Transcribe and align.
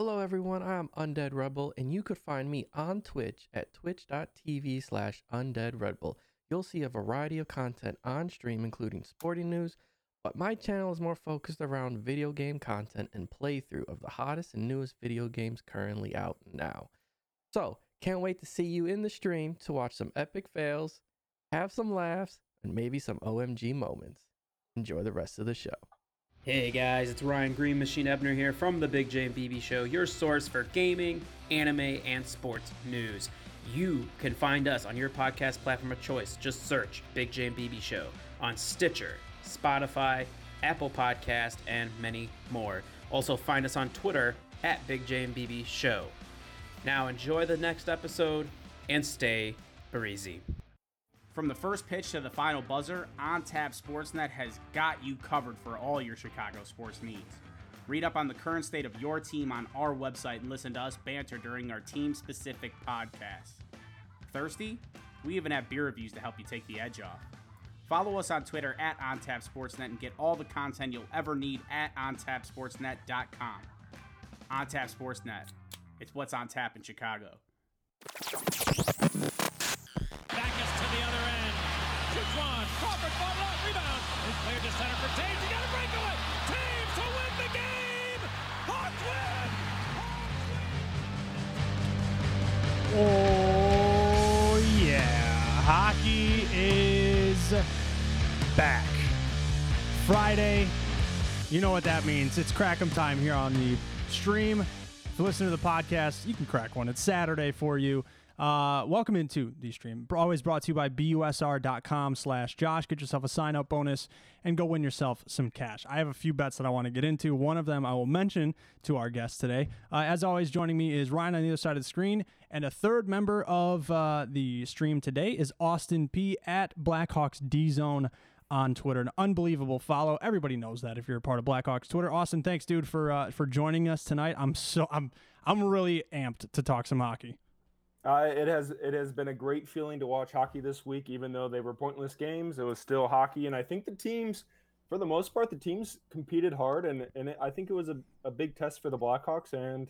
Hello 0.00 0.18
everyone, 0.18 0.62
I'm 0.62 0.88
Undead 0.96 1.34
Rebel, 1.34 1.74
and 1.76 1.92
you 1.92 2.02
could 2.02 2.16
find 2.16 2.50
me 2.50 2.64
on 2.72 3.02
Twitch 3.02 3.50
at 3.52 3.74
twitch.tv 3.74 4.82
slash 4.82 5.22
undeadrebel. 5.30 6.14
You'll 6.48 6.62
see 6.62 6.80
a 6.80 6.88
variety 6.88 7.36
of 7.36 7.48
content 7.48 7.98
on 8.02 8.30
stream, 8.30 8.64
including 8.64 9.04
sporting 9.04 9.50
news, 9.50 9.76
but 10.24 10.36
my 10.36 10.54
channel 10.54 10.90
is 10.90 11.02
more 11.02 11.16
focused 11.16 11.60
around 11.60 11.98
video 11.98 12.32
game 12.32 12.58
content 12.58 13.10
and 13.12 13.28
playthrough 13.28 13.90
of 13.90 14.00
the 14.00 14.08
hottest 14.08 14.54
and 14.54 14.66
newest 14.66 14.94
video 15.02 15.28
games 15.28 15.60
currently 15.60 16.16
out 16.16 16.38
now. 16.50 16.88
So, 17.52 17.76
can't 18.00 18.20
wait 18.20 18.40
to 18.40 18.46
see 18.46 18.64
you 18.64 18.86
in 18.86 19.02
the 19.02 19.10
stream 19.10 19.54
to 19.66 19.74
watch 19.74 19.94
some 19.94 20.12
epic 20.16 20.46
fails, 20.48 21.02
have 21.52 21.72
some 21.72 21.92
laughs, 21.92 22.40
and 22.64 22.74
maybe 22.74 23.00
some 23.00 23.18
OMG 23.18 23.74
moments. 23.74 24.22
Enjoy 24.76 25.02
the 25.02 25.12
rest 25.12 25.38
of 25.38 25.44
the 25.44 25.52
show. 25.52 25.74
Hey 26.42 26.70
guys, 26.70 27.10
it's 27.10 27.22
Ryan 27.22 27.52
Green 27.52 27.78
Machine 27.78 28.06
Ebner 28.06 28.32
here 28.32 28.54
from 28.54 28.80
the 28.80 28.88
Big 28.88 29.10
J 29.10 29.26
and 29.26 29.36
BB 29.36 29.60
Show, 29.60 29.84
your 29.84 30.06
source 30.06 30.48
for 30.48 30.62
gaming, 30.72 31.20
anime, 31.50 31.98
and 32.06 32.26
sports 32.26 32.72
news. 32.86 33.28
You 33.74 34.08
can 34.20 34.32
find 34.32 34.66
us 34.66 34.86
on 34.86 34.96
your 34.96 35.10
podcast 35.10 35.58
platform 35.58 35.92
of 35.92 36.00
choice. 36.00 36.38
Just 36.40 36.66
search 36.66 37.02
Big 37.12 37.30
J 37.30 37.48
and 37.48 37.56
BB 37.58 37.82
Show 37.82 38.06
on 38.40 38.56
Stitcher, 38.56 39.16
Spotify, 39.44 40.24
Apple 40.62 40.88
Podcast, 40.88 41.58
and 41.68 41.90
many 42.00 42.30
more. 42.50 42.82
Also 43.10 43.36
find 43.36 43.66
us 43.66 43.76
on 43.76 43.90
Twitter 43.90 44.34
at 44.64 44.84
Big 44.86 45.06
J 45.06 45.24
and 45.24 45.36
BB 45.36 45.66
Show. 45.66 46.06
Now 46.86 47.08
enjoy 47.08 47.44
the 47.44 47.58
next 47.58 47.86
episode 47.86 48.48
and 48.88 49.04
stay 49.04 49.56
breezy. 49.92 50.40
From 51.32 51.46
the 51.46 51.54
first 51.54 51.86
pitch 51.86 52.10
to 52.10 52.20
the 52.20 52.30
final 52.30 52.60
buzzer, 52.60 53.06
On 53.18 53.42
Tap 53.42 53.72
Sportsnet 53.72 54.30
has 54.30 54.58
got 54.72 55.02
you 55.04 55.14
covered 55.16 55.56
for 55.58 55.78
all 55.78 56.02
your 56.02 56.16
Chicago 56.16 56.58
sports 56.64 57.02
needs. 57.02 57.36
Read 57.86 58.04
up 58.04 58.16
on 58.16 58.28
the 58.28 58.34
current 58.34 58.64
state 58.64 58.84
of 58.84 59.00
your 59.00 59.20
team 59.20 59.52
on 59.52 59.66
our 59.74 59.94
website 59.94 60.40
and 60.40 60.50
listen 60.50 60.74
to 60.74 60.80
us 60.80 60.98
banter 61.04 61.38
during 61.38 61.70
our 61.70 61.80
team 61.80 62.14
specific 62.14 62.72
podcasts. 62.86 63.54
Thirsty? 64.32 64.78
We 65.24 65.36
even 65.36 65.52
have 65.52 65.68
beer 65.68 65.84
reviews 65.84 66.12
to 66.12 66.20
help 66.20 66.36
you 66.38 66.44
take 66.44 66.66
the 66.66 66.80
edge 66.80 67.00
off. 67.00 67.20
Follow 67.88 68.18
us 68.18 68.30
on 68.30 68.44
Twitter 68.44 68.76
at 68.78 68.98
OnTapSportsNet 69.00 69.84
and 69.84 70.00
get 70.00 70.12
all 70.18 70.36
the 70.36 70.44
content 70.44 70.92
you'll 70.92 71.02
ever 71.12 71.34
need 71.34 71.60
at 71.70 71.94
OnTapSportsNet.com. 71.96 73.60
OnTap 74.50 74.94
Sportsnet. 74.94 75.46
It's 76.00 76.14
what's 76.14 76.32
on 76.32 76.48
tap 76.48 76.76
in 76.76 76.82
Chicago. 76.82 77.38
Crawford 82.80 83.14
ball 83.20 83.36
up. 83.44 83.60
Rebound. 83.66 84.02
It's 84.28 84.40
cleared 84.44 84.64
to 84.64 84.72
center 84.72 84.96
for 84.96 85.10
Toews. 85.20 85.38
He 85.40 85.48
got 85.52 85.62
a 85.62 85.68
breakaway. 85.70 86.16
Toews 86.48 86.90
to 86.96 87.04
win 87.16 87.32
the 87.36 87.48
game. 87.52 88.22
Hawks 88.66 89.02
win. 89.04 89.48
Oh, 92.96 94.56
yeah. 94.82 95.62
Hockey 95.62 96.48
is 96.52 97.54
back. 98.56 98.86
Friday. 100.06 100.66
You 101.50 101.60
know 101.60 101.70
what 101.70 101.84
that 101.84 102.04
means. 102.04 102.38
It's 102.38 102.50
crack 102.52 102.80
'em 102.80 102.90
time 102.90 103.18
here 103.18 103.34
on 103.34 103.52
the 103.54 103.76
stream. 104.08 104.64
You 105.18 105.24
listen 105.24 105.46
to 105.46 105.50
the 105.50 105.58
podcast, 105.58 106.26
you 106.26 106.34
can 106.34 106.46
crack 106.46 106.74
one. 106.74 106.88
It's 106.88 107.02
Saturday 107.02 107.52
for 107.52 107.76
you. 107.76 108.04
Uh, 108.40 108.86
welcome 108.86 109.16
into 109.16 109.52
the 109.60 109.70
stream. 109.70 110.06
Always 110.10 110.40
brought 110.40 110.62
to 110.62 110.68
you 110.68 110.74
by 110.74 110.88
busr.com 110.88 112.14
slash 112.14 112.56
Josh. 112.56 112.86
Get 112.86 113.02
yourself 113.02 113.22
a 113.22 113.28
sign 113.28 113.54
up 113.54 113.68
bonus 113.68 114.08
and 114.42 114.56
go 114.56 114.64
win 114.64 114.82
yourself 114.82 115.22
some 115.28 115.50
cash. 115.50 115.84
I 115.86 115.98
have 115.98 116.08
a 116.08 116.14
few 116.14 116.32
bets 116.32 116.56
that 116.56 116.64
I 116.64 116.70
want 116.70 116.86
to 116.86 116.90
get 116.90 117.04
into. 117.04 117.34
One 117.34 117.58
of 117.58 117.66
them 117.66 117.84
I 117.84 117.92
will 117.92 118.06
mention 118.06 118.54
to 118.84 118.96
our 118.96 119.10
guests 119.10 119.36
today. 119.36 119.68
Uh, 119.92 120.04
as 120.06 120.24
always, 120.24 120.50
joining 120.50 120.78
me 120.78 120.98
is 120.98 121.10
Ryan 121.10 121.34
on 121.34 121.42
the 121.42 121.48
other 121.48 121.58
side 121.58 121.76
of 121.76 121.82
the 121.82 121.88
screen. 121.88 122.24
And 122.50 122.64
a 122.64 122.70
third 122.70 123.10
member 123.10 123.42
of 123.42 123.90
uh, 123.90 124.24
the 124.26 124.64
stream 124.64 125.02
today 125.02 125.32
is 125.32 125.52
Austin 125.60 126.08
P 126.08 126.38
at 126.46 126.72
Blackhawks 126.82 127.46
D 127.46 127.68
Zone 127.68 128.08
on 128.50 128.74
Twitter. 128.74 129.02
An 129.02 129.10
unbelievable 129.18 129.78
follow. 129.78 130.16
Everybody 130.22 130.56
knows 130.56 130.80
that 130.80 130.96
if 130.96 131.06
you're 131.06 131.18
a 131.18 131.20
part 131.20 131.38
of 131.38 131.44
Blackhawks 131.44 131.88
Twitter. 131.88 132.10
Austin, 132.10 132.42
thanks, 132.42 132.64
dude, 132.64 132.88
for 132.88 133.12
uh, 133.12 133.30
for 133.32 133.44
joining 133.44 133.86
us 133.86 134.02
tonight. 134.02 134.34
I'm 134.38 134.54
so 134.54 134.88
I'm 134.90 135.10
I'm 135.44 135.62
really 135.62 136.04
amped 136.10 136.50
to 136.52 136.62
talk 136.62 136.86
some 136.86 137.00
hockey. 137.00 137.36
Uh, 138.04 138.28
it 138.28 138.48
has 138.48 138.70
it 138.82 138.94
has 138.94 139.12
been 139.12 139.28
a 139.28 139.34
great 139.34 139.68
feeling 139.68 140.00
to 140.00 140.06
watch 140.06 140.32
hockey 140.32 140.60
this 140.60 140.86
week, 140.86 141.10
even 141.10 141.32
though 141.32 141.48
they 141.48 141.60
were 141.60 141.74
pointless 141.74 142.14
games. 142.14 142.58
It 142.58 142.62
was 142.62 142.78
still 142.78 143.08
hockey, 143.08 143.46
and 143.46 143.54
I 143.54 143.62
think 143.62 143.84
the 143.84 143.94
teams, 143.94 144.44
for 144.88 144.96
the 144.96 145.04
most 145.04 145.34
part, 145.34 145.50
the 145.50 145.56
teams 145.56 145.98
competed 146.10 146.54
hard, 146.54 146.86
and 146.86 147.06
and 147.14 147.28
it, 147.28 147.38
I 147.40 147.50
think 147.50 147.68
it 147.68 147.74
was 147.74 147.90
a, 147.90 147.98
a 148.24 148.30
big 148.30 148.56
test 148.56 148.80
for 148.80 148.88
the 148.88 148.98
Blackhawks, 148.98 149.52
and 149.52 149.88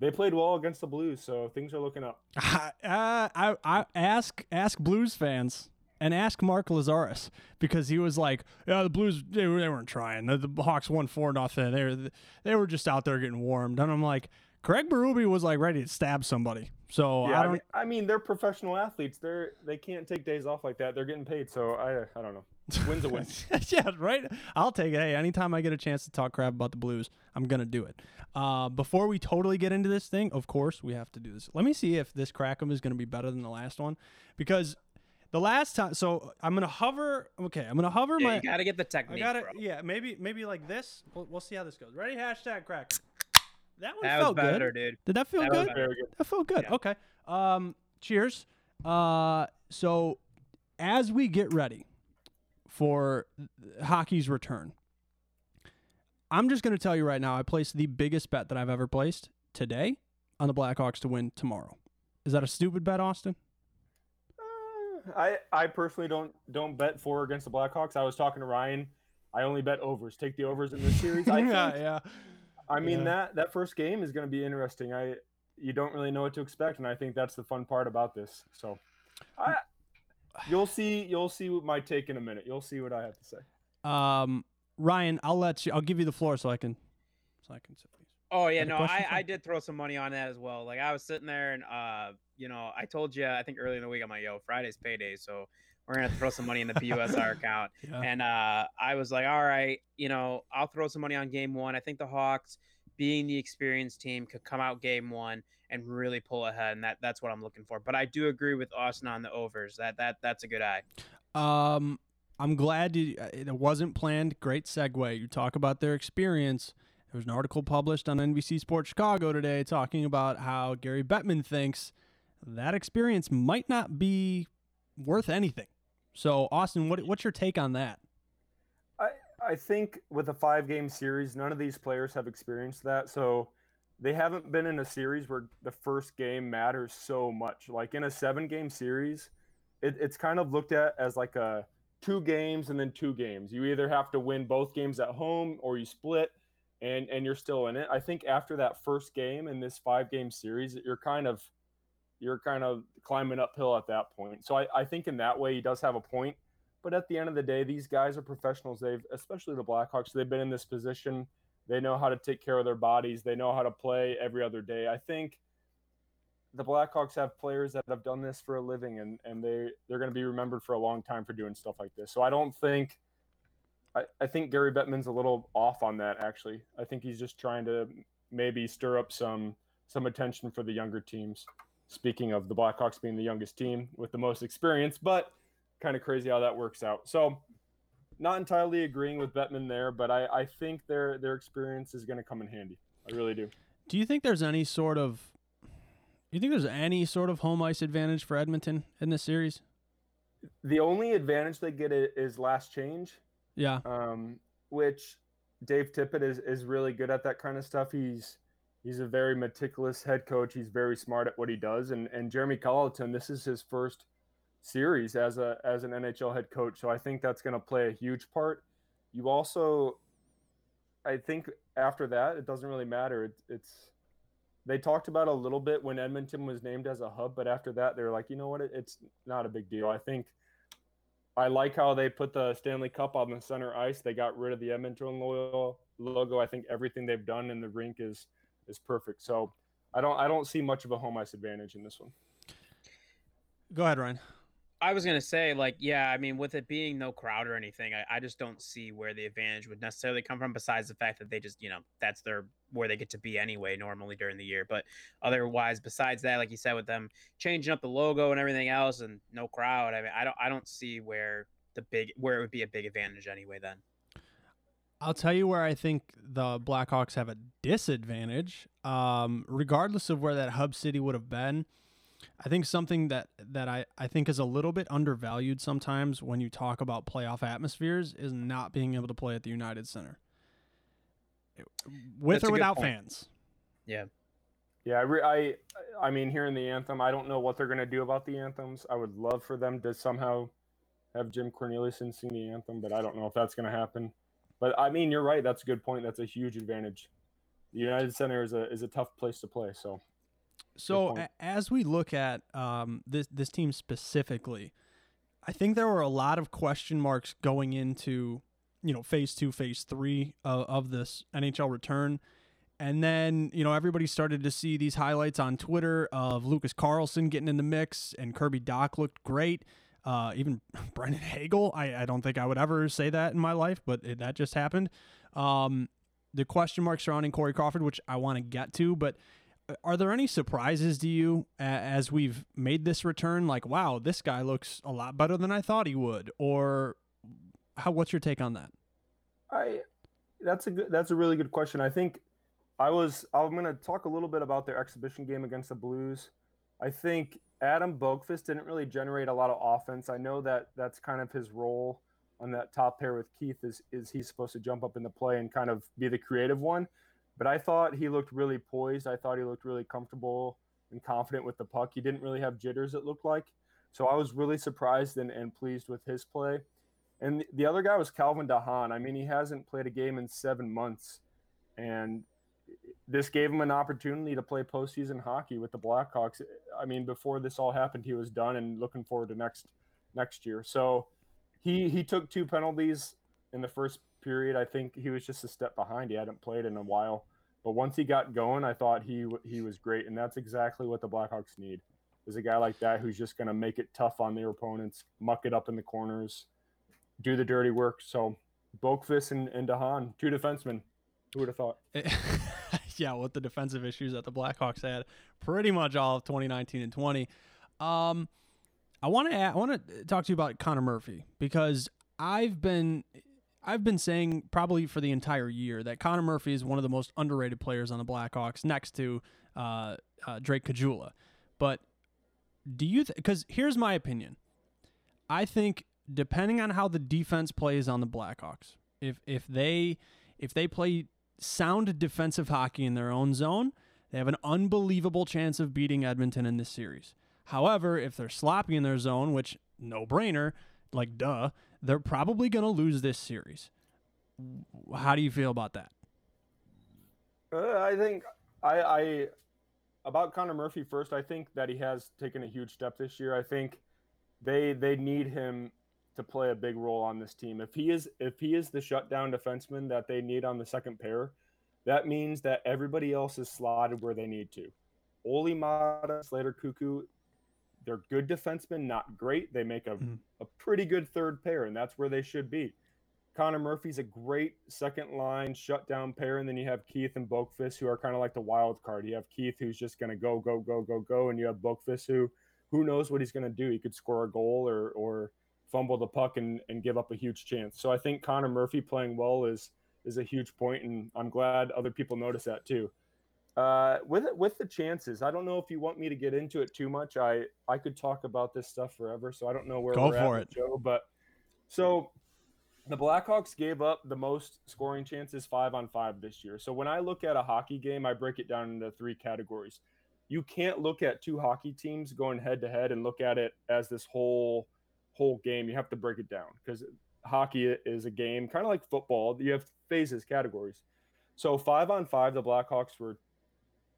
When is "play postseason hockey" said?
374.42-375.58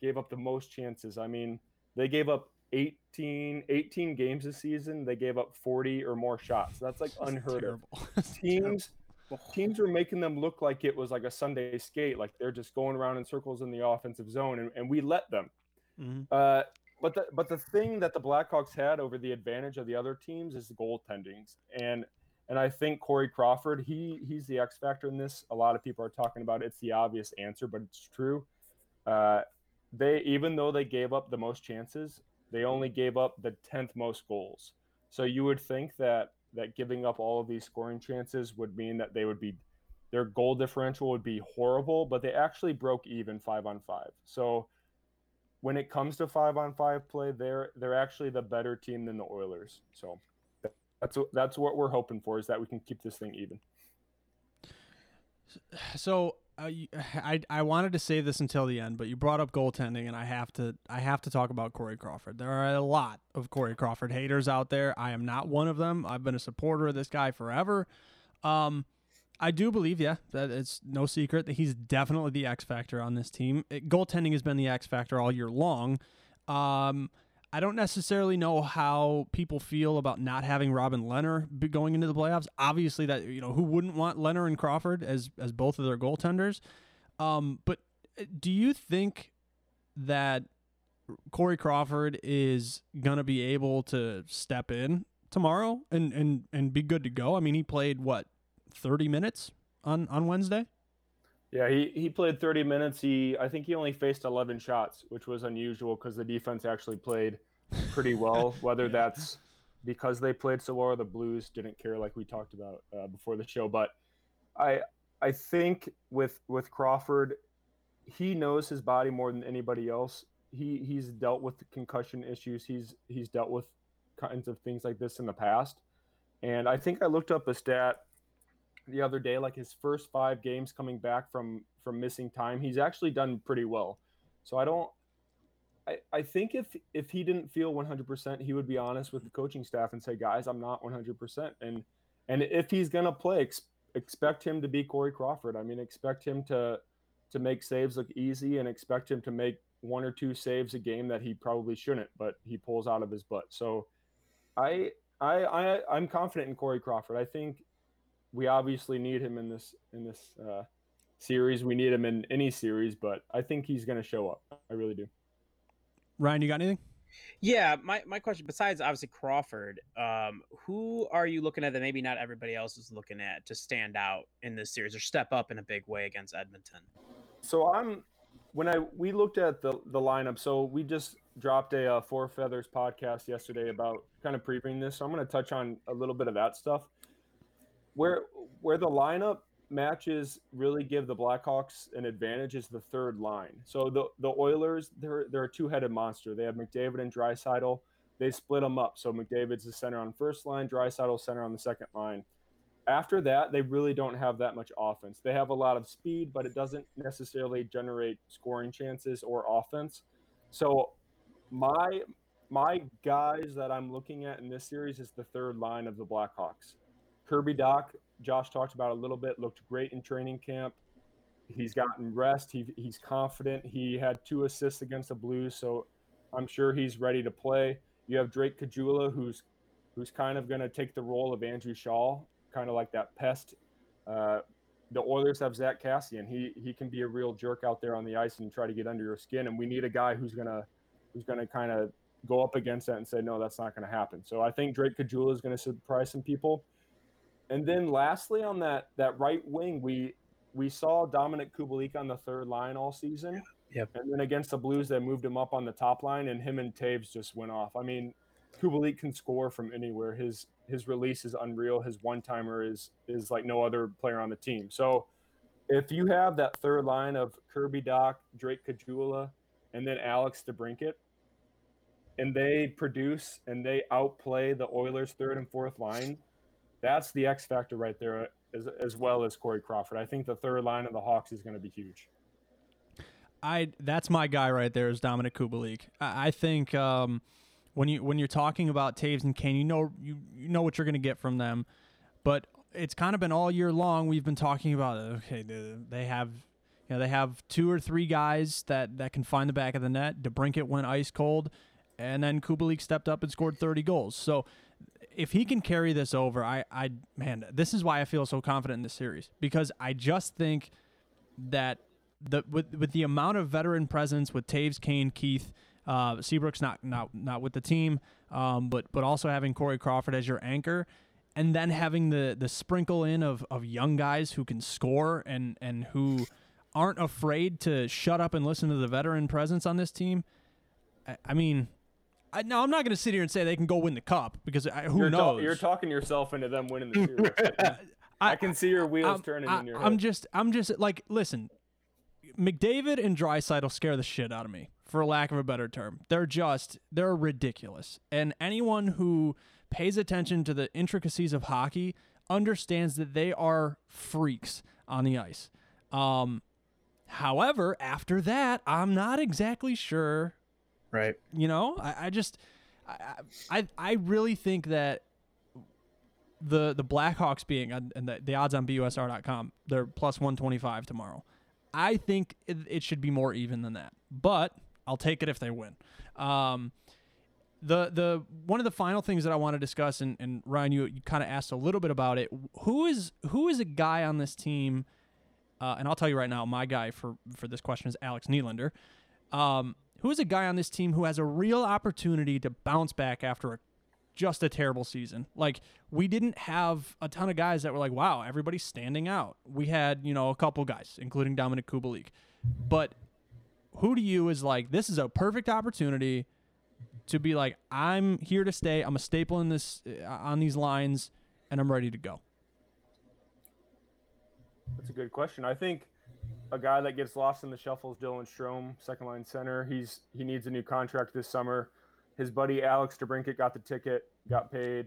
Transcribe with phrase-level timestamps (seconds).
[0.01, 1.19] gave up the most chances.
[1.19, 1.59] I mean,
[1.97, 5.05] they gave up 18, 18 games this season.
[5.05, 6.79] They gave up 40 or more shots.
[6.79, 7.89] That's like unheard terrible.
[8.17, 8.35] of.
[8.35, 8.91] Teams
[9.53, 12.75] teams were making them look like it was like a Sunday skate, like they're just
[12.75, 15.51] going around in circles in the offensive zone, and, and we let them.
[16.01, 16.23] Mm-hmm.
[16.31, 16.63] Uh,
[17.01, 20.15] but the but the thing that the Blackhawks had over the advantage of the other
[20.15, 22.05] teams is the goaltendings, and
[22.49, 25.45] and I think Corey Crawford he he's the X factor in this.
[25.51, 26.67] A lot of people are talking about it.
[26.67, 28.45] it's the obvious answer, but it's true.
[29.07, 29.43] Uh,
[29.93, 33.91] they even though they gave up the most chances, they only gave up the tenth
[33.95, 34.73] most goals.
[35.11, 38.97] So you would think that that giving up all of these scoring chances would mean
[38.99, 39.55] that they would be
[40.11, 44.11] their goal differential would be horrible, but they actually broke even five on five.
[44.25, 44.69] So
[45.61, 49.17] when it comes to five on five play, they're they're actually the better team than
[49.17, 49.81] the Oilers.
[49.93, 50.21] So
[51.01, 53.61] that's that's what we're hoping for is that we can keep this thing even.
[55.97, 56.71] So uh,
[57.15, 60.17] I I wanted to save this until the end, but you brought up goaltending, and
[60.17, 62.39] I have to I have to talk about Corey Crawford.
[62.39, 64.99] There are a lot of Corey Crawford haters out there.
[64.99, 66.05] I am not one of them.
[66.07, 67.87] I've been a supporter of this guy forever.
[68.43, 68.85] Um,
[69.41, 73.15] I do believe, yeah, that it's no secret that he's definitely the X factor on
[73.15, 73.65] this team.
[73.71, 76.01] It, goaltending has been the X factor all year long.
[76.49, 77.11] Um,
[77.53, 82.15] I don't necessarily know how people feel about not having Robin Lehner going into the
[82.15, 82.47] playoffs.
[82.59, 85.97] Obviously, that you know who wouldn't want Lehner and Crawford as as both of their
[85.97, 86.61] goaltenders.
[87.19, 87.79] Um, but
[88.21, 89.33] uh, do you think
[89.97, 90.45] that
[91.31, 97.05] Corey Crawford is gonna be able to step in tomorrow and and and be good
[97.05, 97.35] to go?
[97.35, 98.27] I mean, he played what
[98.79, 99.51] 30 minutes
[99.85, 100.67] on on Wednesday.
[101.51, 103.01] Yeah, he, he played 30 minutes.
[103.01, 106.97] He I think he only faced 11 shots, which was unusual because the defense actually
[106.97, 107.39] played
[107.93, 108.55] pretty well.
[108.61, 108.93] Whether yeah.
[108.93, 109.39] that's
[109.85, 113.07] because they played so well, or the Blues didn't care, like we talked about uh,
[113.07, 113.69] before the show.
[113.69, 113.91] But
[114.57, 114.81] I
[115.23, 117.35] I think with with Crawford,
[118.05, 120.25] he knows his body more than anybody else.
[120.51, 122.65] He he's dealt with concussion issues.
[122.65, 123.65] He's he's dealt with
[124.21, 125.81] kinds of things like this in the past.
[126.43, 128.03] And I think I looked up a stat
[128.89, 132.79] the other day, like his first five games coming back from from missing time, he's
[132.79, 133.99] actually done pretty well.
[134.45, 134.91] So I don't.
[135.87, 139.31] I, I think if if he didn't feel 100%, he would be honest with the
[139.31, 141.51] coaching staff and say, guys, I'm not 100%.
[141.61, 141.85] And
[142.29, 143.63] and if he's gonna play, ex-
[143.95, 145.57] expect him to be Corey Crawford.
[145.57, 146.81] I mean, expect him to
[147.31, 150.79] to make saves look easy, and expect him to make one or two saves a
[150.79, 153.45] game that he probably shouldn't, but he pulls out of his butt.
[153.49, 153.87] So,
[154.57, 154.91] I
[155.21, 157.17] I, I I'm confident in Corey Crawford.
[157.17, 157.65] I think
[158.33, 160.63] we obviously need him in this in this uh,
[161.19, 161.65] series.
[161.65, 164.43] We need him in any series, but I think he's going to show up.
[164.71, 165.09] I really do.
[166.19, 166.79] Ryan, you got anything?
[167.41, 172.03] Yeah, my, my question, besides obviously Crawford, um, who are you looking at that maybe
[172.03, 175.51] not everybody else is looking at to stand out in this series or step up
[175.51, 176.81] in a big way against Edmonton?
[177.41, 178.03] So I'm
[178.53, 180.39] when I we looked at the the lineup.
[180.39, 184.97] So we just dropped a uh, Four Feathers podcast yesterday about kind of previewing this.
[184.97, 186.89] So I'm going to touch on a little bit of that stuff
[187.99, 188.23] where
[188.61, 189.39] where the lineup
[189.71, 193.55] matches really give the Blackhawks an advantage is the third line.
[193.65, 196.37] So the the Oilers they're they're a two headed monster.
[196.37, 197.81] They have McDavid and Draisaitl.
[198.21, 198.93] They split them up.
[198.97, 202.23] So McDavid's the center on first line, Draisaitl center on the second line.
[202.87, 205.19] After that, they really don't have that much offense.
[205.23, 210.03] They have a lot of speed, but it doesn't necessarily generate scoring chances or offense.
[210.53, 210.91] So
[211.51, 212.01] my
[212.49, 216.07] my guys that I'm looking at in this series is the third line of the
[216.07, 216.75] Blackhawks.
[217.29, 217.85] Kirby Dach,
[218.23, 220.75] Josh talked about a little bit, looked great in training camp.
[221.49, 222.51] he's gotten rest.
[222.51, 223.65] He, he's confident.
[223.65, 225.87] He had two assists against the Blues, so
[226.33, 227.79] I'm sure he's ready to play.
[228.07, 229.43] You have Drake Caggiula, who's
[229.95, 232.21] who's kind of going to take the role of Andrew Shaw,
[232.55, 233.55] kind of like that pest.
[234.07, 234.41] Uh,
[234.93, 236.27] the Oilers have Zack Kassian.
[236.29, 238.73] He he can be a real jerk out there on the ice and try to
[238.73, 239.47] get under your skin.
[239.47, 240.67] And we need a guy who's gonna
[241.13, 241.93] who's gonna kind of
[242.27, 244.23] go up against that and say, no, that's not going to happen.
[244.25, 246.65] So I think Drake Caggiula is going to surprise some people.
[247.51, 250.15] And then lastly, on that that right wing, we
[250.55, 253.43] we saw Dominik Kubalik on the third line all season.
[253.75, 253.91] Yep.
[253.95, 256.59] And then against the Blues, they moved him up on the top line, and him
[256.59, 257.77] and Toews just went off.
[257.77, 258.15] I mean,
[258.61, 260.15] Kubalik can score from anywhere.
[260.15, 261.81] His his release is unreal.
[261.81, 264.69] His one timer is is like no other player on the team.
[264.71, 265.07] So
[265.69, 269.31] if you have that third line of Kirby Dach, Drake Caggiula,
[269.75, 270.95] and then Alex DeBrincat,
[272.19, 276.19] and they produce and they outplay the Oilers' third and fourth line,
[276.81, 279.99] that's the X factor right there, as, as well as Corey Crawford.
[279.99, 282.09] I think the third line of the Hawks is going to be huge.
[283.43, 285.83] I that's my guy right there is Dominik Kubalik.
[286.01, 287.23] I, I think um,
[287.75, 290.79] when you when you're talking about Toews and Kane, you know you, you know what
[290.79, 291.67] you're going to get from them,
[292.25, 294.09] but it's kind of been all year long.
[294.09, 295.45] We've been talking about okay,
[295.89, 299.55] they have you know they have two or three guys that that can find the
[299.55, 300.23] back of the net.
[300.23, 301.51] DeBrincat went ice cold,
[301.99, 304.17] and then Kubalik stepped up and scored 30 goals.
[304.17, 304.45] So
[305.19, 308.41] if he can carry this over, I I man, this is why I feel so
[308.41, 310.71] confident in this series because I just think
[311.37, 311.79] that
[312.23, 315.53] the with with the amount of veteran presence with Toews, Kane, Keith,
[315.89, 317.99] uh, Seabrook's not not not with the team,
[318.31, 320.87] um, but but also having Corey Crawford as your anchor,
[321.35, 325.59] and then having the the sprinkle in of of young guys who can score and
[325.61, 326.27] and who
[326.77, 330.23] aren't afraid to shut up and listen to the veteran presence on this team.
[331.09, 331.67] I, I mean.
[332.33, 334.01] I, now I'm not going to sit here and say they can go win the
[334.01, 335.39] cup because I, who you're knows.
[335.39, 337.31] Ta- you're talking yourself into them winning the series.
[338.21, 340.01] I, I, can see your wheels I'm, turning I, in your I'm head.
[340.01, 341.51] just, I'm just like, listen,
[342.39, 346.01] McDavid and Draisaitl scare the shit out of me, for lack of a better term.
[346.09, 347.99] They're just, they're ridiculous.
[348.11, 349.37] And anyone who
[349.71, 351.95] pays attention to the intricacies of hockey
[352.31, 355.51] understands that they are freaks on the ice.
[355.93, 356.43] Um,
[357.07, 360.35] however, after that, I'm not exactly sure.
[360.91, 361.15] Right.
[361.33, 362.39] You know, I, I just,
[362.89, 363.15] I,
[363.51, 365.03] I, I really think that
[366.41, 371.25] the the Blackhawks being and the, the odds on BUSR.com, they're plus 125 tomorrow.
[371.75, 374.53] I think it, it, should be more even than that, but
[374.87, 375.77] I'll take it if they win.
[376.17, 376.73] Um,
[377.61, 380.73] the the one of the final things that I want to discuss, and, and Ryan,
[380.73, 382.31] you, you kind of asked a little bit about it.
[382.61, 384.85] Who is who is a guy on this team?
[385.61, 388.29] Uh, and I'll tell you right now, my guy for for this question is Alex
[388.29, 388.71] Nylander.
[389.33, 392.93] Um, who is a guy on this team who has a real opportunity to bounce
[392.93, 393.59] back after a
[394.19, 395.27] just a terrible season.
[395.37, 399.37] Like we didn't have a ton of guys that were like, wow, everybody's standing out.
[399.45, 402.07] We had, you know, a couple guys, including Dominik Kubalik.
[402.69, 402.93] But
[403.77, 406.27] who to you is like, this is a perfect opportunity
[407.07, 408.83] to be like, I'm here to stay.
[408.83, 411.11] I'm a staple in this uh, on these lines,
[411.51, 412.21] and I'm ready to go.
[414.77, 415.45] That's a good question.
[415.45, 415.83] I think
[416.51, 419.65] a guy that gets lost in the shuffle is Dylan Strome, second line center.
[419.65, 421.71] He's he needs a new contract this summer
[422.19, 424.87] his buddy Alex DeBrincat got the ticket, got paid,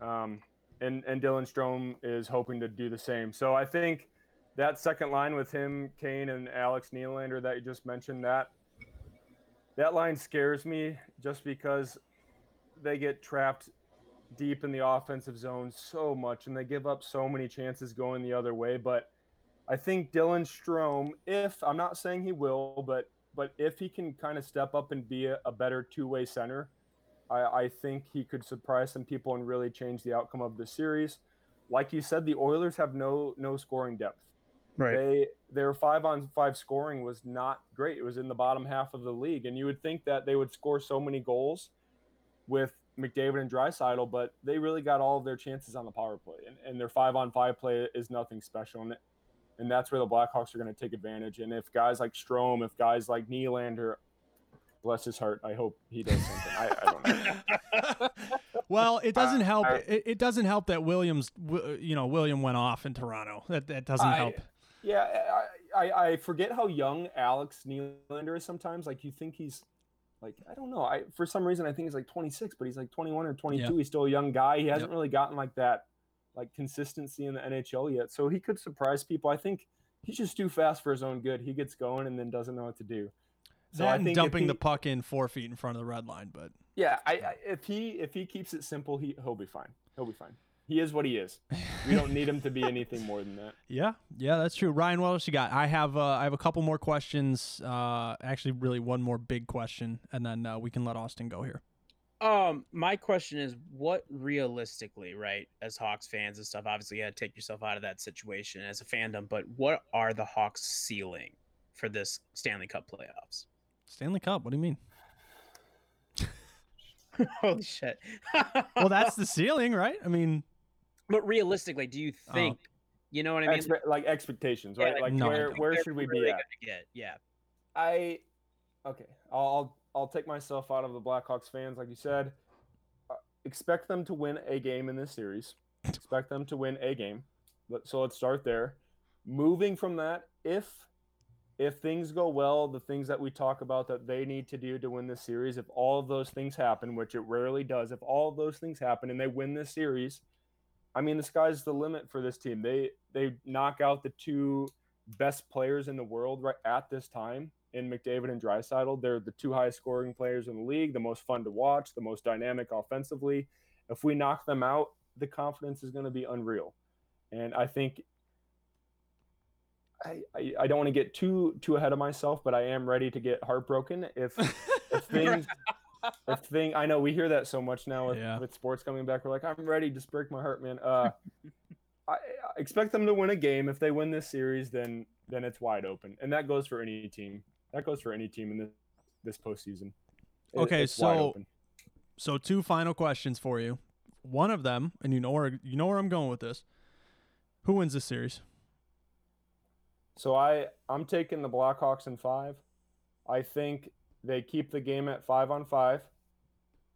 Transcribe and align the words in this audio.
um, 0.00 0.38
and 0.80 1.02
and 1.06 1.20
Dylan 1.20 1.50
Strome 1.50 1.96
is 2.02 2.28
hoping 2.28 2.60
to 2.60 2.68
do 2.68 2.88
the 2.90 2.98
same. 2.98 3.32
So 3.32 3.54
I 3.54 3.64
think 3.64 4.08
that 4.56 4.78
second 4.78 5.10
line 5.10 5.34
with 5.34 5.50
him, 5.50 5.90
Kane, 5.98 6.28
and 6.28 6.48
Alex 6.50 6.90
Nylander 6.92 7.42
that 7.42 7.56
you 7.56 7.62
just 7.62 7.86
mentioned 7.86 8.22
that 8.24 8.50
that 9.76 9.94
line 9.94 10.16
scares 10.16 10.66
me 10.66 10.96
just 11.22 11.42
because 11.42 11.96
they 12.82 12.98
get 12.98 13.22
trapped 13.22 13.70
deep 14.36 14.62
in 14.62 14.70
the 14.70 14.86
offensive 14.86 15.38
zone 15.38 15.72
so 15.74 16.14
much 16.14 16.46
and 16.46 16.56
they 16.56 16.64
give 16.64 16.86
up 16.86 17.02
so 17.02 17.28
many 17.28 17.48
chances 17.48 17.92
going 17.92 18.22
the 18.22 18.32
other 18.32 18.54
way. 18.54 18.76
But 18.76 19.10
I 19.68 19.76
think 19.76 20.12
Dylan 20.12 20.46
Strome, 20.46 21.10
if 21.26 21.62
I'm 21.62 21.76
not 21.76 21.98
saying 21.98 22.22
he 22.22 22.32
will, 22.32 22.84
but 22.86 23.10
but 23.34 23.52
if 23.58 23.78
he 23.78 23.88
can 23.88 24.14
kind 24.14 24.38
of 24.38 24.44
step 24.44 24.74
up 24.74 24.90
and 24.90 25.08
be 25.08 25.26
a, 25.26 25.38
a 25.44 25.52
better 25.52 25.82
two-way 25.82 26.24
center, 26.24 26.70
I, 27.30 27.42
I, 27.42 27.68
think 27.68 28.06
he 28.12 28.24
could 28.24 28.44
surprise 28.44 28.90
some 28.90 29.04
people 29.04 29.36
and 29.36 29.46
really 29.46 29.70
change 29.70 30.02
the 30.02 30.12
outcome 30.12 30.40
of 30.40 30.56
the 30.56 30.66
series. 30.66 31.18
Like 31.70 31.92
you 31.92 32.00
said, 32.00 32.26
the 32.26 32.34
Oilers 32.34 32.76
have 32.76 32.94
no 32.94 33.34
no 33.36 33.56
scoring 33.56 33.96
depth. 33.96 34.18
Right. 34.78 34.96
They 34.96 35.26
their 35.52 35.74
five 35.74 36.04
on 36.04 36.30
five 36.34 36.56
scoring 36.56 37.02
was 37.02 37.22
not 37.24 37.60
great. 37.74 37.98
It 37.98 38.02
was 38.02 38.16
in 38.16 38.28
the 38.28 38.34
bottom 38.34 38.64
half 38.64 38.94
of 38.94 39.02
the 39.02 39.12
league, 39.12 39.44
and 39.44 39.58
you 39.58 39.66
would 39.66 39.82
think 39.82 40.04
that 40.06 40.24
they 40.24 40.36
would 40.36 40.52
score 40.52 40.80
so 40.80 40.98
many 40.98 41.20
goals 41.20 41.70
with 42.46 42.72
McDavid 42.98 43.42
and 43.42 43.50
Draisaitl, 43.50 44.10
but 44.10 44.34
they 44.42 44.58
really 44.58 44.82
got 44.82 45.00
all 45.00 45.18
of 45.18 45.24
their 45.24 45.36
chances 45.36 45.76
on 45.76 45.84
the 45.84 45.92
power 45.92 46.16
play, 46.16 46.36
and, 46.46 46.56
and 46.66 46.80
their 46.80 46.88
five 46.88 47.14
on 47.14 47.30
five 47.30 47.58
play 47.58 47.86
is 47.94 48.08
nothing 48.08 48.40
special. 48.40 48.80
And 48.82 48.96
and 49.58 49.70
that's 49.70 49.90
where 49.90 49.98
the 49.98 50.06
Blackhawks 50.06 50.54
are 50.54 50.58
going 50.58 50.72
to 50.72 50.78
take 50.78 50.92
advantage. 50.92 51.38
And 51.40 51.52
if 51.52 51.72
guys 51.72 52.00
like 52.00 52.12
Strome, 52.12 52.64
if 52.64 52.76
guys 52.76 53.08
like 53.08 53.28
Nylander, 53.28 53.96
bless 54.82 55.04
his 55.04 55.18
heart, 55.18 55.40
I 55.44 55.54
hope 55.54 55.78
he 55.90 56.02
does 56.02 56.20
something. 56.24 56.52
I, 56.56 56.76
I 56.82 56.92
don't 56.92 58.00
know. 58.00 58.08
well, 58.68 58.98
it 58.98 59.14
doesn't 59.14 59.42
uh, 59.42 59.44
help. 59.44 59.66
Uh, 59.66 59.78
it, 59.86 60.02
it, 60.06 60.18
doesn't 60.18 60.46
help 60.46 60.66
that 60.66 60.84
Williams, 60.84 61.30
you 61.80 61.94
know, 61.94 62.06
William 62.06 62.40
went 62.42 62.56
off 62.56 62.86
in 62.86 62.94
Toronto. 62.94 63.44
That 63.48 63.66
that 63.66 63.84
doesn't 63.84 64.06
I, 64.06 64.16
help. 64.16 64.34
Yeah, 64.82 65.06
I, 65.76 65.90
I 65.90 66.16
forget 66.16 66.52
how 66.52 66.68
young 66.68 67.08
Alex 67.16 67.62
Nylander 67.66 68.36
is 68.36 68.44
sometimes. 68.44 68.86
Like 68.86 69.02
you 69.02 69.10
think 69.10 69.34
he's 69.34 69.64
like 70.22 70.34
I 70.48 70.54
don't 70.54 70.70
know. 70.70 70.82
I 70.82 71.02
for 71.14 71.26
some 71.26 71.44
reason 71.44 71.66
I 71.66 71.72
think 71.72 71.86
he's 71.86 71.94
like 71.94 72.06
26, 72.06 72.54
but 72.58 72.66
he's 72.66 72.76
like 72.76 72.90
21 72.92 73.26
or 73.26 73.34
22. 73.34 73.64
Yep. 73.64 73.72
He's 73.72 73.86
still 73.88 74.06
a 74.06 74.10
young 74.10 74.30
guy. 74.30 74.60
He 74.60 74.66
hasn't 74.66 74.90
yep. 74.90 74.94
really 74.94 75.08
gotten 75.08 75.36
like 75.36 75.54
that 75.56 75.86
like 76.38 76.54
consistency 76.54 77.26
in 77.26 77.34
the 77.34 77.40
NHL 77.40 77.94
yet. 77.94 78.10
So 78.12 78.28
he 78.28 78.38
could 78.38 78.58
surprise 78.58 79.04
people. 79.04 79.28
I 79.28 79.36
think 79.36 79.66
he's 80.02 80.16
just 80.16 80.36
too 80.36 80.48
fast 80.48 80.82
for 80.82 80.92
his 80.92 81.02
own 81.02 81.20
good. 81.20 81.42
He 81.42 81.52
gets 81.52 81.74
going 81.74 82.06
and 82.06 82.18
then 82.18 82.30
doesn't 82.30 82.54
know 82.54 82.64
what 82.64 82.78
to 82.78 82.84
do. 82.84 83.10
So 83.72 83.82
that 83.82 84.02
think 84.02 84.16
dumping 84.16 84.42
he, 84.44 84.46
the 84.46 84.54
puck 84.54 84.86
in 84.86 85.02
four 85.02 85.28
feet 85.28 85.50
in 85.50 85.56
front 85.56 85.76
of 85.76 85.82
the 85.82 85.86
red 85.86 86.06
line, 86.06 86.30
but 86.32 86.52
yeah, 86.74 87.00
I, 87.06 87.12
I, 87.12 87.34
if 87.44 87.64
he 87.64 87.90
if 87.90 88.14
he 88.14 88.24
keeps 88.24 88.54
it 88.54 88.64
simple, 88.64 88.96
he 88.96 89.16
he'll 89.22 89.34
be 89.34 89.46
fine. 89.46 89.68
He'll 89.96 90.06
be 90.06 90.12
fine. 90.12 90.34
he 90.68 90.78
is 90.80 90.92
what 90.92 91.04
he 91.04 91.16
is. 91.16 91.40
We 91.86 91.94
don't 91.94 92.12
need 92.12 92.28
him 92.28 92.40
to 92.42 92.50
be 92.50 92.62
anything 92.74 93.04
more 93.04 93.18
than 93.18 93.36
that. 93.36 93.54
Yeah, 93.66 93.94
yeah, 94.16 94.36
that's 94.36 94.54
true. 94.54 94.70
Ryan, 94.70 95.00
what 95.00 95.08
else 95.08 95.26
you 95.26 95.32
got? 95.32 95.52
I 95.52 95.66
have 95.66 95.96
uh, 95.96 96.02
I 96.02 96.24
have 96.24 96.32
a 96.32 96.38
couple 96.38 96.62
more 96.62 96.78
questions. 96.78 97.60
Uh, 97.64 98.14
actually, 98.22 98.52
really 98.52 98.78
one 98.78 99.02
more 99.02 99.18
big 99.18 99.48
question, 99.48 99.98
and 100.12 100.24
then 100.24 100.46
uh, 100.46 100.58
we 100.58 100.70
can 100.70 100.84
let 100.84 100.96
Austin 100.96 101.28
go 101.28 101.42
here. 101.42 101.62
Um, 102.20 102.64
my 102.72 102.96
question 102.96 103.38
is, 103.38 103.54
what 103.70 104.04
realistically, 104.10 105.14
right, 105.14 105.46
as 105.62 105.76
Hawks 105.76 106.06
fans 106.08 106.38
and 106.38 106.46
stuff, 106.46 106.66
obviously 106.66 106.98
you 106.98 107.04
got 107.04 107.14
to 107.14 107.24
take 107.24 107.36
yourself 107.36 107.62
out 107.62 107.76
of 107.76 107.82
that 107.82 108.00
situation 108.00 108.60
as 108.62 108.80
a 108.80 108.84
fandom, 108.84 109.28
but 109.28 109.44
what 109.56 109.82
are 109.92 110.12
the 110.12 110.24
Hawks' 110.24 110.62
ceiling 110.62 111.30
for 111.74 111.88
this 111.88 112.18
Stanley 112.34 112.66
Cup 112.66 112.90
playoffs? 112.90 113.46
Stanley 113.86 114.18
Cup. 114.20 114.44
What 114.44 114.50
do 114.50 114.56
you 114.56 114.62
mean? 114.62 114.76
Holy 117.40 117.62
shit! 117.62 117.98
Well, 118.76 118.88
that's 118.88 119.14
the 119.16 119.26
ceiling, 119.26 119.72
right? 119.74 119.96
I 120.04 120.08
mean, 120.08 120.42
But 121.08 121.26
realistically, 121.26 121.86
do 121.86 122.00
you 122.00 122.12
Oh. 122.28 122.34
think? 122.34 122.58
You 123.10 123.22
know 123.22 123.32
what 123.34 123.42
I 123.42 123.48
mean? 123.48 123.58
Expe- 123.60 123.86
like 123.86 124.04
expectations, 124.04 124.76
Yeah, 124.78 124.84
right? 124.84 124.92
like, 124.94 125.02
like 125.02 125.12
No. 125.14 125.28
where 125.28 125.50
where 125.52 125.82
should 125.82 125.96
we 125.96 126.06
really 126.06 126.26
be 126.26 126.30
at? 126.30 126.42
Get 126.62 126.86
yeah. 126.92 127.14
I 127.74 128.18
okay. 128.84 129.06
I'll 129.32 129.77
I'll, 129.94 130.08
take 130.08 130.26
myself 130.26 130.70
out 130.70 130.84
of 130.84 130.92
the 130.92 131.00
Blackhawks 131.00 131.50
fans, 131.50 131.78
like 131.78 131.88
you 131.88 131.94
said. 131.94 132.32
Uh, 133.10 133.14
expect 133.44 133.88
them 133.88 134.04
to 134.04 134.14
win 134.14 134.38
a 134.46 134.58
game 134.58 134.88
in 134.88 134.96
this 134.96 135.12
series. 135.12 135.54
Expect 135.84 136.28
them 136.28 136.44
to 136.46 136.56
win 136.56 136.78
a 136.80 136.94
game. 136.94 137.24
So 137.84 138.00
let's 138.00 138.16
start 138.16 138.44
there. 138.44 138.74
Moving 139.26 139.76
from 139.76 139.96
that, 139.96 140.24
if 140.44 140.86
if 141.58 141.76
things 141.78 142.12
go 142.12 142.28
well, 142.28 142.68
the 142.68 142.78
things 142.78 143.08
that 143.08 143.18
we 143.18 143.30
talk 143.30 143.62
about 143.62 143.88
that 143.88 144.06
they 144.06 144.24
need 144.24 144.46
to 144.48 144.56
do 144.56 144.78
to 144.78 144.90
win 144.90 145.08
this 145.08 145.22
series, 145.22 145.58
if 145.58 145.64
all 145.74 145.98
of 145.98 146.06
those 146.06 146.30
things 146.30 146.54
happen, 146.54 146.94
which 146.94 147.16
it 147.16 147.20
rarely 147.20 147.64
does, 147.64 147.90
if 147.90 148.00
all 148.00 148.28
of 148.28 148.36
those 148.36 148.58
things 148.58 148.78
happen 148.78 149.10
and 149.10 149.20
they 149.20 149.26
win 149.26 149.54
this 149.54 149.72
series, 149.72 150.20
I 150.94 151.00
mean 151.00 151.16
the 151.16 151.22
sky's 151.22 151.64
the 151.64 151.74
limit 151.74 152.08
for 152.08 152.22
this 152.22 152.38
team. 152.38 152.62
They 152.62 152.90
they 153.12 153.34
knock 153.44 153.80
out 153.80 154.02
the 154.02 154.10
two 154.10 154.68
best 155.06 155.48
players 155.50 155.88
in 155.88 155.96
the 155.96 156.04
world 156.04 156.42
right 156.42 156.54
at 156.64 156.90
this 156.90 157.08
time 157.08 157.50
in 157.74 157.90
McDavid 157.90 158.30
and 158.30 158.40
Draisaitl. 158.40 159.00
They're 159.02 159.20
the 159.20 159.32
two 159.32 159.52
highest 159.52 159.76
scoring 159.78 160.14
players 160.14 160.48
in 160.48 160.56
the 160.56 160.62
league, 160.62 160.92
the 160.92 161.00
most 161.00 161.22
fun 161.26 161.44
to 161.44 161.50
watch, 161.50 161.94
the 161.94 162.00
most 162.00 162.24
dynamic 162.24 162.68
offensively. 162.72 163.48
If 163.90 164.04
we 164.04 164.14
knock 164.14 164.46
them 164.46 164.62
out, 164.62 164.88
the 165.16 165.26
confidence 165.26 165.82
is 165.82 165.90
going 165.90 166.04
to 166.04 166.10
be 166.10 166.24
unreal. 166.24 166.74
And 167.32 167.54
I 167.54 167.66
think 167.66 168.02
I, 170.04 170.20
I, 170.34 170.52
I 170.60 170.66
don't 170.66 170.78
want 170.78 170.86
to 170.88 170.92
get 170.92 171.12
too 171.12 171.56
too 171.60 171.76
ahead 171.76 171.92
of 171.92 171.98
myself, 171.98 172.42
but 172.44 172.54
I 172.54 172.62
am 172.62 172.88
ready 172.88 173.10
to 173.10 173.20
get 173.20 173.42
heartbroken 173.42 174.06
if 174.14 174.38
if 174.92 175.04
things 175.04 175.46
if 176.28 176.38
thing 176.40 176.74
I 176.74 176.86
know 176.86 177.00
we 177.00 177.12
hear 177.12 177.28
that 177.30 177.48
so 177.48 177.60
much 177.60 177.86
now 177.88 178.08
with, 178.08 178.18
Yeah. 178.18 178.38
with 178.38 178.54
sports 178.54 178.82
coming 178.84 179.04
back. 179.04 179.24
We're 179.24 179.32
like, 179.32 179.44
I'm 179.44 179.66
ready, 179.66 179.90
just 179.90 180.10
break 180.10 180.30
my 180.30 180.40
heart, 180.40 180.62
man. 180.62 180.78
Uh, 180.78 181.10
I, 182.06 182.12
I 182.12 182.16
expect 182.58 182.92
them 182.92 183.04
to 183.06 183.12
win 183.12 183.30
a 183.30 183.36
game. 183.36 183.68
If 183.68 183.78
they 183.80 183.90
win 183.90 184.10
this 184.12 184.30
series, 184.30 184.70
then 184.70 185.04
then 185.28 185.42
it's 185.44 185.60
wide 185.60 185.84
open, 185.84 186.16
and 186.22 186.32
that 186.32 186.46
goes 186.48 186.66
for 186.66 186.80
any 186.80 187.08
team. 187.08 187.42
That 187.72 187.84
goes 187.84 188.00
for 188.00 188.12
any 188.12 188.28
team 188.28 188.50
in 188.50 188.58
this 188.58 188.68
this 189.24 189.38
postseason. 189.38 189.92
It- 190.52 190.58
Okay, 190.60 190.86
so- 190.86 191.34
so 192.16 192.38
two 192.38 192.62
final 192.62 192.94
questions 192.94 193.38
for 193.38 193.60
you. 193.60 193.78
One 194.22 194.50
of 194.50 194.62
them, 194.62 194.92
and 195.02 195.12
you 195.12 195.20
know 195.20 195.30
where 195.30 195.58
you 195.62 195.76
know 195.76 195.86
where 195.86 195.98
I'm 195.98 196.08
going 196.08 196.28
with 196.28 196.40
this. 196.40 196.64
Who 197.64 197.74
wins 197.74 197.92
this 197.92 198.04
series? 198.04 198.40
So 200.16 200.34
I 200.34 200.66
I'm 200.88 201.04
taking 201.04 201.42
the 201.42 201.48
Blackhawks 201.50 202.06
in 202.06 202.16
five. 202.16 202.56
I 203.28 203.42
think 203.42 203.90
they 204.24 204.42
keep 204.42 204.70
the 204.70 204.80
game 204.80 205.08
at 205.08 205.24
five 205.26 205.50
on 205.50 205.64
five. 205.64 206.00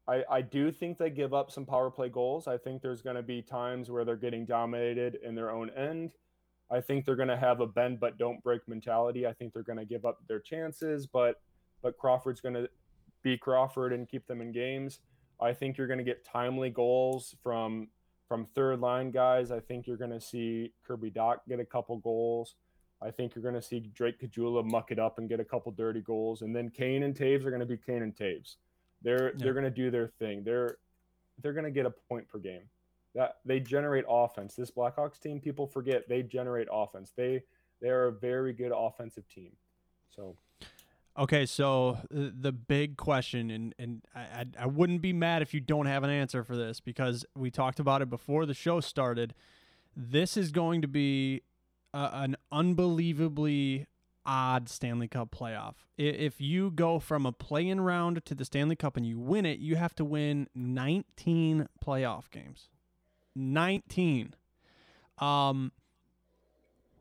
I, 0.09 0.25
I 0.29 0.43
do 0.43 0.73
think 0.73 0.99
they 0.99 1.11
give 1.11 1.33
up 1.33 1.51
some 1.53 1.65
power 1.65 1.89
play 1.91 2.09
goals. 2.09 2.49
I 2.49 2.59
think 2.59 2.83
there's 2.83 3.03
going 3.03 3.15
to 3.15 3.23
be 3.23 3.41
times 3.41 3.89
where 3.89 4.05
they're 4.05 4.17
getting 4.17 4.45
dominated 4.45 5.17
in 5.23 5.37
their 5.37 5.51
own 5.51 5.71
end. 5.71 6.15
I 6.73 6.81
think 6.81 7.05
they're 7.05 7.17
going 7.17 7.29
to 7.29 7.37
have 7.37 7.61
a 7.61 7.67
bend 7.67 8.01
but 8.01 8.17
don't 8.17 8.43
break 8.43 8.67
mentality. 8.67 9.27
I 9.27 9.33
think 9.35 9.53
they're 9.53 9.63
going 9.63 9.79
to 9.79 9.85
give 9.85 10.05
up 10.07 10.19
their 10.27 10.41
chances, 10.41 11.07
but 11.07 11.41
but 11.83 11.99
Crawford's 11.99 12.41
going 12.41 12.55
to 12.55 12.69
be 13.23 13.37
Crawford 13.37 13.93
and 13.93 14.09
keep 14.09 14.27
them 14.27 14.41
in 14.41 14.53
games. 14.53 15.01
I 15.41 15.53
think 15.53 15.77
you're 15.77 15.87
going 15.87 15.99
to 15.99 16.05
get 16.05 16.25
timely 16.25 16.71
goals 16.71 17.35
from 17.43 17.89
from 18.29 18.47
third 18.55 18.81
line 18.81 19.11
guys. 19.11 19.51
I 19.51 19.61
think 19.61 19.87
you're 19.87 19.97
going 19.99 20.13
to 20.13 20.21
see 20.21 20.73
Kirby 20.87 21.11
Dach 21.11 21.39
get 21.49 21.61
a 21.61 21.65
couple 21.65 21.99
goals. 21.99 22.55
I 23.03 23.11
think 23.11 23.35
you're 23.35 23.43
going 23.43 23.57
to 23.57 23.63
see 23.63 23.81
Drake 23.81 24.21
Caggiula 24.21 24.65
muck 24.65 24.93
it 24.93 24.99
up 24.99 25.19
and 25.19 25.29
get 25.29 25.41
a 25.41 25.45
couple 25.45 25.73
dirty 25.73 26.01
goals, 26.01 26.43
and 26.43 26.55
then 26.55 26.71
Kane 26.71 27.03
and 27.03 27.15
Toews 27.15 27.45
are 27.45 27.51
going 27.51 27.61
to 27.61 27.67
be 27.67 27.77
Kane 27.77 28.03
and 28.03 28.15
Toews. 28.17 28.57
They're 29.03 29.31
Yeah. 29.31 29.35
they're 29.39 29.53
going 29.53 29.65
to 29.65 29.71
do 29.71 29.91
their 29.91 30.09
thing. 30.09 30.45
They're 30.45 30.79
they're 31.43 31.53
going 31.53 31.65
to 31.65 31.71
get 31.71 31.85
a 31.85 31.91
point 31.91 32.29
per 32.29 32.39
game. 32.39 32.69
That 33.14 33.38
they 33.44 33.61
generate 33.61 34.05
offense. 34.09 34.55
This 34.55 34.70
Blackhawks 34.70 35.20
team, 35.20 35.40
people 35.40 35.66
forget 35.66 36.09
they 36.09 36.22
generate 36.22 36.68
offense. 36.72 37.12
They 37.14 37.42
they 37.81 37.90
are 37.90 38.07
a 38.07 38.12
very 38.12 38.53
good 38.53 38.72
offensive 38.75 39.29
team. 39.29 39.53
So 40.14 40.37
Okay, 41.18 41.44
so 41.44 41.98
uh, 42.05 42.31
the 42.33 42.53
big 42.53 42.96
question, 42.96 43.51
and 43.51 43.75
and 43.79 44.03
I, 44.14 44.46
I 44.59 44.66
wouldn't 44.66 45.03
be 45.03 45.12
mad 45.12 45.42
if 45.42 45.53
you 45.53 45.61
don't 45.61 45.87
have 45.87 46.05
an 46.05 46.11
answer 46.11 46.42
for 46.42 46.57
this 46.57 46.81
because 46.81 47.27
we 47.37 47.51
talked 47.51 47.79
about 47.79 48.01
it 48.01 48.09
before 48.09 48.46
the 48.46 48.55
show 48.55 48.81
started. 48.81 49.35
This 49.94 50.38
is 50.38 50.53
going 50.53 50.81
to 50.81 50.88
be 50.88 51.42
a, 51.92 52.09
an 52.12 52.37
unbelievably 52.51 53.87
odd 54.25 54.70
Stanley 54.70 55.09
Cup 55.09 55.31
playoff. 55.31 55.75
If 55.98 56.40
you 56.40 56.70
go 56.70 56.98
from 56.98 57.27
a 57.27 57.33
play-in 57.33 57.83
round 57.83 58.25
to 58.25 58.35
the 58.35 58.46
Stanley 58.46 58.77
Cup 58.77 58.96
and 58.96 59.05
you 59.05 59.18
win 59.18 59.44
it, 59.44 59.59
you 59.59 59.77
have 59.77 59.94
to 59.96 60.05
win 60.07 60.48
19 60.55 61.68
playoff 61.85 62.31
games. 62.31 62.68
19. 63.35 64.35
Um, 65.18 65.73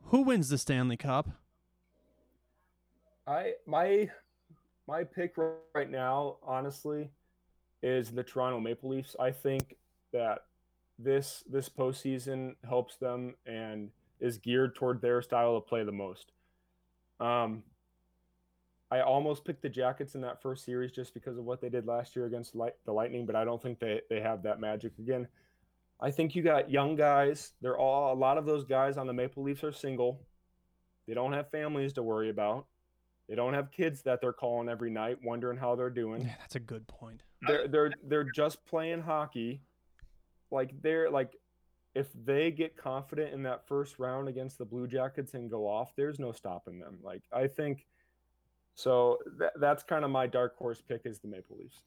who 0.06 0.22
wins 0.22 0.50
the 0.50 0.58
Stanley 0.58 0.98
Cup? 0.98 1.30
I 3.28 3.54
my 3.66 4.10
my 4.88 5.04
pick 5.04 5.36
right 5.74 5.90
now, 5.90 6.38
honestly, 6.44 7.10
is 7.82 8.12
the 8.12 8.24
Toronto 8.24 8.60
Maple 8.60 8.90
Leafs. 8.90 9.16
I 9.20 9.32
think 9.32 9.78
that 10.12 10.46
this 11.00 11.44
this 11.50 11.70
postseason 11.70 12.56
helps 12.68 12.98
them 12.98 13.36
and 13.46 13.90
is 14.20 14.38
geared 14.38 14.76
toward 14.76 15.02
their 15.02 15.22
style 15.22 15.56
of 15.56 15.66
play 15.66 15.84
the 15.84 15.92
most. 15.92 16.32
Um, 17.20 17.64
I 18.92 19.00
almost 19.00 19.46
picked 19.46 19.62
the 19.62 19.70
Jackets 19.70 20.16
in 20.16 20.22
that 20.22 20.42
first 20.42 20.66
series 20.66 20.92
just 20.92 21.14
because 21.14 21.38
of 21.38 21.46
what 21.46 21.62
they 21.62 21.70
did 21.70 21.88
last 21.88 22.16
year 22.16 22.26
against 22.26 22.56
light, 22.56 22.76
the 22.86 22.92
Lightning, 22.92 23.26
but 23.26 23.36
I 23.38 23.46
don't 23.46 23.62
think 23.62 23.80
they, 23.80 24.02
they 24.10 24.20
have 24.20 24.44
that 24.44 24.60
magic 24.60 24.92
again. 25.00 25.28
I 26.02 26.12
think 26.12 26.36
you 26.36 26.42
got 26.42 26.72
young 26.72 26.96
guys. 26.96 27.54
They're 27.62 27.78
all 27.78 28.14
a 28.14 28.18
lot 28.18 28.38
of 28.38 28.46
those 28.46 28.64
guys 28.64 28.98
on 28.98 29.08
the 29.08 29.14
Maple 29.14 29.44
Leafs 29.44 29.64
are 29.64 29.72
single. 29.72 30.22
They 31.08 31.14
don't 31.14 31.34
have 31.34 31.50
families 31.52 31.94
to 31.94 32.04
worry 32.04 32.30
about. 32.30 32.66
They 33.30 33.36
don't 33.36 33.54
have 33.54 33.72
kids 33.72 34.02
that 34.04 34.20
they're 34.20 34.34
calling 34.34 34.68
every 34.68 34.90
night, 34.90 35.20
wondering 35.24 35.58
how 35.58 35.76
they're 35.76 35.90
doing. 35.90 36.24
Yeah, 36.24 36.36
that's 36.40 36.56
a 36.56 36.60
good 36.60 36.88
point. 36.88 37.22
They're 37.48 37.68
they're 37.68 37.94
they're 38.04 38.30
just 38.36 38.66
playing 38.66 39.02
hockey. 39.02 39.62
Like 40.50 40.72
they're 40.82 41.10
like, 41.10 41.36
if 41.96 42.08
they 42.26 42.52
get 42.52 42.76
confident 42.76 43.34
in 43.34 43.44
that 43.44 43.68
first 43.68 44.00
round 44.00 44.28
against 44.28 44.58
the 44.58 44.66
Blue 44.66 44.88
Jackets 44.88 45.34
and 45.34 45.50
go 45.50 45.68
off, 45.68 45.94
there's 45.96 46.20
no 46.20 46.32
stopping 46.32 46.80
them. 46.80 46.98
Like 47.04 47.22
I 47.32 47.48
think, 47.48 47.86
so 48.76 49.20
that, 49.38 49.54
that's 49.60 49.84
kind 49.84 50.04
of 50.04 50.12
my 50.12 50.28
dark 50.28 50.58
horse 50.58 50.82
pick 50.82 51.02
is 51.06 51.20
the 51.20 51.28
Maple 51.28 51.58
Leafs. 51.58 51.80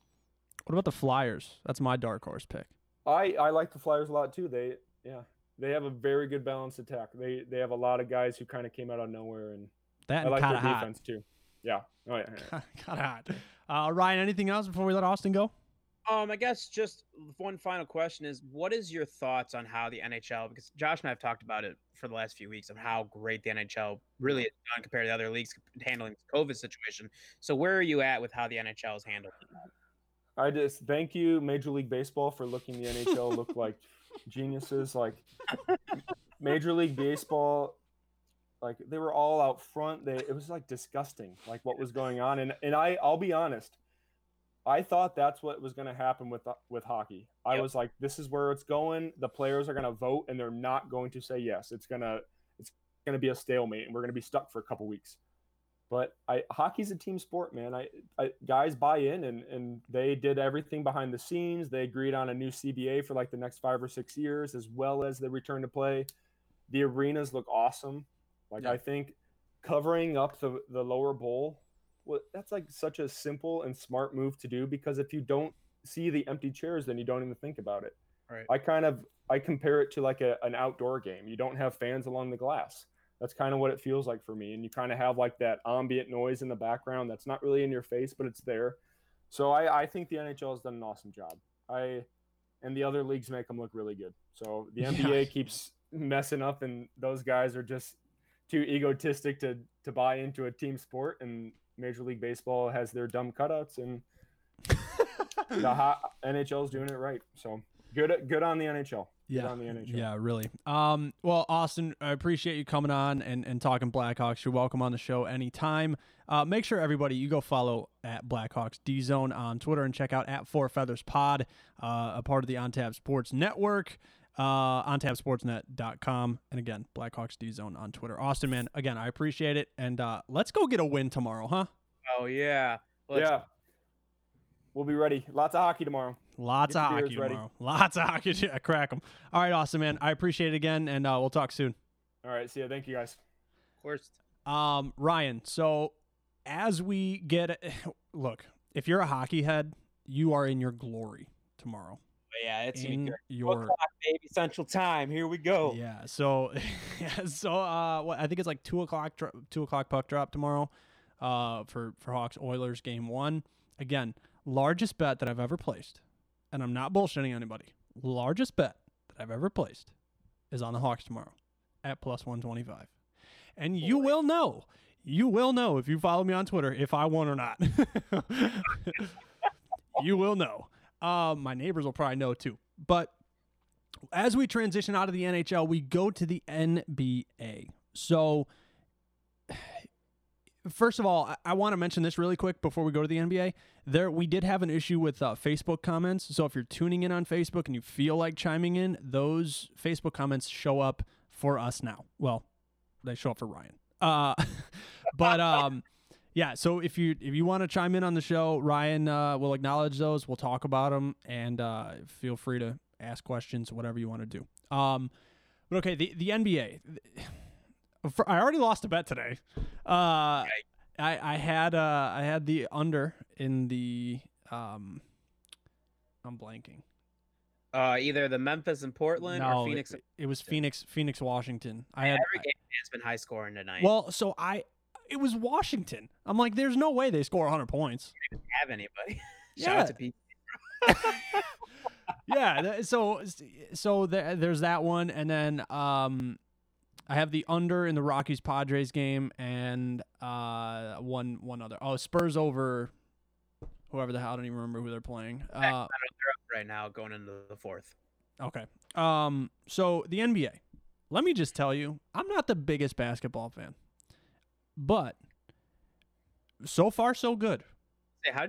What 0.65 0.73
about 0.75 0.85
the 0.85 0.93
Flyers? 0.93 1.59
That's 1.67 1.81
my 1.81 1.97
dark 1.97 2.25
horse 2.25 2.47
pick. 2.47 2.67
I 3.07 3.33
I 3.41 3.51
like 3.51 3.73
the 3.73 3.79
Flyers 3.79 4.09
a 4.09 4.13
lot 4.13 4.33
too. 4.33 4.49
They 4.49 4.75
yeah 5.05 5.21
they 5.59 5.71
have 5.71 5.85
a 5.85 5.91
very 5.91 6.27
good 6.27 6.45
balanced 6.45 6.79
attack. 6.79 7.11
They 7.15 7.45
they 7.49 7.59
have 7.59 7.71
a 7.71 7.77
lot 7.77 8.01
of 8.01 8.09
guys 8.09 8.37
who 8.37 8.45
kind 8.45 8.67
of 8.67 8.73
came 8.73 8.91
out 8.91 9.01
of 9.01 9.09
nowhere, 9.11 9.53
and 9.53 9.69
That 10.09 10.19
I 10.19 10.23
and 10.23 10.31
like 10.31 10.41
kind 10.41 10.53
their 10.53 10.59
of 10.59 10.63
hot. 10.65 10.81
defense 10.81 11.01
too. 11.01 11.23
Yeah. 11.63 11.81
Oh 12.09 12.17
yeah. 12.17 12.27
yeah. 12.53 12.61
kind 12.79 13.01
of 13.01 13.05
hot. 13.05 13.87
Uh, 13.87 13.93
Ryan, 13.93 14.21
anything 14.21 14.51
else 14.51 14.67
before 14.67 14.85
we 14.85 14.93
let 14.95 15.05
Austin 15.05 15.33
go? 15.33 15.51
Um, 16.11 16.31
I 16.31 16.37
guess 16.37 16.69
just 16.69 17.05
one 17.39 17.57
final 17.57 17.87
question 17.87 18.27
is 18.27 18.43
what 18.53 18.75
is 18.75 18.93
your 18.93 19.07
thoughts 19.07 19.55
on 19.55 19.65
how 19.65 19.89
the 19.89 20.01
NHL 20.05 20.51
because 20.51 20.71
Josh 20.77 21.01
and 21.01 21.09
I 21.09 21.11
have 21.11 21.19
talked 21.19 21.43
about 21.43 21.65
it 21.65 21.77
for 21.95 22.09
the 22.09 22.15
last 22.15 22.37
few 22.37 22.51
weeks 22.51 22.69
of 22.69 22.77
how 22.77 23.05
great 23.11 23.43
the 23.43 23.49
NHL 23.51 24.01
really 24.21 24.43
is 24.43 24.51
done 24.75 24.83
compared 24.83 25.05
to 25.05 25.09
the 25.09 25.15
other 25.15 25.31
leagues 25.31 25.55
handling 25.81 26.13
this 26.13 26.21
COVID 26.35 26.57
situation. 26.57 27.09
So 27.41 27.55
where 27.55 27.75
are 27.75 27.83
you 27.83 28.03
at 28.03 28.21
with 28.21 28.33
how 28.35 28.47
the 28.49 28.57
NHL 28.57 28.97
is 28.97 29.05
handled? 29.05 29.33
I 30.37 30.51
just 30.51 30.81
thank 30.81 31.15
you, 31.15 31.41
Major 31.41 31.71
League 31.71 31.89
Baseball, 31.89 32.31
for 32.31 32.45
looking 32.47 32.81
the 32.83 32.89
NHL 32.89 33.37
look 33.37 33.53
like 33.57 33.77
geniuses. 34.29 34.95
Like 34.95 35.15
Major 36.41 36.73
League 36.73 36.97
Baseball, 36.97 37.77
like 38.61 38.77
they 38.89 38.99
were 38.99 39.13
all 39.13 39.41
out 39.41 39.61
front. 39.63 40.05
They 40.05 40.17
it 40.17 40.35
was 40.35 40.49
like 40.49 40.67
disgusting, 40.67 41.37
like 41.47 41.61
what 41.65 41.79
was 41.79 41.93
going 41.93 42.21
on. 42.21 42.39
And 42.39 42.55
and 42.63 42.75
I 42.75 42.99
I'll 43.03 43.17
be 43.17 43.33
honest, 43.33 43.79
I 44.67 44.83
thought 44.83 45.15
that's 45.15 45.43
what 45.43 45.63
was 45.63 45.73
going 45.73 45.87
to 45.87 45.95
happen 45.95 46.31
with 46.31 46.43
with 46.69 46.85
hockey. 46.85 47.29
I 47.47 47.55
Yep. 47.55 47.63
was 47.63 47.75
like, 47.75 47.91
this 48.01 48.19
is 48.19 48.29
where 48.29 48.51
it's 48.51 48.65
going. 48.65 49.13
The 49.19 49.29
players 49.29 49.69
are 49.69 49.75
going 49.75 49.85
to 49.85 49.93
vote, 49.93 50.25
and 50.29 50.39
they're 50.41 50.51
not 50.51 50.89
going 50.89 51.11
to 51.13 51.21
say 51.21 51.39
yes. 51.39 51.71
It's 51.71 51.87
gonna 51.87 52.21
it's 52.59 52.73
gonna 53.07 53.19
be 53.19 53.29
a 53.29 53.35
stalemate, 53.35 53.87
and 53.87 53.95
we're 53.95 54.01
gonna 54.01 54.13
be 54.13 54.21
stuck 54.21 54.51
for 54.51 54.59
a 54.59 54.63
couple 54.63 54.87
weeks. 54.87 55.17
But 55.91 56.15
I 56.29 56.43
hockey's 56.51 56.91
a 56.91 56.97
team 56.97 57.19
sport, 57.19 57.55
man. 57.55 57.75
I, 57.75 57.89
I 58.19 58.31
guys 58.47 58.75
buy 58.75 58.99
in 58.99 59.25
and 59.25 59.43
and 59.45 59.81
they 59.89 60.15
did 60.15 60.39
everything 60.39 60.83
behind 60.83 61.13
the 61.13 61.19
scenes. 61.19 61.69
They 61.69 61.83
agreed 61.83 62.15
on 62.15 62.31
a 62.31 62.35
new 62.35 62.49
CBA 62.49 63.05
for 63.07 63.15
like 63.15 63.31
the 63.31 63.37
next 63.37 63.59
five 63.59 63.83
or 63.83 63.89
six 63.89 64.17
years, 64.17 64.55
as 64.55 64.69
well 64.69 65.05
as 65.05 65.19
the 65.19 65.31
return 65.31 65.63
to 65.63 65.69
play. 65.69 66.07
The 66.71 66.83
arenas 66.83 67.35
look 67.35 67.47
awesome. 67.49 68.07
Like 68.51 68.65
Yeah. 68.65 68.73
I 68.73 68.79
think 68.79 69.15
covering 69.63 70.17
up 70.17 70.41
the 70.41 70.61
the 70.71 70.83
lower 70.83 71.13
bowl, 71.13 71.61
well, 72.07 72.21
that's 72.33 72.51
like 72.51 72.65
such 72.71 72.99
a 72.99 73.09
simple 73.09 73.63
and 73.63 73.77
smart 73.77 74.15
move 74.15 74.39
to 74.39 74.49
do 74.49 74.67
because 74.67 74.99
if 74.99 75.13
you 75.13 75.21
don't 75.21 75.55
see 75.85 76.11
the 76.11 76.27
empty 76.27 76.51
chairs, 76.51 76.87
then 76.87 76.99
you 76.99 77.05
don't 77.05 77.23
even 77.23 77.35
think 77.37 77.59
about 77.59 77.85
it. 77.85 77.95
Right. 78.31 78.47
I 78.51 78.59
kind 78.59 78.85
of 78.85 79.05
I 79.31 79.39
compare 79.39 79.81
it 79.81 79.91
to 79.93 80.01
like 80.01 80.21
a, 80.21 80.37
an 80.43 80.55
outdoor 80.55 81.01
game. 81.01 81.29
You 81.29 81.37
don't 81.37 81.57
have 81.57 81.77
fans 81.77 82.07
along 82.07 82.31
the 82.31 82.37
glass. 82.37 82.87
That's 83.21 83.33
kind 83.35 83.55
of 83.55 83.61
what 83.61 83.71
it 83.71 83.81
feels 83.81 84.07
like 84.07 84.25
for 84.25 84.35
me. 84.35 84.55
And 84.55 84.63
you 84.65 84.71
kind 84.71 84.93
of 84.93 84.99
have 84.99 85.17
like 85.19 85.39
that 85.39 85.61
ambient 85.67 86.11
noise 86.11 86.43
in 86.43 86.49
the 86.49 86.57
background 86.57 87.11
that's 87.11 87.27
not 87.27 87.43
really 87.43 87.63
in 87.65 87.71
your 87.71 87.83
face, 87.83 88.13
but 88.17 88.27
it's 88.27 88.41
there. 88.41 88.77
So 89.31 89.51
I, 89.51 89.83
I 89.83 89.87
think 89.87 90.09
the 90.09 90.17
NHL 90.17 90.51
has 90.53 90.61
done 90.61 90.75
an 90.75 90.83
awesome 90.83 91.13
job. 91.13 91.35
I 91.69 92.05
and 92.63 92.77
the 92.77 92.83
other 92.83 93.03
leagues 93.05 93.31
make 93.31 93.47
them 93.47 93.59
look 93.61 93.71
really 93.73 93.95
good. 93.95 94.15
So 94.35 94.69
the 94.75 94.83
Yeah. 94.83 94.93
NBA 94.93 95.31
keeps 95.31 95.73
messing 95.93 96.43
up, 96.43 96.63
and 96.63 96.89
those 96.99 97.23
guys 97.23 97.57
are 97.57 97.63
just 97.63 97.97
too 98.51 98.63
egotistic 98.63 99.39
to 99.41 99.59
to 99.85 99.93
buy 99.93 100.17
into 100.17 100.47
a 100.47 100.51
team 100.51 100.77
sport. 100.77 101.19
And 101.21 101.53
Major 101.79 102.03
League 102.03 102.21
Baseball 102.21 102.69
has 102.69 102.91
their 102.93 103.07
dumb 103.07 103.33
cutouts, 103.33 103.79
and 103.79 104.03
the 105.51 105.75
hot 105.75 106.13
NHL 106.25 106.65
is 106.65 106.71
doing 106.71 106.89
it 106.89 106.95
right. 106.95 107.21
So 107.35 107.61
good 107.95 108.13
good 108.29 108.43
on 108.43 108.59
the 108.59 108.65
NHL. 108.67 109.07
Good 109.35 109.43
Yeah. 109.45 109.51
on 109.51 109.59
the 109.59 109.65
NHL. 109.67 109.97
Yeah, 109.97 110.17
really. 110.19 110.51
Um, 110.67 111.13
well, 111.23 111.45
Austin, 111.49 111.95
I 112.01 112.13
appreciate 112.13 112.57
you 112.57 112.65
coming 112.65 112.91
on 112.91 113.21
and, 113.23 113.45
and 113.47 113.61
talking 113.61 113.91
Blackhawks. 113.93 114.45
You're 114.45 114.55
welcome 114.55 114.81
on 114.83 114.93
the 114.93 114.99
show 114.99 115.25
anytime. 115.25 115.97
Uh, 116.29 116.45
make 116.45 116.65
sure 116.65 116.81
everybody 116.81 117.15
you 117.17 117.29
go 117.29 117.41
follow 117.41 117.91
at 118.03 118.27
Blackhawks 118.27 118.79
D 118.85 119.01
Zone 119.03 119.31
on 119.33 119.59
Twitter 119.59 119.83
and 119.85 119.93
check 119.93 120.13
out 120.13 120.29
at 120.29 120.47
Four 120.49 120.69
Feathers 120.69 121.03
Pod, 121.03 121.47
uh, 121.83 122.13
a 122.17 122.23
part 122.23 122.43
of 122.45 122.49
the 122.49 122.55
OnTap 122.55 122.95
Sports 122.95 123.33
Network, 123.33 123.99
uh, 124.39 124.83
OnTapSportsNet.com, 124.91 126.39
and 126.51 126.59
again 126.59 126.87
Blackhawks 126.97 127.37
D 127.39 127.51
Zone 127.53 127.77
on 127.77 127.93
Twitter. 127.93 128.19
Austin, 128.19 128.51
man, 128.51 128.69
again, 128.75 128.97
I 128.97 129.07
appreciate 129.09 129.57
it, 129.59 129.69
and 129.77 130.01
uh, 130.01 130.23
let's 130.29 130.51
go 130.51 130.67
get 130.67 130.81
a 130.81 130.85
win 130.85 131.11
tomorrow, 131.11 131.47
huh? 131.47 131.67
Oh 132.19 132.25
yeah. 132.27 132.79
Let's- 133.09 133.21
yeah. 133.29 133.41
We'll 134.73 134.85
be 134.85 134.95
ready. 134.95 135.25
Lots 135.33 135.55
of 135.55 135.61
hockey 135.61 135.85
tomorrow. 135.85 136.17
Lots 136.39 136.75
of 136.77 136.83
hockey 136.83 137.09
beers 137.09 137.17
ready. 137.19 137.35
tomorrow. 137.35 137.51
Lots 137.61 137.97
of 137.97 138.03
hockey. 138.05 138.33
Yeah, 138.33 138.59
crack 138.59 138.91
them. 138.91 139.01
All 139.33 139.43
right, 139.43 139.53
awesome, 139.53 139.81
man, 139.81 139.99
I 140.01 140.11
appreciate 140.11 140.53
it 140.53 140.57
again, 140.57 140.89
and 140.89 141.07
uh, 141.07 141.17
we'll 141.21 141.31
talk 141.31 141.53
soon. 141.53 141.75
All 142.25 142.31
right. 142.31 142.51
See 142.51 142.61
ya. 142.61 142.69
Thank 142.69 142.87
you 142.89 142.95
guys. 142.95 143.17
Of 143.77 143.83
course. 143.83 144.11
Um, 144.47 144.93
Ryan, 144.97 145.43
so 145.45 145.93
as 146.47 146.83
we 146.83 147.19
get 147.19 147.63
look, 148.13 148.47
if 148.75 148.89
you're 148.89 149.01
a 149.01 149.07
hockey 149.07 149.43
head, 149.43 149.75
you 150.07 150.33
are 150.33 150.47
in 150.47 150.61
your 150.61 150.73
glory 150.73 151.29
tomorrow. 151.59 151.99
Yeah, 152.43 152.63
it's 152.63 152.83
in 152.83 153.15
your 153.29 153.63
o'clock, 153.63 153.79
baby, 154.05 154.29
Central 154.33 154.65
Time. 154.65 155.09
Here 155.11 155.27
we 155.29 155.39
go. 155.39 155.73
yeah. 155.77 156.05
So 156.07 156.53
yeah, 157.01 157.27
so 157.27 157.55
uh, 157.55 158.03
what 158.03 158.19
I 158.19 158.27
think 158.27 158.41
it's 158.41 158.47
like 158.47 158.63
two 158.63 158.83
o'clock 158.83 159.13
two 159.51 159.63
o'clock 159.63 159.89
puck 159.89 160.09
drop 160.09 160.33
tomorrow, 160.33 160.69
uh, 161.21 161.63
for 161.69 161.93
for 162.01 162.13
Hawks 162.13 162.37
Oilers 162.43 162.81
game 162.81 163.07
one. 163.09 163.45
Again, 163.79 164.15
largest 164.45 164.99
bet 164.99 165.21
that 165.21 165.29
I've 165.29 165.41
ever 165.41 165.57
placed, 165.57 166.01
and 166.55 166.63
I'm 166.63 166.73
not 166.73 166.93
bullshitting 166.93 167.35
anybody. 167.35 167.65
Largest 168.01 168.55
bet 168.55 168.77
that 169.09 169.23
I've 169.23 169.33
ever 169.33 169.51
placed 169.51 169.91
is 170.53 170.63
on 170.63 170.73
the 170.73 170.79
Hawks 170.79 171.03
tomorrow 171.03 171.33
at 171.83 172.01
plus 172.01 172.25
one 172.25 172.41
twenty 172.41 172.63
five, 172.63 172.87
and 173.57 173.77
you 173.79 173.99
will 173.99 174.23
know. 174.23 174.65
You 175.03 175.27
will 175.27 175.53
know 175.53 175.79
if 175.79 175.89
you 175.89 175.99
follow 175.99 176.23
me 176.23 176.33
on 176.33 176.47
Twitter 176.47 176.73
if 176.73 176.95
I 176.95 177.07
won 177.07 177.29
or 177.29 177.35
not. 177.35 177.61
you 180.03 180.17
will 180.17 180.37
know. 180.37 180.69
Um, 181.03 181.43
my 181.43 181.55
neighbors 181.55 181.85
will 181.85 181.93
probably 181.93 182.17
know 182.17 182.33
too. 182.35 182.57
But 182.87 183.13
as 184.13 184.37
we 184.37 184.47
transition 184.47 184.95
out 184.95 185.09
of 185.09 185.13
the 185.13 185.25
NHL, 185.25 185.69
we 185.69 185.81
go 185.81 186.11
to 186.11 186.25
the 186.25 186.43
NBA. 186.49 187.69
So, 187.93 188.47
first 190.71 190.99
of 190.99 191.07
all, 191.07 191.27
I, 191.27 191.37
I 191.45 191.53
want 191.55 191.73
to 191.73 191.77
mention 191.77 192.03
this 192.03 192.19
really 192.19 192.37
quick 192.37 192.61
before 192.63 192.85
we 192.85 192.93
go 192.93 193.03
to 193.03 193.09
the 193.09 193.19
NBA. 193.19 193.53
There, 193.87 194.11
we 194.11 194.27
did 194.27 194.45
have 194.45 194.63
an 194.63 194.71
issue 194.71 194.99
with 194.99 195.23
uh, 195.23 195.35
Facebook 195.35 195.83
comments. 195.83 196.35
So, 196.35 196.45
if 196.45 196.55
you're 196.55 196.65
tuning 196.65 197.03
in 197.03 197.13
on 197.13 197.25
Facebook 197.25 197.67
and 197.67 197.75
you 197.75 197.81
feel 197.81 198.17
like 198.17 198.37
chiming 198.37 198.77
in, 198.77 198.99
those 199.01 199.69
Facebook 199.83 200.13
comments 200.13 200.49
show 200.49 200.81
up 200.81 201.03
for 201.31 201.59
us 201.59 201.83
now. 201.83 202.05
Well, 202.19 202.45
they 203.03 203.15
show 203.15 203.33
up 203.33 203.39
for 203.39 203.47
Ryan. 203.47 203.75
Uh, 204.01 204.35
but 205.17 205.41
um, 205.41 205.83
yeah. 206.33 206.55
So 206.55 206.81
if 206.81 206.99
you 206.99 207.17
if 207.21 207.35
you 207.35 207.45
want 207.45 207.63
to 207.63 207.69
chime 207.69 207.95
in 207.95 208.05
on 208.05 208.15
the 208.15 208.21
show, 208.21 208.59
Ryan 208.59 209.09
uh, 209.09 209.39
will 209.39 209.55
acknowledge 209.55 209.99
those. 209.99 210.27
We'll 210.27 210.37
talk 210.37 210.65
about 210.65 210.91
them, 210.91 211.17
and 211.25 211.61
uh, 211.61 211.93
feel 212.07 212.37
free 212.37 212.59
to 212.59 212.79
ask 213.01 213.23
questions, 213.25 213.73
whatever 213.73 213.99
you 213.99 214.09
want 214.09 214.23
to 214.23 214.27
do. 214.27 214.77
Um, 214.77 215.11
but 215.69 215.77
okay, 215.79 215.95
the 215.95 216.13
the 216.17 216.31
NBA. 216.31 216.81
For, 218.13 218.29
I 218.29 218.41
already 218.41 218.59
lost 218.59 218.85
a 218.85 218.89
bet 218.89 219.07
today. 219.07 219.39
Uh, 219.87 220.45
I 220.47 220.49
I 220.99 221.37
had 221.37 221.75
uh 221.75 222.13
I 222.15 222.23
had 222.23 222.47
the 222.47 222.69
under 222.71 223.15
in 223.37 223.69
the 223.69 224.21
um. 224.51 225.01
I'm 226.27 226.39
blanking. 226.39 226.83
Uh, 227.75 227.97
either 227.99 228.29
the 228.29 228.39
Memphis 228.39 228.83
and 228.83 228.95
Portland 228.95 229.41
no, 229.41 229.63
or 229.63 229.67
Phoenix. 229.67 229.93
It, 229.93 230.03
it 230.17 230.27
was 230.27 230.41
Phoenix, 230.41 230.85
Phoenix, 230.89 231.21
Washington. 231.21 231.85
I 231.93 232.03
had 232.07 232.13
Every 232.13 232.39
game 232.45 232.53
has 232.83 232.89
been 232.91 233.01
high 233.01 233.17
scoring 233.17 233.55
tonight. 233.57 233.83
well, 233.83 234.11
so 234.11 234.33
I 234.39 234.65
it 235.11 235.17
was 235.19 235.35
Washington. 235.35 236.09
I'm 236.25 236.39
like, 236.39 236.55
there's 236.55 236.77
no 236.77 236.91
way 236.93 237.11
they 237.11 237.23
score 237.25 237.45
100 237.45 237.67
points. 237.67 238.13
have 238.61 238.71
anybody? 238.71 239.21
Shout 239.59 239.75
Yeah. 239.75 239.81
out 239.81 239.87
to 239.89 239.95
Pete. 239.95 240.15
yeah. 242.27 242.81
So 242.83 243.23
so 243.75 244.07
there, 244.07 244.37
there's 244.37 244.61
that 244.61 244.83
one, 244.85 245.11
and 245.11 245.29
then 245.29 245.65
um, 245.71 246.39
I 247.09 247.15
have 247.17 247.31
the 247.31 247.45
under 247.49 247.87
in 247.87 247.95
the 247.95 248.03
Rockies 248.03 248.41
Padres 248.41 248.91
game, 248.93 249.31
and 249.39 250.03
uh, 250.23 250.95
one 250.97 251.39
one 251.43 251.61
other. 251.61 251.77
Oh, 251.83 251.97
Spurs 251.97 252.37
over 252.37 252.91
whoever 253.91 254.13
the 254.13 254.19
hell 254.21 254.33
I 254.33 254.37
don't 254.37 254.47
even 254.47 254.57
remember 254.59 254.81
who 254.81 254.91
they're 254.91 255.01
playing. 255.01 255.43
Uh, 255.53 255.61
They're 255.61 255.71
up 255.83 255.89
right 256.55 256.67
now, 256.67 256.89
going 256.89 257.13
into 257.13 257.31
the 257.49 257.57
fourth. 257.57 257.95
okay. 258.41 258.65
Um. 258.95 259.51
So 259.69 260.05
the 260.09 260.21
NBA. 260.21 260.51
Let 261.11 261.23
me 261.25 261.35
just 261.35 261.55
tell 261.55 261.75
you, 261.75 262.01
I'm 262.15 262.27
not 262.29 262.47
the 262.47 262.57
biggest 262.57 262.97
basketball 262.97 263.51
fan, 263.51 263.75
but 264.77 265.17
so 266.65 266.91
far 266.91 267.15
so 267.15 267.37
good. 267.37 267.63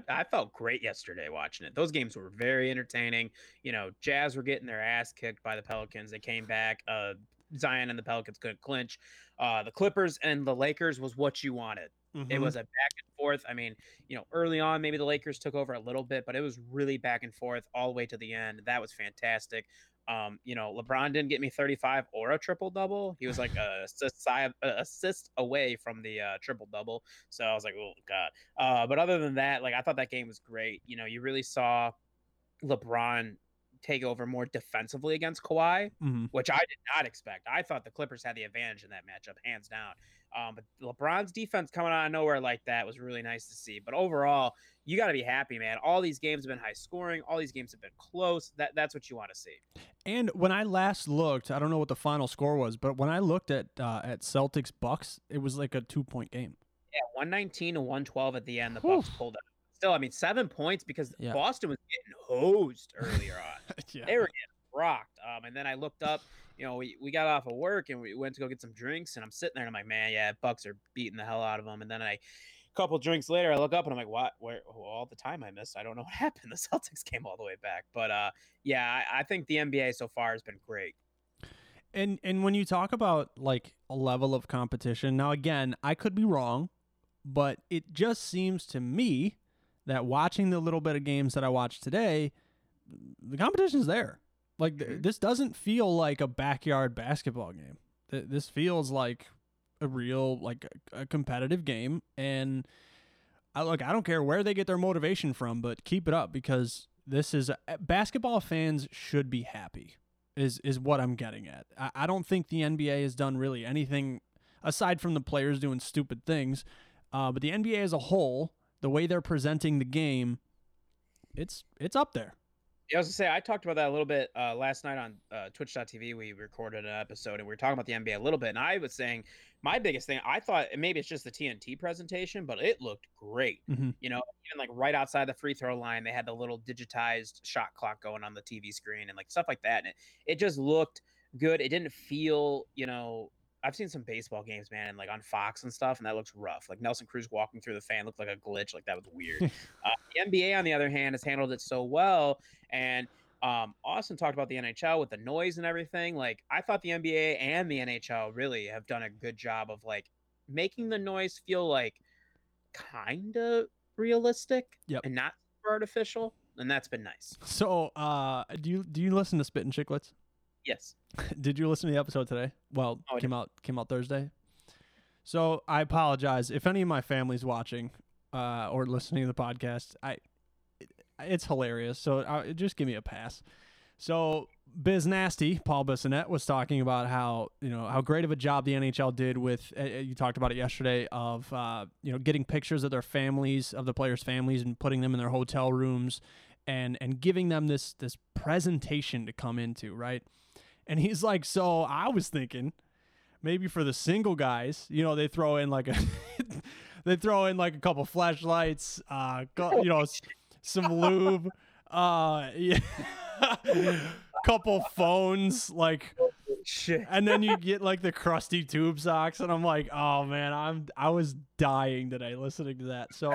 I 0.10 0.24
felt 0.24 0.54
great 0.54 0.82
yesterday 0.82 1.28
watching 1.30 1.68
it. 1.68 1.76
Those 1.76 1.92
games 1.92 2.16
were 2.16 2.32
very 2.34 2.72
entertaining. 2.72 3.30
You 3.62 3.74
know, 3.74 3.92
Jazz 4.00 4.38
were 4.38 4.42
getting 4.42 4.66
their 4.66 4.82
ass 4.82 5.12
kicked 5.12 5.44
by 5.44 5.58
the 5.58 5.62
Pelicans. 5.62 6.12
They 6.12 6.20
came 6.20 6.46
back. 6.46 6.80
Uh, 6.88 7.16
Zion 7.58 7.90
and 7.90 7.98
the 7.98 8.04
Pelicans 8.04 8.38
couldn't 8.38 8.62
clinch. 8.62 9.00
Uh, 9.40 9.64
the 9.64 9.72
Clippers 9.72 10.18
and 10.24 10.46
the 10.46 10.56
Lakers 10.56 11.00
was 11.00 11.16
what 11.16 11.44
you 11.44 11.54
wanted. 11.54 11.92
It 12.14 12.38
Mhm. 12.38 12.42
was 12.42 12.56
a 12.56 12.60
back 12.60 12.92
and 13.06 13.14
forth. 13.18 13.44
I 13.48 13.54
mean, 13.54 13.76
you 14.08 14.16
know, 14.16 14.26
early 14.32 14.62
on, 14.62 14.82
maybe 14.82 14.96
the 14.96 15.04
Lakers 15.04 15.38
took 15.38 15.54
over 15.54 15.74
a 15.74 15.80
little 15.80 16.04
bit, 16.04 16.26
but 16.26 16.34
it 16.36 16.40
was 16.42 16.62
really 16.70 16.98
back 16.98 17.24
and 17.24 17.36
forth 17.36 17.68
all 17.74 17.88
the 17.90 17.94
way 17.94 18.06
to 18.06 18.16
the 18.18 18.34
end. 18.34 18.62
That 18.66 18.80
was 18.80 18.94
fantastic. 18.94 19.68
Um, 20.08 20.40
you 20.46 20.56
know, 20.56 20.72
LeBron 20.74 21.12
didn't 21.12 21.28
get 21.30 21.42
me 21.42 21.50
35 21.50 22.06
or 22.14 22.32
a 22.32 22.40
triple 22.40 22.70
double. 22.70 23.18
He 23.20 23.28
was 23.28 23.38
like 23.38 23.52
a 23.58 23.84
assist, 23.84 24.26
assist 24.62 25.30
away 25.36 25.76
from 25.76 26.02
the 26.02 26.22
uh, 26.22 26.38
triple 26.42 26.68
double. 26.68 27.04
So 27.30 27.44
I 27.44 27.54
was 27.54 27.66
like, 27.66 27.76
oh 27.78 27.92
god. 28.08 28.30
Uh, 28.58 28.88
but 28.88 28.98
other 28.98 29.18
than 29.18 29.36
that, 29.36 29.62
like 29.62 29.74
I 29.74 29.82
thought 29.82 29.98
that 29.98 30.10
game 30.10 30.28
was 30.28 30.40
great. 30.40 30.84
You 30.86 30.96
know, 30.96 31.06
you 31.06 31.20
really 31.20 31.44
saw 31.44 31.92
LeBron 32.64 33.38
take 33.86 34.04
over 34.04 34.26
more 34.26 34.46
defensively 34.48 35.14
against 35.16 35.44
Kawhi 35.44 35.92
Mhm. 36.02 36.30
which 36.32 36.50
I 36.50 36.58
did 36.58 36.78
not 36.96 37.06
expect. 37.06 37.48
I 37.48 37.62
thought 37.62 37.84
the 37.86 37.92
Clippers 37.92 38.24
had 38.24 38.36
the 38.36 38.44
advantage 38.44 38.84
in 38.84 38.90
that 38.90 39.04
matchup, 39.06 39.36
hands 39.44 39.68
down. 39.68 39.94
Um, 40.36 40.56
but 40.56 40.66
LeBron's 40.82 41.32
defense 41.32 41.70
coming 41.72 41.94
out 41.94 42.08
of 42.08 42.12
nowhere 42.12 42.42
like 42.42 42.62
that 42.66 42.86
was 42.86 43.00
really 43.00 43.22
nice 43.22 43.48
to 43.48 43.54
see. 43.54 43.80
But 43.80 43.94
overall, 43.94 44.54
you 44.84 44.98
got 44.98 45.08
to 45.08 45.14
be 45.14 45.22
happy, 45.22 45.58
man. 45.60 45.78
All 45.84 46.02
these 46.02 46.20
games 46.20 46.44
have 46.44 46.50
been 46.50 46.58
high 46.64 46.74
scoring. 46.74 47.22
All 47.28 47.38
these 47.38 47.52
games 47.54 47.72
have 47.72 47.80
been 47.82 47.92
close. 47.98 48.52
That 48.58 48.76
that's 48.76 48.94
what 48.94 49.10
you 49.10 49.16
want 49.16 49.30
to 49.34 49.40
see. 49.40 49.56
And 50.06 50.30
when 50.32 50.52
I 50.52 50.64
last 50.64 51.08
looked, 51.08 51.52
I 51.52 51.60
don't 51.60 51.70
know 51.70 51.78
what 51.80 51.88
the 51.88 51.96
final 51.96 52.28
score 52.28 52.58
was, 52.58 52.76
but 52.76 52.98
when 52.98 53.10
I 53.10 53.20
looked 53.20 53.50
at 53.52 53.68
uh, 53.80 54.02
at 54.04 54.22
Celtics 54.22 54.72
Bucks, 54.80 55.20
it 55.30 55.38
was 55.38 55.58
like 55.58 55.74
a 55.74 55.82
two 55.82 56.04
point 56.04 56.32
game. 56.32 56.58
Yeah, 56.94 57.00
one 57.14 57.30
nineteen 57.30 57.76
to 57.76 57.82
one 57.82 58.04
twelve 58.04 58.36
at 58.36 58.46
the 58.46 58.60
end. 58.60 58.76
The. 58.76 58.82
Bucks 58.82 59.10
pulled 59.10 59.36
out. 59.38 59.55
Still, 59.86 59.94
I 59.94 60.00
mean, 60.00 60.12
seven 60.12 60.48
points 60.48 60.84
because 60.84 61.14
Yeah. 61.20 61.34
Boston 61.34 61.70
was 61.70 61.78
getting 61.92 62.14
hosed 62.28 62.94
earlier 62.98 63.36
on. 63.36 63.76
yeah. 63.94 64.06
they 64.06 64.18
were 64.18 64.26
getting 64.28 64.56
rocked. 64.74 65.20
Um, 65.24 65.46
and 65.46 65.56
then 65.56 65.68
I 65.68 65.76
looked 65.76 66.02
up, 66.02 66.22
you 66.58 66.66
know, 66.66 66.76
we, 66.76 66.96
we 67.00 67.12
got 67.12 67.28
off 67.28 67.46
of 67.46 67.54
work 67.56 67.90
and 67.90 68.02
we 68.02 68.16
went 68.16 68.34
to 68.36 68.42
go 68.42 68.48
get 68.48 68.62
some 68.62 68.72
drinks, 68.72 69.16
and 69.16 69.24
I'm 69.24 69.30
sitting 69.32 69.52
there 69.56 69.66
and 69.68 69.76
I'm 69.76 69.80
like, 69.80 69.88
man, 69.88 70.12
yeah, 70.12 70.32
Bucks 70.42 70.66
are 70.66 70.76
beating 70.96 71.18
the 71.18 71.24
hell 71.24 71.44
out 71.44 71.60
of 71.60 71.66
them. 71.66 71.82
And 71.84 71.92
then 71.92 72.02
I, 72.02 72.14
a 72.14 72.20
couple 72.76 72.98
drinks 72.98 73.30
later, 73.30 73.54
I 73.54 73.58
look 73.58 73.74
up 73.74 73.86
and 73.86 73.94
I'm 73.94 73.98
like, 73.98 74.08
what? 74.08 74.34
Where? 74.40 74.62
oh, 74.68 74.82
all 74.82 75.06
the 75.06 75.16
time 75.16 75.44
I 75.44 75.52
missed, 75.52 75.78
I 75.78 75.84
don't 75.84 75.96
know 75.96 76.02
what 76.04 76.14
happened. 76.26 76.52
The 76.52 76.56
Celtics 76.58 77.04
came 77.04 77.26
all 77.28 77.38
the 77.38 77.44
way 77.44 77.56
back, 77.62 77.86
but 77.94 78.10
uh, 78.10 78.32
yeah, 78.64 79.02
I, 79.12 79.20
I 79.20 79.24
think 79.24 79.46
the 79.48 79.58
NBA 79.58 79.94
so 79.96 80.08
far 80.08 80.32
has 80.32 80.42
been 80.42 80.60
great. 80.66 80.96
And 81.94 82.20
and 82.24 82.44
when 82.44 82.54
you 82.56 82.66
talk 82.66 82.92
about 82.92 83.30
like 83.38 83.74
a 83.90 83.96
level 83.96 84.34
of 84.36 84.48
competition, 84.48 85.16
now 85.16 85.32
again, 85.32 85.76
I 85.84 85.94
could 85.96 86.16
be 86.16 86.26
wrong. 86.26 86.70
but 87.24 87.60
it 87.70 87.92
just 87.94 88.24
seems 88.24 88.66
to 88.68 88.80
me 88.82 89.38
that 89.86 90.06
watching 90.06 90.50
the 90.50 90.60
little 90.60 90.82
bit 90.82 90.96
of 90.96 91.04
games 91.04 91.34
that 91.34 91.44
I 91.44 91.50
watched 91.50 91.84
today, 91.84 92.32
the 93.22 93.38
competition's 93.38 93.86
there. 93.86 94.20
Like 94.58 94.78
th- 94.78 95.02
this 95.02 95.18
doesn't 95.18 95.56
feel 95.56 95.94
like 95.96 96.22
a 96.22 96.28
backyard 96.28 96.96
basketball 96.96 97.52
game. 97.52 97.78
Th- 98.10 98.26
this 98.28 98.50
feels 98.50 98.92
like 98.92 99.28
a 99.82 99.88
real 99.88 100.38
like 100.40 100.66
a, 100.94 101.02
a 101.02 101.06
competitive 101.06 101.66
game 101.66 102.02
and 102.18 102.66
I 103.54 103.64
look 103.64 103.82
I 103.82 103.92
don't 103.92 104.06
care 104.06 104.24
where 104.24 104.44
they 104.44 104.54
get 104.54 104.68
their 104.68 104.78
motivation 104.78 105.34
from, 105.34 105.62
but 105.62 105.84
keep 105.84 106.08
it 106.08 106.14
up 106.14 106.32
because 106.32 106.88
this 107.06 107.34
is 107.34 107.52
basketball 107.80 108.40
fans 108.40 108.88
should 108.92 109.30
be 109.30 109.44
happy. 109.44 109.96
Is 110.36 110.60
is 110.64 110.80
what 110.80 111.00
I'm 111.00 111.16
getting 111.16 111.48
at. 111.48 111.66
I, 111.78 111.92
I 111.96 112.08
don't 112.08 112.26
think 112.26 112.50
the 112.50 112.62
NBA 112.62 113.04
has 113.04 113.16
done 113.16 113.38
really 113.38 113.66
anything 113.66 114.20
aside 114.64 115.00
from 115.00 115.14
the 115.14 115.22
players 115.22 115.60
doing 115.60 115.80
stupid 115.80 116.26
things. 116.26 116.66
Uh, 117.14 117.32
but 117.32 117.42
the 117.42 117.52
NBA 117.52 117.78
as 117.78 117.94
a 117.94 117.98
whole, 118.00 118.52
the 118.86 118.90
way 118.90 119.08
they're 119.08 119.20
presenting 119.20 119.80
the 119.80 119.86
game, 119.86 120.38
it's 121.34 121.64
it's 121.80 121.96
up 121.96 122.14
there. 122.14 122.36
Yeah, 122.92 122.98
I 122.98 123.00
was 123.00 123.08
gonna 123.08 123.14
say 123.14 123.36
I 123.36 123.40
talked 123.40 123.66
about 123.66 123.78
that 123.78 123.88
a 123.88 123.90
little 123.90 124.06
bit 124.06 124.30
uh, 124.38 124.54
last 124.54 124.84
night 124.84 125.00
on 125.00 125.16
uh, 125.32 125.50
Twitch.tv. 125.56 126.16
We 126.16 126.34
recorded 126.34 126.86
an 126.86 126.92
episode 126.92 127.40
and 127.40 127.48
we 127.48 127.48
were 127.48 127.56
talking 127.56 127.74
about 127.74 127.88
the 127.88 127.94
NBA 127.94 128.16
a 128.16 128.20
little 128.20 128.38
bit, 128.38 128.50
and 128.50 128.60
I 128.60 128.78
was 128.78 128.94
saying 128.94 129.24
my 129.64 129.80
biggest 129.80 130.06
thing. 130.06 130.20
I 130.24 130.40
thought 130.40 130.68
maybe 130.78 131.00
it's 131.00 131.10
just 131.10 131.24
the 131.24 131.32
TNT 131.32 131.80
presentation, 131.80 132.46
but 132.46 132.60
it 132.60 132.80
looked 132.80 133.08
great. 133.18 133.62
Mm-hmm. 133.68 133.90
You 134.02 134.12
know, 134.12 134.22
even 134.54 134.60
like 134.60 134.70
right 134.72 134.94
outside 134.94 135.28
the 135.28 135.34
free 135.34 135.56
throw 135.56 135.80
line, 135.80 136.04
they 136.04 136.12
had 136.12 136.28
the 136.28 136.34
little 136.36 136.60
digitized 136.60 137.40
shot 137.42 137.70
clock 137.74 138.04
going 138.04 138.24
on 138.24 138.36
the 138.36 138.44
TV 138.44 138.72
screen 138.72 139.10
and 139.10 139.18
like 139.18 139.32
stuff 139.32 139.48
like 139.48 139.64
that, 139.64 139.80
and 139.80 139.88
it, 139.88 139.96
it 140.28 140.38
just 140.38 140.60
looked 140.60 141.02
good. 141.40 141.60
It 141.60 141.70
didn't 141.70 141.92
feel, 141.92 142.66
you 142.76 142.86
know, 142.86 143.32
I've 143.66 143.76
seen 143.76 143.90
some 143.90 144.04
baseball 144.04 144.44
games, 144.44 144.70
man, 144.72 144.90
and 144.90 144.98
like 144.98 145.10
on 145.10 145.22
Fox 145.22 145.64
and 145.64 145.74
stuff, 145.74 145.98
and 145.98 146.06
that 146.06 146.16
looks 146.16 146.34
rough. 146.36 146.68
Like 146.70 146.82
Nelson 146.82 147.08
Cruz 147.08 147.30
walking 147.32 147.60
through 147.62 147.74
the 147.74 147.82
fan 147.82 148.06
looked 148.06 148.20
like 148.20 148.28
a 148.30 148.36
glitch. 148.36 148.74
Like 148.76 148.86
that 148.86 148.96
was 148.96 149.06
weird. 149.12 149.42
uh, 149.44 149.90
the 150.14 150.32
NBA, 150.32 150.58
on 150.58 150.64
the 150.64 150.74
other 150.74 150.90
hand, 150.90 151.16
has 151.16 151.24
handled 151.24 151.52
it 151.52 151.62
so 151.62 151.84
well. 151.84 152.40
And 152.72 153.08
um, 153.42 153.74
Austin 153.84 154.18
talked 154.18 154.34
about 154.36 154.50
the 154.50 154.56
NHL 154.56 155.00
with 155.00 155.10
the 155.10 155.18
noise 155.18 155.58
and 155.58 155.66
everything. 155.66 156.16
Like 156.16 156.44
I 156.52 156.62
thought 156.62 156.82
the 156.84 156.90
NBA 156.90 157.38
and 157.42 157.70
the 157.70 157.80
NHL 157.80 158.32
really 158.34 158.68
have 158.68 158.86
done 158.86 159.04
a 159.04 159.10
good 159.10 159.36
job 159.36 159.72
of 159.72 159.84
like 159.84 160.06
making 160.48 160.90
the 160.90 161.00
noise 161.00 161.42
feel 161.48 161.68
like 161.68 161.96
kind 162.74 163.36
of 163.36 163.66
realistic 163.98 164.68
Yep. 164.88 165.02
and 165.06 165.16
not 165.16 165.34
artificial, 165.68 166.34
and 166.58 166.70
that's 166.70 166.88
been 166.88 167.04
nice. 167.04 167.38
So, 167.44 167.88
uh, 167.96 168.44
do 168.62 168.70
you 168.70 168.84
do 168.84 169.02
you 169.02 169.12
listen 169.12 169.40
to 169.40 169.44
Spit 169.44 169.64
and 169.64 169.74
Chicklets? 169.74 170.14
Yes. 170.66 170.96
Did 171.42 171.60
you 171.60 171.70
listen 171.70 171.88
to 171.90 171.94
the 171.94 172.00
episode 172.00 172.28
today? 172.28 172.52
Well, 172.74 173.00
Oh, 173.12 173.18
I 173.18 173.20
came 173.20 173.34
out 173.34 173.52
came 173.64 173.80
out 173.80 173.90
Thursday. 173.90 174.32
So 175.24 175.64
I 175.68 175.82
apologize 175.82 176.52
if 176.52 176.68
any 176.68 176.82
of 176.82 176.88
my 176.88 177.02
family's 177.02 177.44
watching 177.46 177.92
uh, 178.34 178.70
or 178.72 178.86
listening 178.86 179.24
to 179.24 179.28
the 179.28 179.34
podcast. 179.34 179.96
I 180.04 180.18
it, 180.80 180.92
it's 181.20 181.46
hilarious. 181.46 181.98
So 182.00 182.20
uh, 182.20 182.54
just 182.54 182.76
give 182.76 182.88
me 182.88 182.96
a 182.96 183.02
pass. 183.02 183.42
So 183.98 184.50
Biz 184.82 185.08
Nasty 185.08 185.60
Paul 185.64 185.86
Bissonette 185.86 186.28
was 186.28 186.46
talking 186.46 186.82
about 186.82 187.08
how 187.08 187.50
you 187.62 187.70
know 187.70 187.88
how 187.88 188.02
great 188.02 188.26
of 188.26 188.32
a 188.32 188.36
job 188.36 188.66
the 188.66 188.74
NHL 188.74 189.16
did 189.16 189.38
with. 189.38 189.72
Uh, 189.80 189.84
you 189.84 190.16
talked 190.16 190.38
about 190.38 190.52
it 190.52 190.58
yesterday 190.58 191.08
of 191.12 191.52
uh, 191.54 191.86
you 192.04 192.12
know 192.12 192.20
getting 192.20 192.44
pictures 192.44 192.84
of 192.84 192.92
their 192.92 193.02
families 193.02 193.74
of 193.74 193.86
the 193.86 193.94
players' 193.94 194.22
families 194.22 194.62
and 194.62 194.78
putting 194.78 195.02
them 195.02 195.14
in 195.14 195.20
their 195.20 195.30
hotel 195.30 195.72
rooms 195.72 196.20
and 196.68 196.98
and 197.00 197.22
giving 197.22 197.50
them 197.50 197.68
this 197.68 197.94
this 197.94 198.18
presentation 198.36 199.26
to 199.26 199.32
come 199.34 199.58
into 199.58 199.94
right. 199.96 200.24
And 200.88 201.00
he's 201.00 201.24
like, 201.24 201.46
so 201.46 201.82
I 201.84 202.10
was 202.10 202.28
thinking 202.28 202.74
maybe 203.46 203.68
for 203.68 203.84
the 203.84 203.94
single 203.94 204.36
guys, 204.36 204.88
you 204.90 205.04
know, 205.04 205.16
they 205.16 205.28
throw 205.28 205.58
in 205.58 205.70
like 205.70 205.88
a 205.88 205.96
they 207.06 207.16
throw 207.16 207.46
in 207.46 207.56
like 207.56 207.76
a 207.76 207.80
couple 207.80 208.04
flashlights, 208.04 209.02
uh, 209.10 209.46
you 209.58 209.86
know, 209.86 210.04
some 210.62 210.86
lube, 210.88 211.50
uh, 211.92 212.50
yeah, 212.56 212.80
couple 214.46 214.82
phones, 214.96 215.70
like, 215.70 216.16
Shit. 216.64 217.06
and 217.10 217.28
then 217.28 217.44
you 217.44 217.56
get 217.58 217.82
like 217.82 218.02
the 218.02 218.12
crusty 218.12 218.64
tube 218.64 219.00
socks, 219.00 219.40
and 219.40 219.52
I'm 219.52 219.64
like, 219.64 219.90
oh 219.94 220.26
man, 220.26 220.52
I'm 220.52 220.88
I 220.98 221.10
was 221.10 221.36
dying 221.58 222.10
today 222.10 222.36
listening 222.36 222.80
to 222.80 222.86
that. 222.86 223.14
So, 223.14 223.32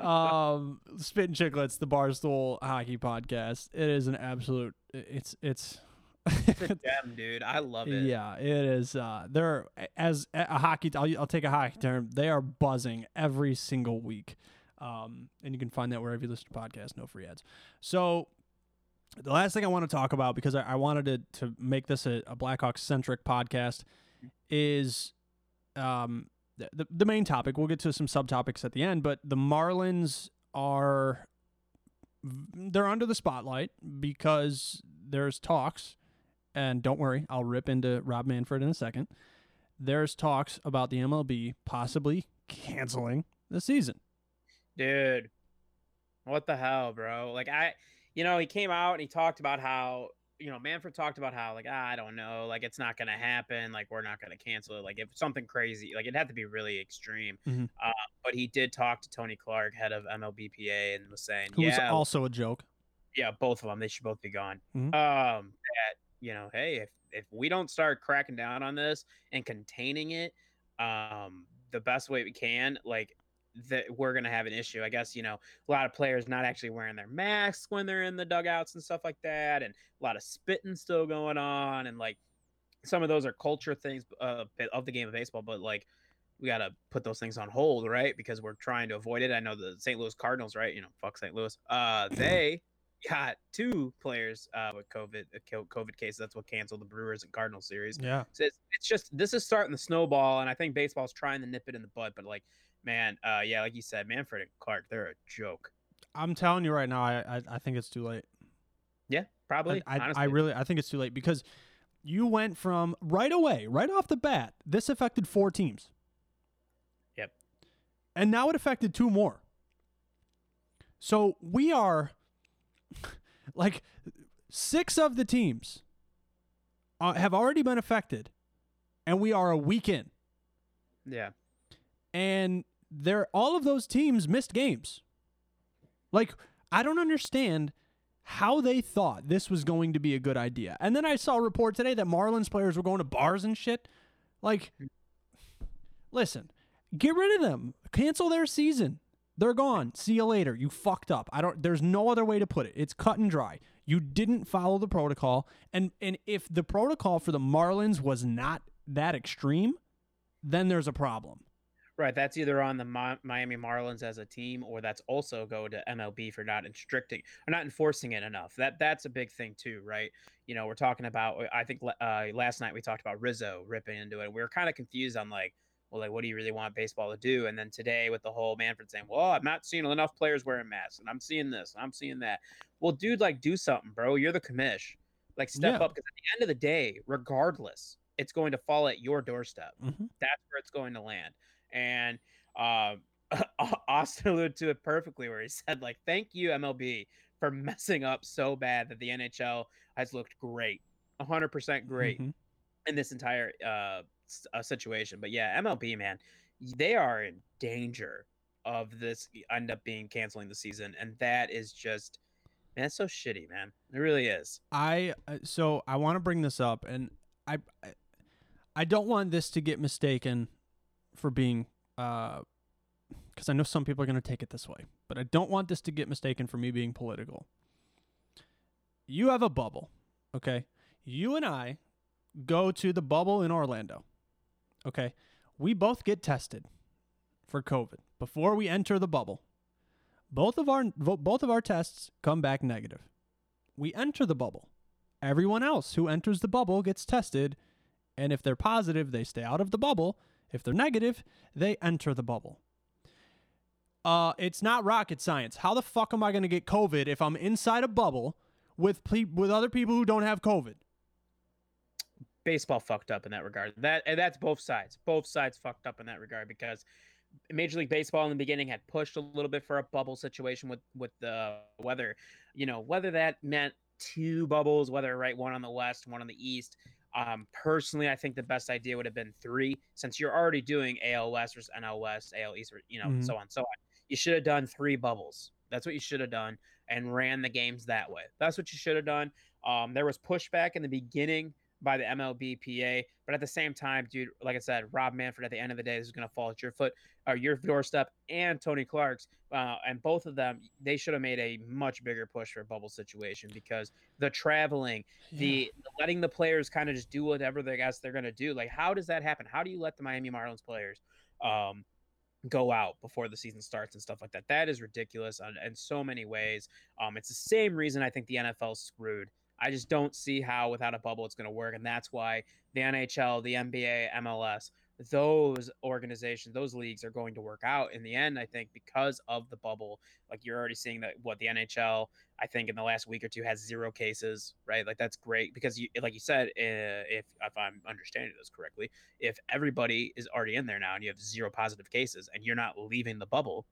um, 0.00 0.80
Spit 0.98 1.26
and 1.30 1.36
Chicklets, 1.36 1.78
the 1.78 1.86
Barstool 1.86 2.58
Hockey 2.60 2.98
Podcast, 2.98 3.68
it 3.72 3.88
is 3.88 4.08
an 4.08 4.16
absolute, 4.16 4.74
it's 4.92 5.36
it's. 5.40 5.80
It's 6.26 6.60
a 6.62 6.68
gem, 6.68 7.14
dude. 7.16 7.42
I 7.42 7.58
love 7.58 7.88
it. 7.88 8.04
Yeah, 8.04 8.36
it 8.36 8.46
is. 8.46 8.94
Uh, 8.94 9.26
they're 9.28 9.66
as 9.96 10.26
a 10.34 10.58
hockey. 10.58 10.90
I'll, 10.94 11.18
I'll 11.18 11.26
take 11.26 11.44
a 11.44 11.50
hockey 11.50 11.78
term. 11.80 12.10
They 12.14 12.28
are 12.28 12.40
buzzing 12.40 13.06
every 13.16 13.54
single 13.54 14.00
week, 14.00 14.36
um, 14.78 15.28
and 15.42 15.54
you 15.54 15.58
can 15.58 15.70
find 15.70 15.92
that 15.92 16.00
wherever 16.00 16.22
you 16.22 16.28
listen 16.28 16.46
to 16.52 16.58
podcasts. 16.58 16.96
No 16.96 17.06
free 17.06 17.26
ads. 17.26 17.42
So, 17.80 18.28
the 19.20 19.32
last 19.32 19.52
thing 19.52 19.64
I 19.64 19.68
want 19.68 19.88
to 19.88 19.94
talk 19.94 20.12
about 20.12 20.34
because 20.34 20.54
I, 20.54 20.62
I 20.62 20.74
wanted 20.76 21.04
to 21.06 21.40
to 21.40 21.54
make 21.58 21.86
this 21.86 22.06
a, 22.06 22.22
a 22.26 22.36
Blackhawks 22.36 22.78
centric 22.78 23.24
podcast 23.24 23.82
is 24.48 25.12
um 25.76 26.26
the, 26.58 26.68
the 26.72 26.86
the 26.90 27.04
main 27.04 27.24
topic. 27.24 27.58
We'll 27.58 27.66
get 27.66 27.80
to 27.80 27.92
some 27.92 28.06
subtopics 28.06 28.64
at 28.64 28.72
the 28.72 28.82
end, 28.82 29.02
but 29.02 29.18
the 29.24 29.36
Marlins 29.36 30.30
are 30.54 31.26
they're 32.22 32.86
under 32.86 33.06
the 33.06 33.14
spotlight 33.16 33.70
because 33.98 34.80
there's 35.08 35.40
talks 35.40 35.96
and 36.54 36.82
don't 36.82 36.98
worry, 36.98 37.24
I'll 37.28 37.44
rip 37.44 37.68
into 37.68 38.00
Rob 38.02 38.26
Manfred 38.26 38.62
in 38.62 38.68
a 38.68 38.74
second. 38.74 39.08
There's 39.78 40.14
talks 40.14 40.60
about 40.64 40.90
the 40.90 40.98
MLB 40.98 41.54
possibly 41.64 42.26
canceling 42.48 43.24
the 43.50 43.60
season. 43.60 43.98
Dude, 44.76 45.30
what 46.24 46.46
the 46.46 46.56
hell, 46.56 46.92
bro? 46.92 47.32
Like 47.32 47.48
I, 47.48 47.74
you 48.14 48.24
know, 48.24 48.38
he 48.38 48.46
came 48.46 48.70
out 48.70 48.92
and 48.92 49.00
he 49.00 49.06
talked 49.06 49.40
about 49.40 49.60
how, 49.60 50.08
you 50.38 50.50
know, 50.50 50.58
Manfred 50.58 50.94
talked 50.94 51.18
about 51.18 51.34
how, 51.34 51.54
like, 51.54 51.66
ah, 51.68 51.86
I 51.88 51.96
don't 51.96 52.16
know, 52.16 52.46
like 52.48 52.62
it's 52.62 52.78
not 52.78 52.96
gonna 52.96 53.12
happen, 53.12 53.72
like 53.72 53.88
we're 53.90 54.02
not 54.02 54.20
gonna 54.20 54.36
cancel 54.36 54.76
it, 54.78 54.84
like 54.84 54.98
if 54.98 55.08
something 55.14 55.46
crazy, 55.46 55.92
like 55.94 56.06
it 56.06 56.14
had 56.16 56.28
to 56.28 56.34
be 56.34 56.44
really 56.44 56.80
extreme. 56.80 57.38
Mhm. 57.46 57.68
Uh, 57.84 57.90
but 58.24 58.34
he 58.34 58.46
did 58.46 58.72
talk 58.72 59.00
to 59.02 59.10
Tony 59.10 59.36
Clark, 59.36 59.74
head 59.74 59.92
of 59.92 60.04
MLBPA, 60.04 60.96
and 60.96 61.10
was 61.10 61.22
saying, 61.22 61.50
Who's 61.54 61.76
yeah, 61.76 61.90
also 61.90 62.24
a 62.24 62.30
joke. 62.30 62.64
yeah, 63.16 63.30
both 63.30 63.62
of 63.62 63.68
them, 63.68 63.78
they 63.78 63.88
should 63.88 64.04
both 64.04 64.20
be 64.22 64.30
gone. 64.30 64.60
Mhm. 64.76 64.94
Um, 64.94 65.52
that 65.52 65.96
you 66.22 66.32
know, 66.32 66.48
hey, 66.54 66.76
if 66.76 66.90
if 67.10 67.26
we 67.30 67.50
don't 67.50 67.68
start 67.68 68.00
cracking 68.00 68.36
down 68.36 68.62
on 68.62 68.74
this 68.74 69.04
and 69.32 69.44
containing 69.44 70.12
it, 70.12 70.32
um, 70.78 71.44
the 71.72 71.80
best 71.80 72.08
way 72.08 72.24
we 72.24 72.32
can, 72.32 72.78
like 72.84 73.14
that 73.68 73.84
we're 73.98 74.14
gonna 74.14 74.30
have 74.30 74.46
an 74.46 74.52
issue. 74.52 74.82
I 74.82 74.88
guess 74.88 75.14
you 75.14 75.22
know 75.22 75.38
a 75.68 75.72
lot 75.72 75.84
of 75.84 75.92
players 75.92 76.28
not 76.28 76.44
actually 76.44 76.70
wearing 76.70 76.96
their 76.96 77.08
masks 77.08 77.66
when 77.68 77.84
they're 77.84 78.04
in 78.04 78.16
the 78.16 78.24
dugouts 78.24 78.74
and 78.74 78.82
stuff 78.82 79.02
like 79.04 79.18
that, 79.24 79.62
and 79.62 79.74
a 80.00 80.04
lot 80.04 80.16
of 80.16 80.22
spitting 80.22 80.76
still 80.76 81.06
going 81.06 81.36
on, 81.36 81.88
and 81.88 81.98
like 81.98 82.16
some 82.84 83.02
of 83.02 83.08
those 83.08 83.26
are 83.26 83.32
culture 83.32 83.74
things 83.74 84.04
uh, 84.20 84.44
of 84.72 84.86
the 84.86 84.92
game 84.92 85.08
of 85.08 85.12
baseball, 85.12 85.42
but 85.42 85.60
like 85.60 85.86
we 86.40 86.46
got 86.46 86.58
to 86.58 86.70
put 86.90 87.04
those 87.04 87.20
things 87.20 87.38
on 87.38 87.48
hold, 87.48 87.88
right? 87.88 88.16
Because 88.16 88.42
we're 88.42 88.54
trying 88.54 88.88
to 88.88 88.96
avoid 88.96 89.22
it. 89.22 89.30
I 89.30 89.38
know 89.38 89.54
the 89.54 89.76
St. 89.78 89.98
Louis 89.98 90.14
Cardinals, 90.14 90.56
right? 90.56 90.74
You 90.74 90.82
know, 90.82 90.88
fuck 91.00 91.16
St. 91.16 91.32
Louis. 91.34 91.56
Uh, 91.70 92.08
they 92.10 92.60
got 93.08 93.36
two 93.52 93.92
players 94.00 94.48
uh, 94.54 94.72
with 94.74 94.88
COVID 94.88 95.24
COVID 95.50 95.96
cases. 95.96 96.18
That's 96.18 96.34
what 96.36 96.46
canceled 96.46 96.80
the 96.80 96.86
Brewers 96.86 97.22
and 97.22 97.32
Cardinals 97.32 97.66
series. 97.66 97.98
Yeah. 98.00 98.24
So 98.32 98.44
it's, 98.44 98.58
it's 98.72 98.86
just 98.86 99.16
this 99.16 99.34
is 99.34 99.44
starting 99.44 99.72
the 99.72 99.78
snowball, 99.78 100.40
and 100.40 100.48
I 100.50 100.54
think 100.54 100.74
baseball's 100.74 101.12
trying 101.12 101.40
to 101.40 101.46
nip 101.46 101.64
it 101.66 101.74
in 101.74 101.82
the 101.82 101.88
bud. 101.88 102.12
But 102.16 102.24
like, 102.24 102.44
man, 102.84 103.16
uh, 103.24 103.40
yeah, 103.44 103.60
like 103.60 103.74
you 103.74 103.82
said, 103.82 104.08
Manfred 104.08 104.42
and 104.42 104.50
Clark, 104.60 104.86
they're 104.90 105.06
a 105.06 105.14
joke. 105.26 105.70
I'm 106.14 106.34
telling 106.34 106.64
you 106.64 106.72
right 106.72 106.88
now, 106.88 107.02
I 107.02 107.36
I, 107.36 107.42
I 107.52 107.58
think 107.58 107.76
it's 107.76 107.90
too 107.90 108.06
late. 108.06 108.24
Yeah, 109.08 109.24
probably. 109.48 109.82
I, 109.86 109.98
I. 109.98 110.12
I 110.16 110.24
really 110.24 110.52
I 110.52 110.64
think 110.64 110.78
it's 110.78 110.88
too 110.88 110.98
late 110.98 111.14
because 111.14 111.42
you 112.02 112.26
went 112.26 112.56
from 112.56 112.96
right 113.00 113.32
away, 113.32 113.66
right 113.68 113.90
off 113.90 114.08
the 114.08 114.16
bat, 114.16 114.54
this 114.66 114.88
affected 114.88 115.28
four 115.28 115.50
teams. 115.50 115.88
Yep. 117.16 117.30
And 118.16 118.30
now 118.30 118.50
it 118.50 118.56
affected 118.56 118.92
two 118.92 119.08
more. 119.08 119.40
So 120.98 121.36
we 121.40 121.72
are 121.72 122.10
like 123.54 123.82
six 124.50 124.98
of 124.98 125.16
the 125.16 125.24
teams 125.24 125.82
uh, 127.00 127.14
have 127.14 127.34
already 127.34 127.62
been 127.62 127.78
affected, 127.78 128.30
and 129.06 129.20
we 129.20 129.32
are 129.32 129.50
a 129.50 129.56
week 129.56 129.88
in. 129.88 130.10
yeah. 131.06 131.30
and 132.14 132.64
they're 132.90 133.26
all 133.32 133.56
of 133.56 133.64
those 133.64 133.86
teams 133.86 134.28
missed 134.28 134.52
games. 134.52 135.02
Like 136.12 136.34
I 136.70 136.82
don't 136.82 136.98
understand 136.98 137.72
how 138.24 138.60
they 138.60 138.80
thought 138.80 139.28
this 139.28 139.50
was 139.50 139.64
going 139.64 139.92
to 139.94 139.98
be 139.98 140.14
a 140.14 140.18
good 140.20 140.36
idea. 140.36 140.76
And 140.78 140.94
then 140.94 141.04
I 141.04 141.16
saw 141.16 141.36
a 141.36 141.40
report 141.40 141.74
today 141.74 141.94
that 141.94 142.06
Marlins 142.06 142.50
players 142.50 142.76
were 142.76 142.82
going 142.82 142.98
to 142.98 143.04
bars 143.04 143.44
and 143.44 143.56
shit. 143.56 143.88
Like 144.42 144.72
listen, 146.12 146.50
get 146.96 147.14
rid 147.14 147.34
of 147.36 147.48
them. 147.48 147.74
Cancel 147.92 148.28
their 148.28 148.46
season. 148.46 149.00
They're 149.36 149.54
gone. 149.54 149.94
See 149.94 150.14
you 150.14 150.24
later. 150.24 150.54
You 150.54 150.68
fucked 150.68 151.10
up. 151.10 151.28
I 151.32 151.40
don't 151.40 151.62
there's 151.62 151.82
no 151.82 152.08
other 152.08 152.24
way 152.24 152.38
to 152.38 152.46
put 152.46 152.66
it. 152.66 152.72
It's 152.76 152.92
cut 152.92 153.18
and 153.18 153.30
dry. 153.30 153.58
You 153.84 154.00
didn't 154.00 154.46
follow 154.46 154.78
the 154.78 154.88
protocol. 154.88 155.48
And 155.72 155.90
and 156.00 156.18
if 156.26 156.46
the 156.50 156.62
protocol 156.62 157.18
for 157.18 157.32
the 157.32 157.40
Marlins 157.40 158.00
was 158.00 158.24
not 158.24 158.62
that 158.86 159.14
extreme, 159.14 159.74
then 160.42 160.68
there's 160.68 160.88
a 160.88 160.92
problem. 160.92 161.40
Right, 161.98 162.14
that's 162.14 162.38
either 162.38 162.62
on 162.62 162.78
the 162.78 163.18
Miami 163.22 163.56
Marlins 163.56 164.02
as 164.02 164.16
a 164.16 164.24
team, 164.24 164.64
or 164.64 164.80
that's 164.80 165.02
also 165.08 165.44
go 165.44 165.68
to 165.68 165.84
MLB 165.86 166.32
for 166.32 166.42
not 166.42 166.64
restricting 166.64 167.20
or 167.46 167.50
not 167.50 167.64
enforcing 167.64 168.12
it 168.12 168.22
enough. 168.22 168.54
That 168.56 168.78
that's 168.78 169.04
a 169.04 169.10
big 169.10 169.30
thing 169.30 169.54
too, 169.58 169.82
right? 169.84 170.10
You 170.46 170.54
know, 170.54 170.66
we're 170.66 170.74
talking 170.74 171.04
about. 171.04 171.36
I 171.52 171.64
think 171.64 171.80
uh, 172.00 172.24
last 172.32 172.62
night 172.62 172.72
we 172.72 172.80
talked 172.80 173.02
about 173.02 173.20
Rizzo 173.20 173.64
ripping 173.68 173.98
into 173.98 174.22
it. 174.22 174.32
We 174.32 174.40
were 174.40 174.48
kind 174.48 174.70
of 174.70 174.74
confused 174.74 175.18
on 175.18 175.28
like, 175.28 175.52
well, 175.92 176.00
like 176.00 176.10
what 176.10 176.22
do 176.22 176.28
you 176.28 176.34
really 176.34 176.50
want 176.52 176.74
baseball 176.74 177.10
to 177.10 177.18
do? 177.18 177.46
And 177.46 177.56
then 177.58 177.70
today 177.70 178.08
with 178.08 178.22
the 178.22 178.32
whole 178.32 178.56
Manfred 178.56 178.90
saying, 178.90 179.04
well, 179.08 179.32
I'm 179.32 179.44
not 179.44 179.66
seeing 179.66 179.84
enough 179.84 180.16
players 180.16 180.42
wearing 180.44 180.68
masks, 180.68 180.98
and 181.00 181.08
I'm 181.08 181.20
seeing 181.20 181.50
this, 181.50 181.74
and 181.74 181.84
I'm 181.84 181.92
seeing 181.92 182.18
that. 182.20 182.40
Well, 182.80 182.92
dude, 182.92 183.20
like 183.20 183.42
do 183.42 183.56
something, 183.58 183.90
bro. 183.90 184.14
You're 184.16 184.32
the 184.32 184.40
commish. 184.40 184.96
Like 185.36 185.50
step 185.50 185.78
Yeah. 185.78 185.84
up 185.84 185.94
because 185.94 186.08
at 186.08 186.14
the 186.16 186.22
end 186.36 186.42
of 186.42 186.48
the 186.48 186.54
day, 186.60 186.98
regardless, 187.06 187.98
it's 188.16 188.32
going 188.32 188.52
to 188.52 188.58
fall 188.58 188.88
at 188.88 189.00
your 189.00 189.20
doorstep. 189.20 189.74
Mhm. 189.82 190.08
That's 190.20 190.42
where 190.50 190.58
it's 190.58 190.70
going 190.70 190.94
to 190.94 191.02
land. 191.02 191.34
And 191.72 192.18
um, 192.56 193.02
Austin 193.88 194.32
alluded 194.32 194.56
to 194.56 194.70
it 194.70 194.82
perfectly, 194.82 195.28
where 195.28 195.40
he 195.42 195.48
said, 195.48 195.82
like, 195.82 195.98
"Thank 196.06 196.28
you 196.32 196.50
MLB 196.50 197.06
for 197.38 197.50
messing 197.50 198.04
up 198.04 198.24
so 198.24 198.56
bad 198.56 198.88
that 198.88 198.98
the 198.98 199.08
NHL 199.10 199.66
has 199.96 200.12
looked 200.14 200.38
great, 200.38 200.82
100 201.18 201.48
percent 201.48 201.86
great 201.86 202.18
Mhm. 202.20 202.34
in 202.86 202.94
this 202.94 203.12
entire 203.12 203.52
uh, 203.64 204.02
uh, 204.54 204.62
situation." 204.62 205.18
But 205.20 205.30
yeah, 205.30 205.60
MLB 205.60 205.96
man, 205.98 206.18
they 206.76 206.94
are 206.94 207.22
in 207.24 207.36
danger 207.58 208.26
of 208.64 208.98
this 209.00 209.28
end 209.50 209.70
up 209.70 209.82
being 209.84 210.08
canceling 210.08 210.48
the 210.48 210.54
season, 210.54 210.94
and 211.00 211.14
that 211.18 211.50
is 211.50 211.72
just. 211.72 212.18
Man, 212.76 212.86
it's 212.86 212.94
so 212.94 213.04
shitty, 213.04 213.50
man. 213.50 213.70
It 213.92 213.98
really 213.98 214.28
is. 214.28 214.60
I 214.70 215.12
uh, 215.28 215.38
so 215.44 215.82
I 215.86 215.96
want 215.96 216.16
to 216.16 216.20
bring 216.20 216.40
this 216.42 216.58
up, 216.60 216.84
and 216.88 217.10
I 217.46 217.58
I- 217.82 217.94
I 218.74 218.84
don't 218.86 219.06
want 219.06 219.30
this 219.32 219.50
to 219.50 219.60
get 219.60 219.78
mistaken 219.78 220.48
for 221.14 221.28
being 221.30 221.66
uh 221.98 222.40
because 223.34 223.50
I 223.50 223.52
know 223.52 223.62
some 223.64 223.84
people 223.84 224.02
are 224.02 224.06
going 224.06 224.16
to 224.16 224.22
take 224.22 224.42
it 224.42 224.48
this 224.48 224.66
way, 224.68 224.86
but 225.08 225.18
I 225.18 225.24
don't 225.24 225.50
want 225.50 225.68
this 225.68 225.82
to 225.82 225.90
get 225.90 226.08
mistaken 226.08 226.46
for 226.46 226.56
me 226.56 226.70
being 226.70 226.94
political. 226.94 227.46
You 229.06 229.28
have 229.28 229.42
a 229.42 229.48
bubble, 229.50 229.90
okay? 230.34 230.64
You 231.04 231.36
and 231.36 231.44
I 231.44 231.78
go 232.46 232.70
to 232.72 232.92
the 232.92 233.02
bubble 233.02 233.42
in 233.42 233.50
Orlando. 233.50 234.04
Okay? 234.86 235.12
We 235.58 235.74
both 235.74 236.04
get 236.04 236.22
tested 236.22 236.66
for 237.46 237.62
COVID 237.62 237.98
before 238.18 238.54
we 238.54 238.68
enter 238.68 238.98
the 238.98 239.08
bubble. 239.08 239.42
Both 240.30 240.56
of 240.56 240.68
our 240.68 240.84
both 240.96 241.42
of 241.42 241.50
our 241.50 241.60
tests 241.60 242.10
come 242.22 242.40
back 242.40 242.62
negative 242.62 243.08
we 243.76 243.92
enter 243.94 244.26
the 244.26 244.34
bubble. 244.34 244.68
Everyone 245.20 245.62
else 245.62 245.94
who 245.94 246.08
enters 246.08 246.40
the 246.40 246.48
bubble 246.48 246.82
gets 246.82 247.06
tested, 247.06 247.56
and 248.16 248.32
if 248.32 248.42
they're 248.42 248.56
positive, 248.56 249.12
they 249.12 249.24
stay 249.24 249.42
out 249.42 249.60
of 249.60 249.70
the 249.70 249.78
bubble. 249.78 250.18
If 250.52 250.62
they're 250.62 250.74
negative, 250.74 251.22
they 251.54 251.76
enter 251.80 252.12
the 252.12 252.22
bubble. 252.22 252.60
Uh, 254.04 254.32
it's 254.36 254.62
not 254.62 254.84
rocket 254.84 255.20
science. 255.20 255.56
How 255.56 255.74
the 255.74 255.82
fuck 255.82 256.12
am 256.12 256.22
I 256.22 256.32
going 256.32 256.42
to 256.42 256.48
get 256.48 256.66
COVID 256.66 257.06
if 257.06 257.22
I'm 257.22 257.36
inside 257.36 257.84
a 257.84 257.88
bubble 257.88 258.36
with 258.76 259.04
pe- 259.04 259.24
with 259.24 259.50
other 259.50 259.68
people 259.68 259.94
who 259.94 260.04
don't 260.04 260.24
have 260.24 260.42
COVID? 260.42 260.74
Baseball 262.44 262.80
fucked 262.80 263.10
up 263.10 263.26
in 263.26 263.32
that 263.32 263.44
regard. 263.44 263.72
That 263.78 264.02
and 264.06 264.18
that's 264.18 264.36
both 264.38 264.60
sides. 264.60 264.98
Both 265.04 265.26
sides 265.26 265.56
fucked 265.56 265.86
up 265.86 266.00
in 266.00 266.06
that 266.06 266.20
regard 266.20 266.48
because 266.48 266.84
Major 267.50 267.78
League 267.78 267.88
Baseball 267.88 268.24
in 268.24 268.30
the 268.30 268.36
beginning 268.36 268.68
had 268.68 268.86
pushed 268.86 269.16
a 269.16 269.20
little 269.20 269.48
bit 269.48 269.64
for 269.64 269.78
a 269.78 269.82
bubble 269.84 270.16
situation 270.16 270.68
with 270.68 270.80
with 270.96 271.12
the 271.20 271.58
weather, 271.78 272.16
you 272.54 272.66
know, 272.66 272.80
whether 272.80 273.10
that 273.10 273.36
meant 273.42 273.74
two 273.98 274.46
bubbles, 274.48 274.90
whether 274.90 275.16
right 275.16 275.36
one 275.36 275.52
on 275.52 275.62
the 275.62 275.70
west, 275.70 276.06
one 276.06 276.20
on 276.20 276.26
the 276.26 276.36
east. 276.38 276.76
Um, 277.14 277.46
personally, 277.52 278.08
I 278.08 278.16
think 278.16 278.34
the 278.36 278.42
best 278.42 278.70
idea 278.70 278.96
would 278.96 279.04
have 279.04 279.14
been 279.14 279.34
three, 279.40 279.76
since 279.94 280.18
you're 280.18 280.34
already 280.34 280.62
doing 280.62 280.98
AL 281.02 281.30
West 281.30 281.54
versus 281.54 281.70
NL 281.78 282.00
West, 282.00 282.32
AL 282.34 282.56
East, 282.56 282.72
you 282.88 282.98
know, 282.98 283.08
Mhm. 283.08 283.22
so 283.24 283.36
on, 283.36 283.50
so 283.50 283.60
on. 283.60 283.66
You 284.08 284.16
should 284.16 284.32
have 284.32 284.44
done 284.44 284.66
three 284.66 284.96
bubbles. 284.96 285.52
That's 285.68 285.84
what 285.84 285.94
you 285.94 286.00
should 286.00 286.20
have 286.20 286.30
done, 286.30 286.58
and 286.88 287.14
ran 287.14 287.42
the 287.42 287.50
games 287.50 287.84
that 287.86 288.10
way. 288.10 288.22
That's 288.38 288.56
what 288.56 288.72
you 288.72 288.78
should 288.78 288.96
have 288.96 289.04
done. 289.04 289.30
Um, 289.62 289.92
there 289.92 290.06
was 290.06 290.16
pushback 290.18 290.70
in 290.74 290.80
the 290.82 290.88
beginning 290.88 291.52
by 291.82 291.96
the 291.96 292.04
MLBPA, 292.04 293.02
but 293.26 293.34
at 293.34 293.40
the 293.40 293.46
same 293.46 293.74
time, 293.74 294.06
dude, 294.10 294.28
like 294.42 294.56
I 294.56 294.60
said, 294.60 294.84
Rob 294.92 295.14
Manfred 295.14 295.44
at 295.44 295.50
the 295.50 295.58
end 295.58 295.72
of 295.72 295.76
the 295.76 295.82
day 295.82 295.98
this 295.98 296.06
is 296.06 296.12
going 296.12 296.26
to 296.26 296.34
fall 296.34 296.50
at 296.50 296.62
your 296.62 296.72
foot 296.72 296.92
or 297.26 297.36
your 297.36 297.56
doorstep, 297.56 298.10
and 298.28 298.60
Tony 298.60 298.84
Clark's, 298.84 299.28
uh, 299.52 299.76
and 299.86 300.02
both 300.02 300.26
of 300.26 300.34
them, 300.34 300.60
they 300.80 300.96
should 300.96 301.14
have 301.14 301.22
made 301.22 301.38
a 301.38 301.58
much 301.68 302.02
bigger 302.02 302.26
push 302.26 302.52
for 302.52 302.60
a 302.60 302.64
bubble 302.64 302.88
situation 302.88 303.50
because 303.52 303.92
the 304.18 304.30
traveling, 304.30 305.04
the 305.32 305.70
letting 306.00 306.20
the 306.20 306.28
players 306.28 306.68
kind 306.68 306.88
of 306.88 306.96
just 306.96 307.10
do 307.10 307.24
whatever 307.24 307.62
they 307.62 307.76
guess 307.76 307.98
they're 307.98 308.12
going 308.12 308.24
to 308.24 308.32
do. 308.32 308.54
Like, 308.54 308.70
how 308.70 308.94
does 308.94 309.06
that 309.06 309.22
happen? 309.22 309.46
How 309.50 309.62
do 309.62 309.70
you 309.70 309.80
let 309.80 309.96
the 309.96 310.02
Miami 310.02 310.30
Marlins 310.30 310.64
players? 310.64 311.00
Um, 311.42 311.84
go 312.48 312.72
out 312.72 312.96
before 313.00 313.28
the 313.28 313.36
season 313.36 313.60
starts 313.60 313.94
and 313.94 314.02
stuff 314.02 314.20
like 314.20 314.32
that. 314.32 314.44
That 314.48 314.68
is 314.68 314.82
ridiculous 314.82 315.40
on, 315.40 315.54
in 315.64 315.74
so 315.74 316.02
many 316.02 316.24
ways. 316.24 316.68
Um, 317.00 317.16
it's 317.16 317.28
the 317.28 317.34
same 317.34 317.76
reason 317.76 318.02
I 318.02 318.10
think 318.10 318.26
the 318.26 318.36
NFL 318.36 318.76
screwed. 318.76 319.28
I 319.62 319.70
just 319.70 319.88
don't 319.88 320.14
see 320.14 320.40
how 320.40 320.70
without 320.70 320.92
a 320.92 320.98
bubble 320.98 321.24
it's 321.24 321.36
going 321.36 321.46
to 321.46 321.52
work, 321.52 321.74
and 321.76 321.86
that's 321.86 322.12
why 322.12 322.42
the 322.74 322.80
NHL, 322.80 323.42
the 323.44 323.54
NBA, 323.54 324.08
MLS, 324.22 324.70
those 325.10 325.70
organizations, 325.84 326.54
those 326.54 326.74
leagues 326.74 327.04
are 327.04 327.10
going 327.10 327.34
to 327.34 327.40
work 327.40 327.60
out 327.64 327.92
in 327.92 328.02
the 328.02 328.14
end. 328.14 328.38
I 328.38 328.46
think 328.46 328.70
because 328.72 329.20
of 329.28 329.48
the 329.50 329.56
bubble, 329.56 330.00
like 330.30 330.44
you're 330.44 330.58
already 330.58 330.74
seeing 330.74 331.00
that 331.00 331.14
what 331.22 331.38
the 331.38 331.46
NHL, 331.46 332.06
I 332.40 332.46
think 332.46 332.68
in 332.68 332.76
the 332.76 332.82
last 332.82 333.06
week 333.06 333.24
or 333.24 333.28
two 333.28 333.42
has 333.42 333.64
zero 333.64 333.90
cases, 333.90 334.54
right? 334.66 334.86
Like 334.86 334.98
that's 334.98 335.16
great 335.16 335.54
because 335.54 335.78
you, 335.78 335.88
like 336.00 336.12
you 336.12 336.20
said, 336.20 336.48
uh, 336.48 337.06
if 337.08 337.24
if 337.40 337.56
I'm 337.56 337.80
understanding 337.88 338.32
this 338.38 338.50
correctly, 338.50 338.90
if 339.20 339.38
everybody 339.48 340.12
is 340.16 340.28
already 340.34 340.56
in 340.56 340.66
there 340.66 340.78
now 340.78 340.94
and 340.94 341.04
you 341.04 341.10
have 341.10 341.20
zero 341.20 341.50
positive 341.50 341.90
cases 341.90 342.28
and 342.34 342.44
you're 342.44 342.56
not 342.56 342.78
leaving 342.78 343.18
the 343.18 343.26
bubble, 343.26 343.64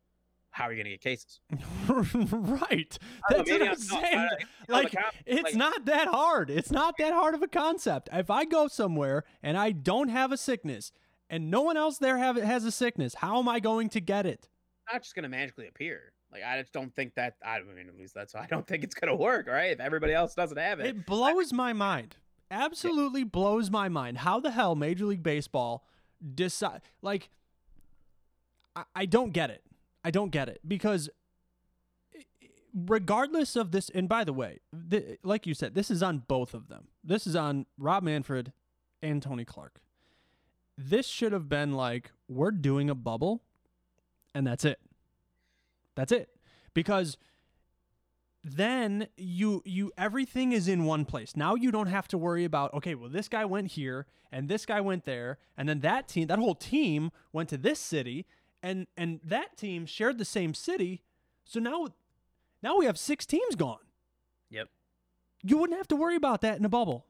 how 0.51 0.65
are 0.65 0.73
you 0.73 0.77
going 0.83 0.85
to 0.87 0.91
get 0.91 1.01
cases? 1.01 1.41
right. 1.89 2.99
I 3.29 3.33
don't 3.33 3.49
know, 3.49 3.59
That's 3.59 3.59
what 3.59 3.63
I'm 3.63 3.69
I'm- 3.69 3.77
saying. 3.77 4.29
I- 4.69 4.73
Like, 4.73 4.97
I'm 4.97 5.05
it's 5.27 5.43
like- 5.45 5.55
not 5.55 5.85
that 5.87 6.09
hard. 6.09 6.51
It's 6.51 6.71
not 6.71 6.95
that 6.99 7.13
hard 7.13 7.35
of 7.35 7.43
a 7.43 7.49
concept. 7.49 8.09
If 8.13 8.31
I 8.31 8.45
go 8.45 8.69
somewhere 8.69 9.25
and 9.43 9.57
I 9.57 9.71
don't 9.73 10.09
have 10.09 10.33
a 10.33 10.37
sickness 10.37 10.93
and 11.29 11.51
no 11.51 11.63
one 11.63 11.77
else 11.77 11.99
there 11.99 12.19
have 12.19 12.37
has 12.37 12.65
a 12.65 12.73
sickness, 12.73 13.15
how 13.17 13.39
am 13.39 13.49
I 13.49 13.61
going 13.61 13.89
to 13.91 14.01
get 14.01 14.27
it? 14.27 14.49
not 14.93 15.03
just 15.03 15.15
going 15.15 15.23
to 15.23 15.29
magically 15.29 15.69
appear. 15.69 16.13
Like 16.33 16.43
I 16.45 16.61
just 16.61 16.73
don't 16.73 16.93
think 16.95 17.15
that. 17.15 17.35
I 17.45 17.61
mean, 17.61 17.89
at 17.89 17.97
least 17.97 18.15
that's. 18.15 18.35
I 18.35 18.47
don't 18.47 18.67
think 18.67 18.83
it's 18.85 18.95
going 18.95 19.09
to 19.09 19.15
work, 19.17 19.47
right? 19.49 19.71
If 19.71 19.79
everybody 19.81 20.13
else 20.13 20.35
doesn't 20.35 20.57
have 20.59 20.81
it, 20.81 20.87
It 20.87 21.07
blows 21.07 21.53
my 21.53 21.73
mind. 21.73 22.17
Absolutely 22.53 23.23
blows 23.25 23.71
my 23.71 23.89
mind. 23.89 24.19
How 24.19 24.41
the 24.41 24.51
hell 24.51 24.75
Major 24.75 25.07
League 25.07 25.23
Baseball 25.23 25.85
decide 26.35 26.83
like 27.03 27.31
I, 28.77 28.83
I 28.95 29.07
don't 29.07 29.33
get 29.33 29.51
it. 29.51 29.63
I 30.05 30.11
don't 30.11 30.31
get 30.31 30.49
it 30.49 30.61
because 30.67 31.11
regardless 32.75 33.57
of 33.57 33.73
this 33.73 33.91
and 33.91 34.09
by 34.09 34.25
the 34.25 34.33
way, 34.33 34.61
th- 34.91 35.19
like 35.23 35.47
you 35.47 35.55
said, 35.55 35.75
this 35.75 35.91
is 35.91 36.03
on 36.03 36.25
both 36.27 36.55
of 36.55 36.69
them. 36.69 36.89
This 37.05 37.27
is 37.27 37.37
on 37.37 37.67
Rob 37.79 38.03
Manfred 38.03 38.53
and 39.03 39.23
Tony 39.23 39.45
Clark. 39.45 39.81
This 40.77 41.07
should 41.07 41.33
have 41.33 41.49
been 41.49 41.73
like 41.73 42.13
we're 42.29 42.51
doing 42.51 42.89
a 42.89 42.95
bubble 42.95 43.43
and 44.35 44.47
that's 44.47 44.65
it. 44.65 44.81
That's 45.95 46.13
it. 46.13 46.31
Because 46.73 47.17
then 48.43 49.09
you 49.17 49.63
you 49.67 49.93
everything 49.99 50.53
is 50.53 50.69
in 50.69 50.85
one 50.85 51.05
place. 51.05 51.37
Now 51.37 51.55
you 51.55 51.71
don't 51.71 51.89
have 51.89 52.09
to 52.09 52.19
worry 52.19 52.45
about 52.45 52.73
okay, 52.75 52.95
well 52.95 53.11
this 53.11 53.29
guy 53.29 53.45
went 53.45 53.73
here 53.73 54.07
and 54.33 54.49
this 54.49 54.65
guy 54.65 54.81
went 54.81 55.05
there 55.05 55.39
and 55.59 55.69
then 55.69 55.81
that 55.81 56.09
team 56.09 56.29
that 56.29 56.39
whole 56.39 56.55
team 56.55 57.11
went 57.33 57.49
to 57.51 57.59
this 57.59 57.79
city 57.79 58.27
and 58.63 58.87
and 58.97 59.21
that 59.25 59.57
team 59.57 59.87
shared 59.87 60.19
the 60.19 60.25
same 60.25 60.55
city. 60.55 61.03
So 61.45 61.61
now 61.61 61.89
now 62.63 62.77
we 62.79 62.87
have 62.87 62.99
six 62.99 63.27
teams 63.27 63.55
gone. 63.55 63.79
Yep. 64.51 64.69
You 65.43 65.59
wouldn't 65.59 65.79
have 65.79 65.89
to 65.89 65.97
worry 65.97 66.17
about 66.17 66.41
that 66.43 66.59
in 66.59 66.65
a 66.65 66.69
bubble. 66.69 67.07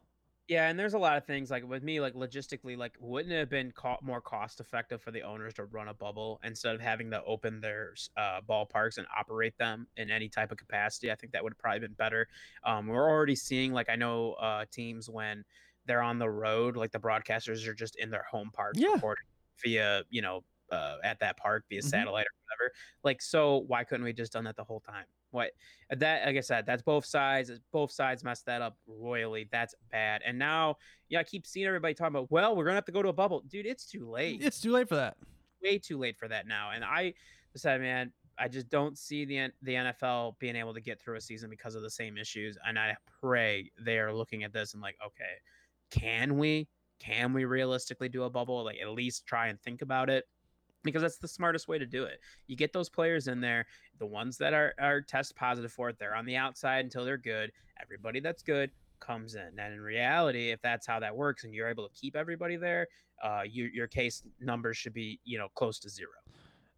Yeah, 0.46 0.68
and 0.68 0.76
there's 0.76 0.94
a 0.94 0.98
lot 0.98 1.16
of 1.16 1.24
things 1.24 1.48
like 1.48 1.64
with 1.68 1.84
me, 1.84 2.00
like 2.00 2.14
logistically, 2.14 2.76
like 2.76 2.96
wouldn't 2.98 3.32
it 3.32 3.38
have 3.38 3.50
been 3.50 3.70
co- 3.70 3.98
more 4.02 4.20
cost 4.20 4.58
effective 4.58 5.00
for 5.00 5.12
the 5.12 5.22
owners 5.22 5.54
to 5.54 5.64
run 5.66 5.86
a 5.86 5.94
bubble 5.94 6.40
instead 6.42 6.74
of 6.74 6.80
having 6.80 7.08
to 7.12 7.22
open 7.22 7.60
their 7.60 7.94
uh, 8.16 8.40
ballparks 8.48 8.98
and 8.98 9.06
operate 9.16 9.56
them 9.58 9.86
in 9.96 10.10
any 10.10 10.28
type 10.28 10.50
of 10.50 10.58
capacity? 10.58 11.12
I 11.12 11.14
think 11.14 11.32
that 11.34 11.44
would 11.44 11.52
have 11.52 11.58
probably 11.58 11.78
been 11.80 11.92
better. 11.92 12.26
Um, 12.64 12.88
we're 12.88 13.08
already 13.08 13.36
seeing, 13.36 13.72
like, 13.72 13.88
I 13.88 13.94
know 13.94 14.32
uh, 14.34 14.64
teams 14.72 15.08
when 15.08 15.44
they're 15.86 16.02
on 16.02 16.18
the 16.18 16.28
road, 16.28 16.76
like 16.76 16.90
the 16.90 16.98
broadcasters 16.98 17.64
are 17.68 17.74
just 17.74 17.94
in 17.94 18.10
their 18.10 18.24
home 18.28 18.50
park 18.52 18.74
Yeah. 18.76 18.94
recording 18.94 19.24
via, 19.62 20.02
you 20.10 20.20
know, 20.20 20.42
uh, 20.70 20.96
at 21.04 21.18
that 21.20 21.36
park 21.36 21.64
via 21.68 21.80
Mhm. 21.80 21.84
satellite 21.84 22.26
or 22.26 22.34
whatever. 22.44 22.72
Like, 23.04 23.20
so 23.22 23.58
why 23.66 23.84
couldn't 23.84 24.04
we 24.04 24.12
just 24.12 24.32
done 24.32 24.44
that 24.44 24.56
the 24.56 24.64
whole 24.64 24.80
time? 24.80 25.06
What 25.32 25.52
that 25.90 26.26
like 26.26 26.36
I 26.36 26.40
said, 26.40 26.66
that's 26.66 26.82
both 26.82 27.04
sides. 27.04 27.52
Both 27.72 27.92
sides 27.92 28.24
messed 28.24 28.46
that 28.46 28.62
up 28.62 28.76
royally. 28.86 29.48
That's 29.52 29.74
bad. 29.90 30.22
And 30.24 30.38
now, 30.38 30.76
yeah, 31.08 31.20
I 31.20 31.24
keep 31.24 31.46
seeing 31.46 31.66
everybody 31.66 31.94
talking 31.94 32.16
about, 32.16 32.30
well, 32.30 32.56
we're 32.56 32.64
gonna 32.64 32.74
have 32.74 32.84
to 32.86 32.92
go 32.92 33.02
to 33.02 33.08
a 33.10 33.12
bubble, 33.12 33.40
dude. 33.42 33.66
It's 33.66 33.86
too 33.86 34.08
late. 34.10 34.42
It's 34.42 34.60
too 34.60 34.72
late 34.72 34.88
for 34.88 34.96
that. 34.96 35.16
way 35.62 35.78
too 35.78 35.98
late 35.98 36.16
for 36.16 36.26
that 36.26 36.46
now. 36.46 36.70
And 36.70 36.82
I 36.84 37.12
said, 37.54 37.80
man, 37.82 38.12
I 38.38 38.48
just 38.48 38.68
don't 38.70 38.96
see 38.98 39.24
the 39.26 39.52
the 39.62 39.74
NFL 39.74 40.36
being 40.38 40.56
able 40.56 40.72
to 40.74 40.80
get 40.80 41.00
through 41.00 41.16
a 41.16 41.20
season 41.20 41.50
because 41.50 41.74
of 41.74 41.82
the 41.82 41.90
same 41.90 42.16
issues. 42.16 42.56
And 42.66 42.78
I 42.78 42.96
pray 43.20 43.70
they 43.78 43.98
are 43.98 44.12
looking 44.12 44.42
at 44.42 44.52
this 44.52 44.72
and 44.72 44.82
like, 44.82 44.96
okay, 45.06 45.34
can 45.90 46.38
we? 46.38 46.68
Can 46.98 47.32
we 47.32 47.44
realistically 47.44 48.08
do 48.08 48.24
a 48.24 48.30
bubble? 48.30 48.64
Like 48.64 48.78
at 48.80 48.88
least 48.90 49.26
try 49.26 49.46
and 49.48 49.60
think 49.60 49.80
about 49.82 50.10
it. 50.10 50.24
Because 50.84 51.02
that's 51.02 51.18
the 51.18 51.28
smartest 51.28 51.68
way 51.68 51.78
to 51.78 51.86
do 51.86 52.04
it. 52.04 52.20
You 52.46 52.56
get 52.56 52.72
those 52.72 52.88
players 52.88 53.28
in 53.28 53.40
there, 53.40 53.66
the 53.98 54.06
ones 54.06 54.38
that 54.38 54.54
are 54.54 54.74
are 54.78 55.00
test 55.00 55.36
positive 55.36 55.72
for 55.72 55.88
it, 55.88 55.98
they're 55.98 56.14
on 56.14 56.24
the 56.26 56.36
outside 56.36 56.84
until 56.84 57.04
they're 57.04 57.18
good. 57.18 57.52
Everybody 57.82 58.20
that's 58.20 58.42
good 58.42 58.70
comes 59.00 59.34
in. 59.34 59.58
And 59.58 59.74
in 59.74 59.80
reality, 59.80 60.50
if 60.50 60.60
that's 60.62 60.86
how 60.86 61.00
that 61.00 61.16
works 61.16 61.44
and 61.44 61.54
you're 61.54 61.68
able 61.68 61.88
to 61.88 61.94
keep 61.94 62.14
everybody 62.16 62.56
there, 62.56 62.86
uh, 63.24 63.42
you, 63.48 63.64
your 63.72 63.86
case 63.86 64.22
numbers 64.40 64.76
should 64.76 64.92
be 64.94 65.20
you 65.24 65.38
know 65.38 65.48
close 65.54 65.78
to 65.80 65.88
zero. 65.90 66.10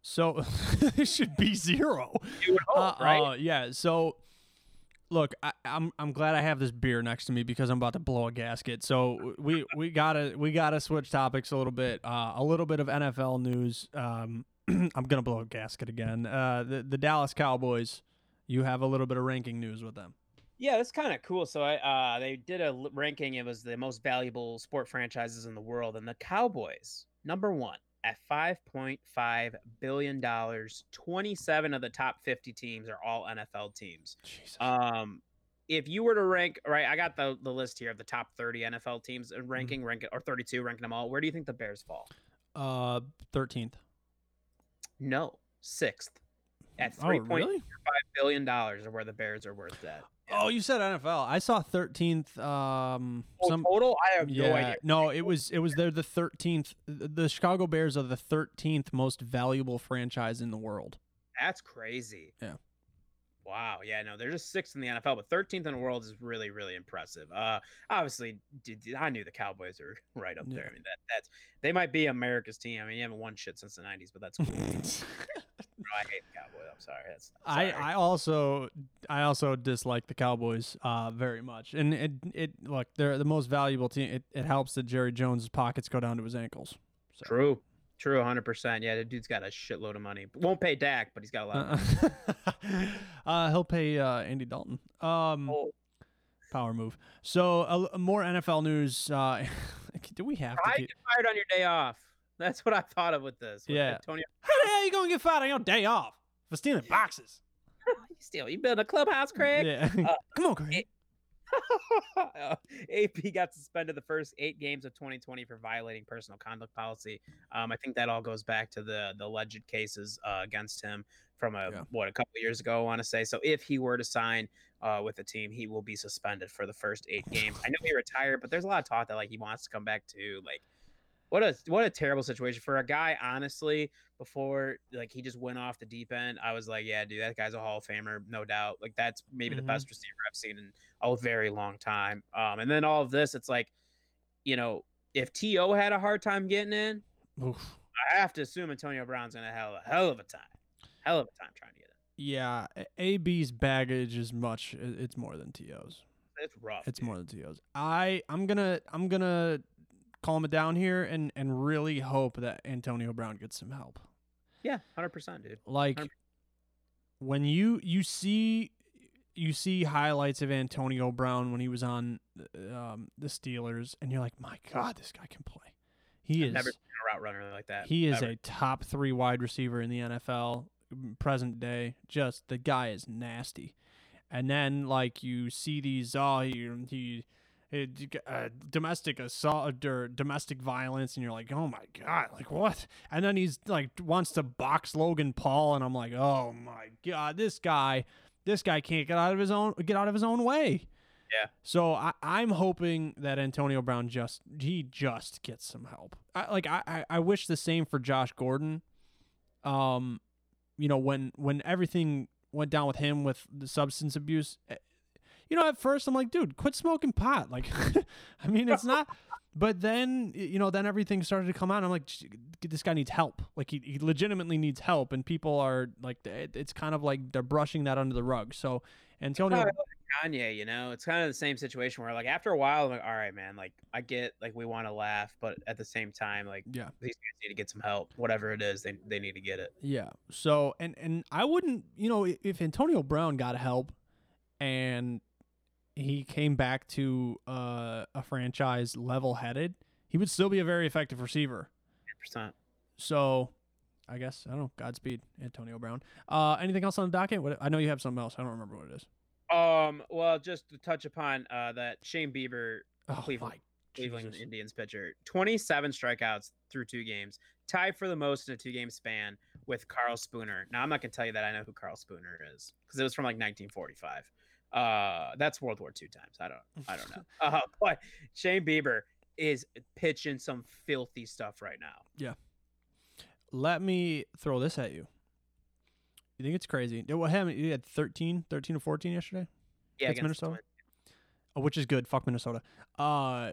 So 0.01 0.43
it 0.97 1.07
should 1.07 1.35
be 1.37 1.55
zero. 1.55 2.11
You 2.45 2.53
would 2.53 2.61
hope, 2.67 3.01
Uh, 3.01 3.03
right? 3.03 3.19
uh, 3.19 3.33
yeah. 3.33 3.71
So 3.71 4.17
look, 5.13 5.33
I, 5.41 5.53
I'm 5.63 5.91
I'm 5.97 6.11
glad 6.11 6.35
I 6.35 6.41
have 6.41 6.59
this 6.59 6.71
beer 6.71 7.01
next 7.01 7.25
to 7.25 7.31
me 7.31 7.43
because 7.43 7.69
I'm 7.69 7.77
about 7.77 7.93
to 7.93 7.99
blow 7.99 8.27
a 8.27 8.31
gasket. 8.31 8.83
So 8.83 9.35
we 9.37 9.63
we 9.77 9.89
gotta 9.91 10.33
we 10.37 10.51
gotta 10.51 10.81
switch 10.81 11.11
topics 11.11 11.51
a 11.51 11.57
little 11.57 11.71
bit. 11.71 12.01
Uh, 12.03 12.33
a 12.35 12.43
little 12.43 12.65
bit 12.65 12.79
of 12.79 12.87
NFL 12.87 13.41
news. 13.41 13.87
Um, 13.93 14.45
I'm 14.67 15.03
gonna 15.07 15.21
blow 15.21 15.39
a 15.39 15.45
gasket 15.45 15.89
again. 15.89 16.25
Uh, 16.25 16.65
the 16.67 16.83
the 16.83 16.97
Dallas 16.97 17.33
Cowboys. 17.33 18.01
You 18.47 18.63
have 18.63 18.81
a 18.81 18.85
little 18.85 19.07
bit 19.07 19.17
of 19.17 19.23
ranking 19.23 19.59
news 19.59 19.81
with 19.83 19.95
them. 19.95 20.15
Yeah, 20.57 20.77
that's 20.77 20.91
kind 20.91 21.13
of 21.13 21.21
cool. 21.21 21.45
So 21.45 21.61
I 21.61 21.75
uh 21.75 22.19
they 22.19 22.35
did 22.35 22.61
a 22.61 22.75
ranking. 22.93 23.35
It 23.35 23.45
was 23.45 23.63
the 23.63 23.77
most 23.77 24.03
valuable 24.03 24.59
sport 24.59 24.89
franchises 24.89 25.45
in 25.45 25.55
the 25.55 25.61
world, 25.61 25.95
and 25.95 26.07
the 26.07 26.15
Cowboys 26.15 27.05
number 27.23 27.53
one 27.53 27.77
at 28.03 28.17
five 28.27 28.57
point 28.71 28.99
five 29.15 29.55
billion 29.79 30.19
dollars. 30.19 30.83
Twenty 30.91 31.35
seven 31.35 31.73
of 31.73 31.81
the 31.81 31.89
top 31.89 32.17
fifty 32.23 32.51
teams 32.53 32.89
are 32.89 32.97
all 33.05 33.25
NFL 33.25 33.75
teams. 33.75 34.17
Jesus. 34.23 34.57
Um, 34.59 35.21
if 35.69 35.87
you 35.87 36.03
were 36.03 36.13
to 36.15 36.23
rank, 36.23 36.59
right, 36.67 36.85
I 36.85 36.95
got 36.95 37.15
the 37.15 37.37
the 37.41 37.51
list 37.51 37.79
here 37.79 37.89
of 37.91 37.97
the 37.97 38.03
top 38.03 38.27
thirty 38.37 38.61
NFL 38.61 39.03
teams 39.03 39.31
and 39.31 39.49
ranking, 39.49 39.83
rank 39.83 40.05
or 40.11 40.19
thirty 40.21 40.43
two, 40.43 40.61
ranking 40.63 40.81
them 40.81 40.93
all. 40.93 41.09
Where 41.09 41.21
do 41.21 41.27
you 41.27 41.33
think 41.33 41.45
the 41.45 41.53
Bears 41.53 41.81
fall? 41.81 42.07
Uh, 42.55 42.99
thirteenth. 43.31 43.77
No, 44.99 45.37
sixth 45.61 46.19
at 46.79 46.93
Oh, 46.99 47.05
three 47.07 47.19
point 47.19 47.45
really? 47.45 47.59
five 47.59 48.03
billion 48.15 48.45
dollars, 48.45 48.85
are 48.85 48.91
where 48.91 49.05
the 49.05 49.13
Bears 49.13 49.45
are 49.45 49.53
worth 49.53 49.79
that. 49.81 50.03
Oh, 50.31 50.47
you 50.47 50.61
said 50.61 50.81
NFL. 50.81 51.27
I 51.27 51.39
saw 51.39 51.61
thirteenth. 51.61 52.37
Um, 52.39 53.23
Oh, 53.41 53.49
some 53.49 53.63
total? 53.63 53.97
I 54.03 54.19
have 54.19 54.29
yeah, 54.29 54.47
no 54.47 54.55
idea. 54.55 54.75
no, 54.83 55.09
it 55.09 55.21
was 55.25 55.51
it 55.51 55.59
was 55.59 55.73
they're 55.75 55.91
the 55.91 56.03
thirteenth. 56.03 56.73
The 56.87 57.27
Chicago 57.29 57.67
Bears 57.67 57.97
are 57.97 58.03
the 58.03 58.17
thirteenth 58.17 58.93
most 58.93 59.21
valuable 59.21 59.77
franchise 59.79 60.41
in 60.41 60.49
the 60.51 60.57
world. 60.57 60.97
That's 61.39 61.61
crazy. 61.61 62.33
Yeah. 62.41 62.53
Wow. 63.45 63.79
Yeah. 63.85 64.01
No, 64.03 64.15
they're 64.17 64.31
just 64.31 64.51
sixth 64.51 64.75
in 64.75 64.81
the 64.81 64.87
NFL, 64.87 65.17
but 65.17 65.29
13th 65.29 65.65
in 65.65 65.73
the 65.73 65.77
world 65.77 66.03
is 66.03 66.13
really, 66.21 66.49
really 66.49 66.75
impressive. 66.75 67.29
Uh, 67.29 67.59
obviously, 67.89 68.37
I 68.97 69.09
knew 69.09 69.25
the 69.25 69.31
Cowboys 69.31 69.81
are 69.81 69.97
right 70.15 70.37
up 70.37 70.45
there. 70.47 70.59
Yeah. 70.59 70.69
I 70.69 70.73
mean, 70.73 70.83
that 70.83 70.97
that's 71.13 71.29
they 71.61 71.73
might 71.73 71.91
be 71.91 72.05
America's 72.05 72.57
team. 72.57 72.81
I 72.81 72.85
mean, 72.87 72.95
you 72.97 73.01
haven't 73.03 73.17
won 73.17 73.35
shit 73.35 73.59
since 73.59 73.75
the 73.75 73.81
90s, 73.81 74.11
but 74.13 74.21
that's 74.21 74.37
cool. 74.37 74.47
I 75.93 75.99
hate 76.09 76.21
the 76.31 76.39
Cowboys. 76.39 76.67
I'm 76.71 76.79
sorry. 76.79 77.01
That's 77.07 77.31
I, 77.45 77.71
sorry. 77.71 77.83
I 77.83 77.93
also 77.93 78.69
I 79.09 79.23
also 79.23 79.55
dislike 79.55 80.07
the 80.07 80.13
Cowboys 80.13 80.77
uh, 80.81 81.11
very 81.11 81.41
much, 81.41 81.73
and 81.73 81.93
it 81.93 82.11
it 82.33 82.51
look 82.63 82.87
they're 82.95 83.17
the 83.17 83.25
most 83.25 83.47
valuable 83.49 83.89
team. 83.89 84.09
It, 84.09 84.23
it 84.31 84.45
helps 84.45 84.73
that 84.73 84.83
Jerry 84.83 85.11
Jones' 85.11 85.47
pockets 85.49 85.89
go 85.89 85.99
down 85.99 86.17
to 86.17 86.23
his 86.23 86.35
ankles. 86.35 86.75
So. 87.13 87.25
True. 87.25 87.59
True. 87.99 88.19
100%. 88.19 88.81
Yeah. 88.81 88.95
The 88.95 89.05
dude's 89.05 89.27
got 89.27 89.43
a 89.43 89.47
shitload 89.47 89.95
of 89.95 90.01
money. 90.01 90.25
Won't 90.35 90.59
pay 90.59 90.75
Dak, 90.75 91.11
but 91.13 91.23
he's 91.23 91.31
got 91.31 91.43
a 91.43 91.45
lot 91.45 91.55
of 91.55 92.01
money. 92.01 92.13
Uh, 92.45 92.85
uh, 93.29 93.49
he'll 93.51 93.63
pay 93.63 93.97
uh, 93.99 94.17
Andy 94.19 94.45
Dalton. 94.45 94.79
Um, 94.99 95.49
Oh, 95.49 95.71
power 96.51 96.73
move. 96.73 96.97
So 97.21 97.61
uh, 97.61 97.97
more 97.97 98.23
NFL 98.23 98.63
news. 98.63 99.09
Uh, 99.09 99.45
do 100.15 100.25
we 100.25 100.35
have 100.35 100.57
to? 100.57 100.81
Get 100.81 100.89
fired 101.15 101.27
on 101.27 101.35
your 101.35 101.45
day 101.49 101.63
off. 101.63 101.97
That's 102.39 102.65
what 102.65 102.73
I 102.73 102.81
thought 102.81 103.13
of 103.13 103.21
with 103.21 103.39
this. 103.39 103.65
with 103.67 103.75
Yeah. 103.77 103.95
Antonio, 103.95 104.25
how 104.41 104.53
the 104.63 104.69
hell 104.69 104.77
are 104.81 104.85
you 104.85 104.91
gonna 104.91 105.09
get 105.09 105.21
fired 105.21 105.43
on 105.43 105.49
your 105.49 105.59
day 105.59 105.85
off 105.85 106.13
for 106.49 106.57
stealing 106.57 106.85
boxes? 106.89 107.41
you 107.87 108.15
steal. 108.19 108.49
You 108.49 108.57
build 108.59 108.79
a 108.79 108.85
clubhouse, 108.85 109.31
Craig. 109.31 109.65
Yeah, 109.65 109.89
Uh, 110.09 110.13
come 110.35 110.45
on, 110.47 110.55
Craig. 110.55 110.73
it- 110.79 110.87
AP 112.91 113.31
got 113.33 113.53
suspended 113.53 113.95
the 113.95 114.01
first 114.01 114.33
eight 114.39 114.59
games 114.59 114.85
of 114.85 114.93
2020 114.95 115.45
for 115.45 115.57
violating 115.57 116.03
personal 116.07 116.37
conduct 116.37 116.73
policy. 116.73 117.21
Um, 117.51 117.71
I 117.71 117.75
think 117.83 117.95
that 117.95 118.09
all 118.09 118.21
goes 118.21 118.41
back 118.43 118.71
to 118.71 118.81
the 118.81 119.11
the 119.17 119.25
alleged 119.25 119.65
cases 119.67 120.17
uh, 120.25 120.41
against 120.43 120.81
him 120.83 121.05
from 121.37 121.53
a 121.55 121.69
Yeah. 121.71 121.81
what 121.91 122.07
a 122.07 122.11
couple 122.11 122.31
years 122.41 122.59
ago. 122.59 122.79
I 122.79 122.83
want 122.83 122.99
to 122.99 123.03
say. 123.03 123.23
So 123.23 123.39
if 123.43 123.61
he 123.61 123.77
were 123.77 123.97
to 123.97 124.03
sign 124.03 124.47
uh, 124.81 125.01
with 125.03 125.15
the 125.15 125.23
team, 125.23 125.51
he 125.51 125.67
will 125.67 125.81
be 125.83 125.95
suspended 125.95 126.49
for 126.51 126.65
the 126.65 126.73
first 126.73 127.05
eight 127.09 127.25
games. 127.31 127.57
I 127.63 127.69
know 127.69 127.75
he 127.83 127.93
retired, 127.93 128.41
but 128.41 128.49
there's 128.49 128.63
a 128.63 128.67
lot 128.67 128.79
of 128.79 128.85
talk 128.85 129.07
that 129.09 129.15
like 129.15 129.29
he 129.29 129.37
wants 129.37 129.63
to 129.65 129.69
come 129.69 129.83
back 129.83 130.07
too. 130.07 130.41
Like, 130.45 130.61
what 131.33 131.41
a 131.41 131.55
what 131.65 131.83
a 131.83 131.89
terrible 131.89 132.21
situation 132.21 132.61
for 132.61 132.77
a 132.77 132.85
guy. 132.85 133.17
Honestly, 133.19 133.89
before 134.19 134.75
like 134.91 135.11
he 135.11 135.19
just 135.19 135.39
went 135.39 135.57
off 135.57 135.79
the 135.79 135.85
deep 135.87 136.11
end, 136.13 136.37
I 136.43 136.53
was 136.53 136.67
like, 136.67 136.85
yeah, 136.85 137.03
dude, 137.05 137.23
that 137.23 137.35
guy's 137.35 137.55
a 137.55 137.59
Hall 137.59 137.79
of 137.79 137.83
Famer, 137.87 138.19
no 138.29 138.45
doubt. 138.45 138.77
Like 138.83 138.93
that's 138.95 139.23
maybe 139.33 139.55
Mhm. 139.55 139.57
the 139.57 139.63
best 139.63 139.89
receiver 139.89 140.13
I've 140.29 140.35
seen 140.35 140.59
in 140.59 140.71
a 141.01 141.17
very 141.17 141.49
long 141.49 141.79
time. 141.79 142.21
Um, 142.35 142.59
and 142.59 142.69
then 142.69 142.83
all 142.83 143.01
of 143.01 143.09
this, 143.09 143.33
it's 143.33 143.49
like, 143.49 143.73
you 144.43 144.55
know, 144.55 144.85
if 145.15 145.33
T.O. 145.33 145.73
had 145.73 145.91
a 145.91 145.99
hard 145.99 146.21
time 146.21 146.47
getting 146.47 146.71
in, 146.71 147.01
Oof. 147.43 147.57
I 148.13 148.15
have 148.15 148.31
to 148.33 148.41
assume 148.43 148.69
Antonio 148.69 149.03
Brown's 149.03 149.33
gonna 149.33 149.51
have 149.51 149.73
a 149.73 149.81
hell 149.83 150.09
of 150.09 150.19
a 150.19 150.23
time, 150.23 150.41
hell 150.99 151.17
of 151.17 151.27
a 151.35 151.43
time 151.43 151.51
trying 151.55 151.73
to 151.73 151.79
get 151.79 151.87
in. 151.87 151.95
Yeah, 152.15 152.67
AB's 152.99 153.51
baggage 153.51 154.15
is 154.17 154.31
much. 154.31 154.75
It's 154.75 155.17
more 155.17 155.35
than 155.35 155.51
T.O.'s. 155.51 155.99
It's 156.37 156.55
rough. 156.61 156.87
It's 156.87 156.99
dude. 156.99 157.07
more 157.07 157.17
than 157.17 157.25
T.O.'s. 157.25 157.59
I 157.73 158.21
I'm 158.29 158.45
gonna 158.45 158.81
I'm 158.91 159.07
gonna 159.07 159.61
calm 160.23 160.45
it 160.45 160.51
down 160.51 160.75
here 160.75 161.03
and 161.03 161.31
and 161.35 161.63
really 161.65 161.99
hope 161.99 162.37
that 162.37 162.61
Antonio 162.65 163.13
Brown 163.13 163.37
gets 163.37 163.59
some 163.59 163.71
help. 163.71 163.99
Yeah, 164.63 164.79
hundred 164.95 165.09
percent, 165.09 165.43
dude. 165.43 165.59
Like 165.65 165.97
Hundred- 165.97 166.11
when 167.19 167.45
you 167.45 167.79
you 167.83 168.01
see 168.03 168.71
you 169.35 169.51
see 169.53 169.83
highlights 169.83 170.41
of 170.41 170.51
Antonio 170.51 171.11
Brown 171.11 171.51
when 171.51 171.59
he 171.59 171.67
was 171.67 171.81
on 171.83 172.19
um, 172.55 173.07
the 173.17 173.27
Steelers, 173.27 173.95
and 174.01 174.11
you're 174.11 174.21
like, 174.21 174.39
my 174.39 174.57
God, 174.71 174.95
this 174.95 175.11
guy 175.11 175.25
can 175.27 175.41
play. 175.43 175.61
He 176.21 176.43
I've 176.43 176.47
is 176.49 176.53
never 176.53 176.71
seen 176.71 176.79
a 177.11 177.15
route 177.15 177.21
runner 177.21 177.51
like 177.51 177.67
that. 177.67 177.87
he 177.87 178.07
is 178.07 178.21
ever. 178.21 178.31
a 178.31 178.35
top 178.37 178.83
three 178.85 179.11
wide 179.11 179.41
receiver 179.41 179.81
in 179.81 179.89
the 179.89 179.99
NFL 179.99 180.65
present 181.19 181.59
day. 181.59 181.95
Just 182.07 182.47
the 182.47 182.57
guy 182.57 182.89
is 182.89 183.07
nasty. 183.07 183.73
And 184.31 184.49
then 184.49 184.87
like 184.87 185.23
you 185.23 185.49
see 185.49 185.81
these 185.81 186.15
oh 186.15 186.39
he 186.41 186.69
he. 186.87 187.25
Uh, 187.73 188.49
domestic 188.69 189.19
assault 189.19 189.83
or 189.83 190.07
domestic 190.07 190.61
violence, 190.61 191.15
and 191.15 191.23
you're 191.23 191.31
like, 191.31 191.51
oh 191.51 191.67
my 191.67 191.85
god, 191.99 192.27
like 192.33 192.51
what? 192.51 192.85
And 193.09 193.25
then 193.25 193.35
he's 193.35 193.59
like 193.65 193.89
wants 193.99 194.31
to 194.33 194.43
box 194.43 194.95
Logan 194.95 195.33
Paul, 195.33 195.73
and 195.73 195.83
I'm 195.83 195.93
like, 195.93 196.13
oh 196.13 196.53
my 196.53 196.89
god, 197.03 197.35
this 197.35 197.57
guy, 197.57 198.05
this 198.45 198.61
guy 198.61 198.79
can't 198.79 199.07
get 199.07 199.17
out 199.17 199.33
of 199.33 199.39
his 199.39 199.49
own 199.49 199.73
get 199.83 199.97
out 199.97 200.07
of 200.07 200.13
his 200.13 200.23
own 200.23 200.43
way. 200.43 200.87
Yeah. 201.31 201.49
So 201.63 201.93
I, 201.93 202.11
I'm 202.21 202.51
hoping 202.51 203.15
that 203.17 203.39
Antonio 203.39 203.81
Brown 203.81 204.07
just 204.07 204.41
he 204.59 204.83
just 204.83 205.41
gets 205.41 205.65
some 205.65 205.85
help. 205.85 206.15
I, 206.35 206.51
like 206.51 206.67
I, 206.67 206.83
I, 206.85 207.05
I 207.09 207.19
wish 207.19 207.47
the 207.47 207.57
same 207.57 207.85
for 207.85 207.97
Josh 207.97 208.33
Gordon. 208.33 208.83
Um, 209.63 210.21
you 210.77 210.87
know 210.87 210.97
when 210.97 211.31
when 211.37 211.63
everything 211.65 212.27
went 212.51 212.69
down 212.69 212.85
with 212.85 212.97
him 212.97 213.23
with 213.23 213.47
the 213.51 213.67
substance 213.67 214.15
abuse. 214.15 214.59
You 215.53 215.59
know, 215.59 215.67
at 215.67 215.77
first 215.77 216.07
I'm 216.07 216.15
like, 216.15 216.31
dude, 216.31 216.57
quit 216.57 216.73
smoking 216.73 217.13
pot. 217.13 217.51
Like, 217.51 217.67
I 218.43 218.47
mean, 218.47 218.67
it's 218.69 218.83
not. 218.83 219.07
But 219.55 219.81
then 219.81 220.31
you 220.33 220.57
know, 220.57 220.71
then 220.71 220.87
everything 220.87 221.21
started 221.21 221.45
to 221.45 221.53
come 221.53 221.69
out. 221.69 221.83
I'm 221.83 221.91
like, 221.91 222.09
this 222.67 222.81
guy 222.81 222.95
needs 222.95 223.11
help. 223.11 223.43
Like 223.55 223.69
he, 223.69 223.79
he 223.85 223.99
legitimately 223.99 224.57
needs 224.57 224.79
help, 224.79 225.13
and 225.13 225.23
people 225.23 225.59
are 225.59 225.91
like, 226.01 226.17
it's 226.25 226.73
kind 226.73 226.95
of 226.95 227.03
like 227.03 227.31
they're 227.31 227.43
brushing 227.43 227.83
that 227.83 227.99
under 227.99 228.15
the 228.15 228.23
rug. 228.23 228.55
So 228.55 228.81
Antonio, 229.21 229.59
like 229.59 229.73
Kanye, 230.23 230.55
you 230.55 230.65
know, 230.65 230.89
it's 230.89 231.05
kind 231.05 231.21
of 231.21 231.29
the 231.29 231.35
same 231.35 231.55
situation 231.55 232.03
where 232.03 232.15
like 232.15 232.25
after 232.25 232.49
a 232.49 232.57
while, 232.57 232.85
I'm 232.85 232.91
like, 232.93 233.03
all 233.05 233.13
right, 233.13 233.35
man, 233.35 233.55
like 233.55 233.73
I 233.93 234.01
get 234.01 234.33
like 234.41 234.55
we 234.55 234.65
want 234.65 234.87
to 234.87 234.91
laugh, 234.91 235.35
but 235.39 235.59
at 235.67 235.77
the 235.77 235.85
same 235.85 236.11
time, 236.11 236.47
like 236.47 236.63
yeah. 236.71 236.89
these 236.99 237.13
guys 237.13 237.43
need 237.43 237.49
to 237.49 237.53
get 237.53 237.69
some 237.69 237.81
help. 237.81 238.11
Whatever 238.15 238.53
it 238.53 238.63
is, 238.63 238.81
they 238.81 238.95
they 239.05 239.19
need 239.19 239.33
to 239.33 239.41
get 239.41 239.59
it. 239.59 239.71
Yeah. 239.83 240.09
So 240.31 240.73
and 240.79 240.95
and 240.97 241.25
I 241.31 241.45
wouldn't, 241.45 241.83
you 241.95 242.09
know, 242.09 242.25
if 242.25 242.59
Antonio 242.59 243.03
Brown 243.03 243.37
got 243.37 243.55
help 243.55 243.91
and 244.59 245.21
he 245.95 246.23
came 246.23 246.55
back 246.55 246.87
to 246.89 247.39
uh, 247.47 248.05
a 248.15 248.21
franchise 248.23 248.95
level 248.97 249.35
headed, 249.35 249.75
he 250.07 250.17
would 250.17 250.29
still 250.29 250.49
be 250.49 250.59
a 250.59 250.63
very 250.65 250.87
effective 250.87 251.21
receiver. 251.21 251.69
Percent. 252.19 252.55
So 252.97 253.49
I 254.07 254.17
guess 254.17 254.45
I 254.47 254.51
don't 254.51 254.59
know. 254.59 254.71
Godspeed, 254.77 255.21
Antonio 255.43 255.77
Brown. 255.77 256.01
Uh, 256.29 256.57
anything 256.61 256.83
else 256.83 256.97
on 256.97 257.09
the 257.11 257.17
docket? 257.17 257.43
What 257.43 257.57
I 257.59 257.69
know 257.69 257.77
you 257.79 257.89
have 257.89 258.01
something 258.01 258.21
else. 258.21 258.35
I 258.37 258.41
don't 258.43 258.51
remember 258.51 258.77
what 258.77 258.87
it 258.89 258.95
is. 258.95 259.05
Um, 259.55 260.01
well, 260.09 260.39
just 260.39 260.69
to 260.69 260.77
touch 260.77 261.05
upon 261.05 261.45
uh 261.51 261.73
that 261.73 261.97
Shane 262.01 262.31
Bieber 262.31 262.79
Oh 263.09 263.15
Cleveland- 263.15 263.59
Cleveland 263.95 264.35
Indians 264.35 264.71
pitcher, 264.73 265.13
27 265.25 265.91
strikeouts 265.91 266.51
through 266.71 266.85
two 266.85 267.03
games, 267.03 267.37
tied 267.67 267.95
for 267.95 268.07
the 268.07 268.15
most 268.15 268.47
in 268.47 268.55
a 268.55 268.57
two 268.57 268.71
game 268.71 268.89
span 268.89 269.37
with 269.67 269.87
Karl 269.87 270.17
Spooner. 270.17 270.65
Now, 270.71 270.81
I'm 270.81 270.89
not 270.89 271.01
going 271.01 271.11
to 271.11 271.15
tell 271.15 271.25
you 271.27 271.33
that 271.33 271.43
I 271.43 271.51
know 271.51 271.61
who 271.63 271.73
Karl 271.73 271.95
Spooner 271.95 272.39
is 272.55 272.73
because 272.87 272.99
it 272.99 273.03
was 273.03 273.13
from 273.13 273.23
like 273.25 273.35
1945. 273.35 274.23
Uh, 274.73 275.31
that's 275.37 275.61
World 275.61 275.79
War 275.79 275.93
II 276.01 276.07
times. 276.07 276.35
I 276.39 276.47
don't, 276.47 276.59
I 276.87 276.97
don't 276.97 277.09
know. 277.15 277.23
Uh, 277.41 277.59
but 277.79 277.99
Shane 278.33 278.65
Bieber 278.65 279.01
is 279.37 279.65
pitching 279.95 280.39
some 280.39 280.63
filthy 280.85 281.25
stuff 281.25 281.61
right 281.61 281.77
now. 281.79 282.01
Yeah. 282.17 282.33
Let 283.51 283.81
me 283.81 284.25
throw 284.37 284.59
this 284.59 284.79
at 284.79 284.91
you. 284.91 285.07
You 286.37 286.43
think 286.43 286.55
it's 286.55 286.65
crazy? 286.65 287.03
What 287.07 287.29
happened? 287.29 287.59
You 287.59 287.71
had 287.71 287.85
13, 287.85 288.45
13 288.49 288.73
to 288.75 288.79
14 288.79 289.11
yesterday? 289.11 289.47
Yeah, 289.99 290.07
Against 290.09 290.19
against 290.21 290.41
Minnesota? 290.41 290.63
Oh, 291.55 291.61
which 291.61 291.77
is 291.77 291.85
good. 291.85 292.07
Fuck 292.07 292.25
Minnesota. 292.25 292.61
Uh, 292.97 293.51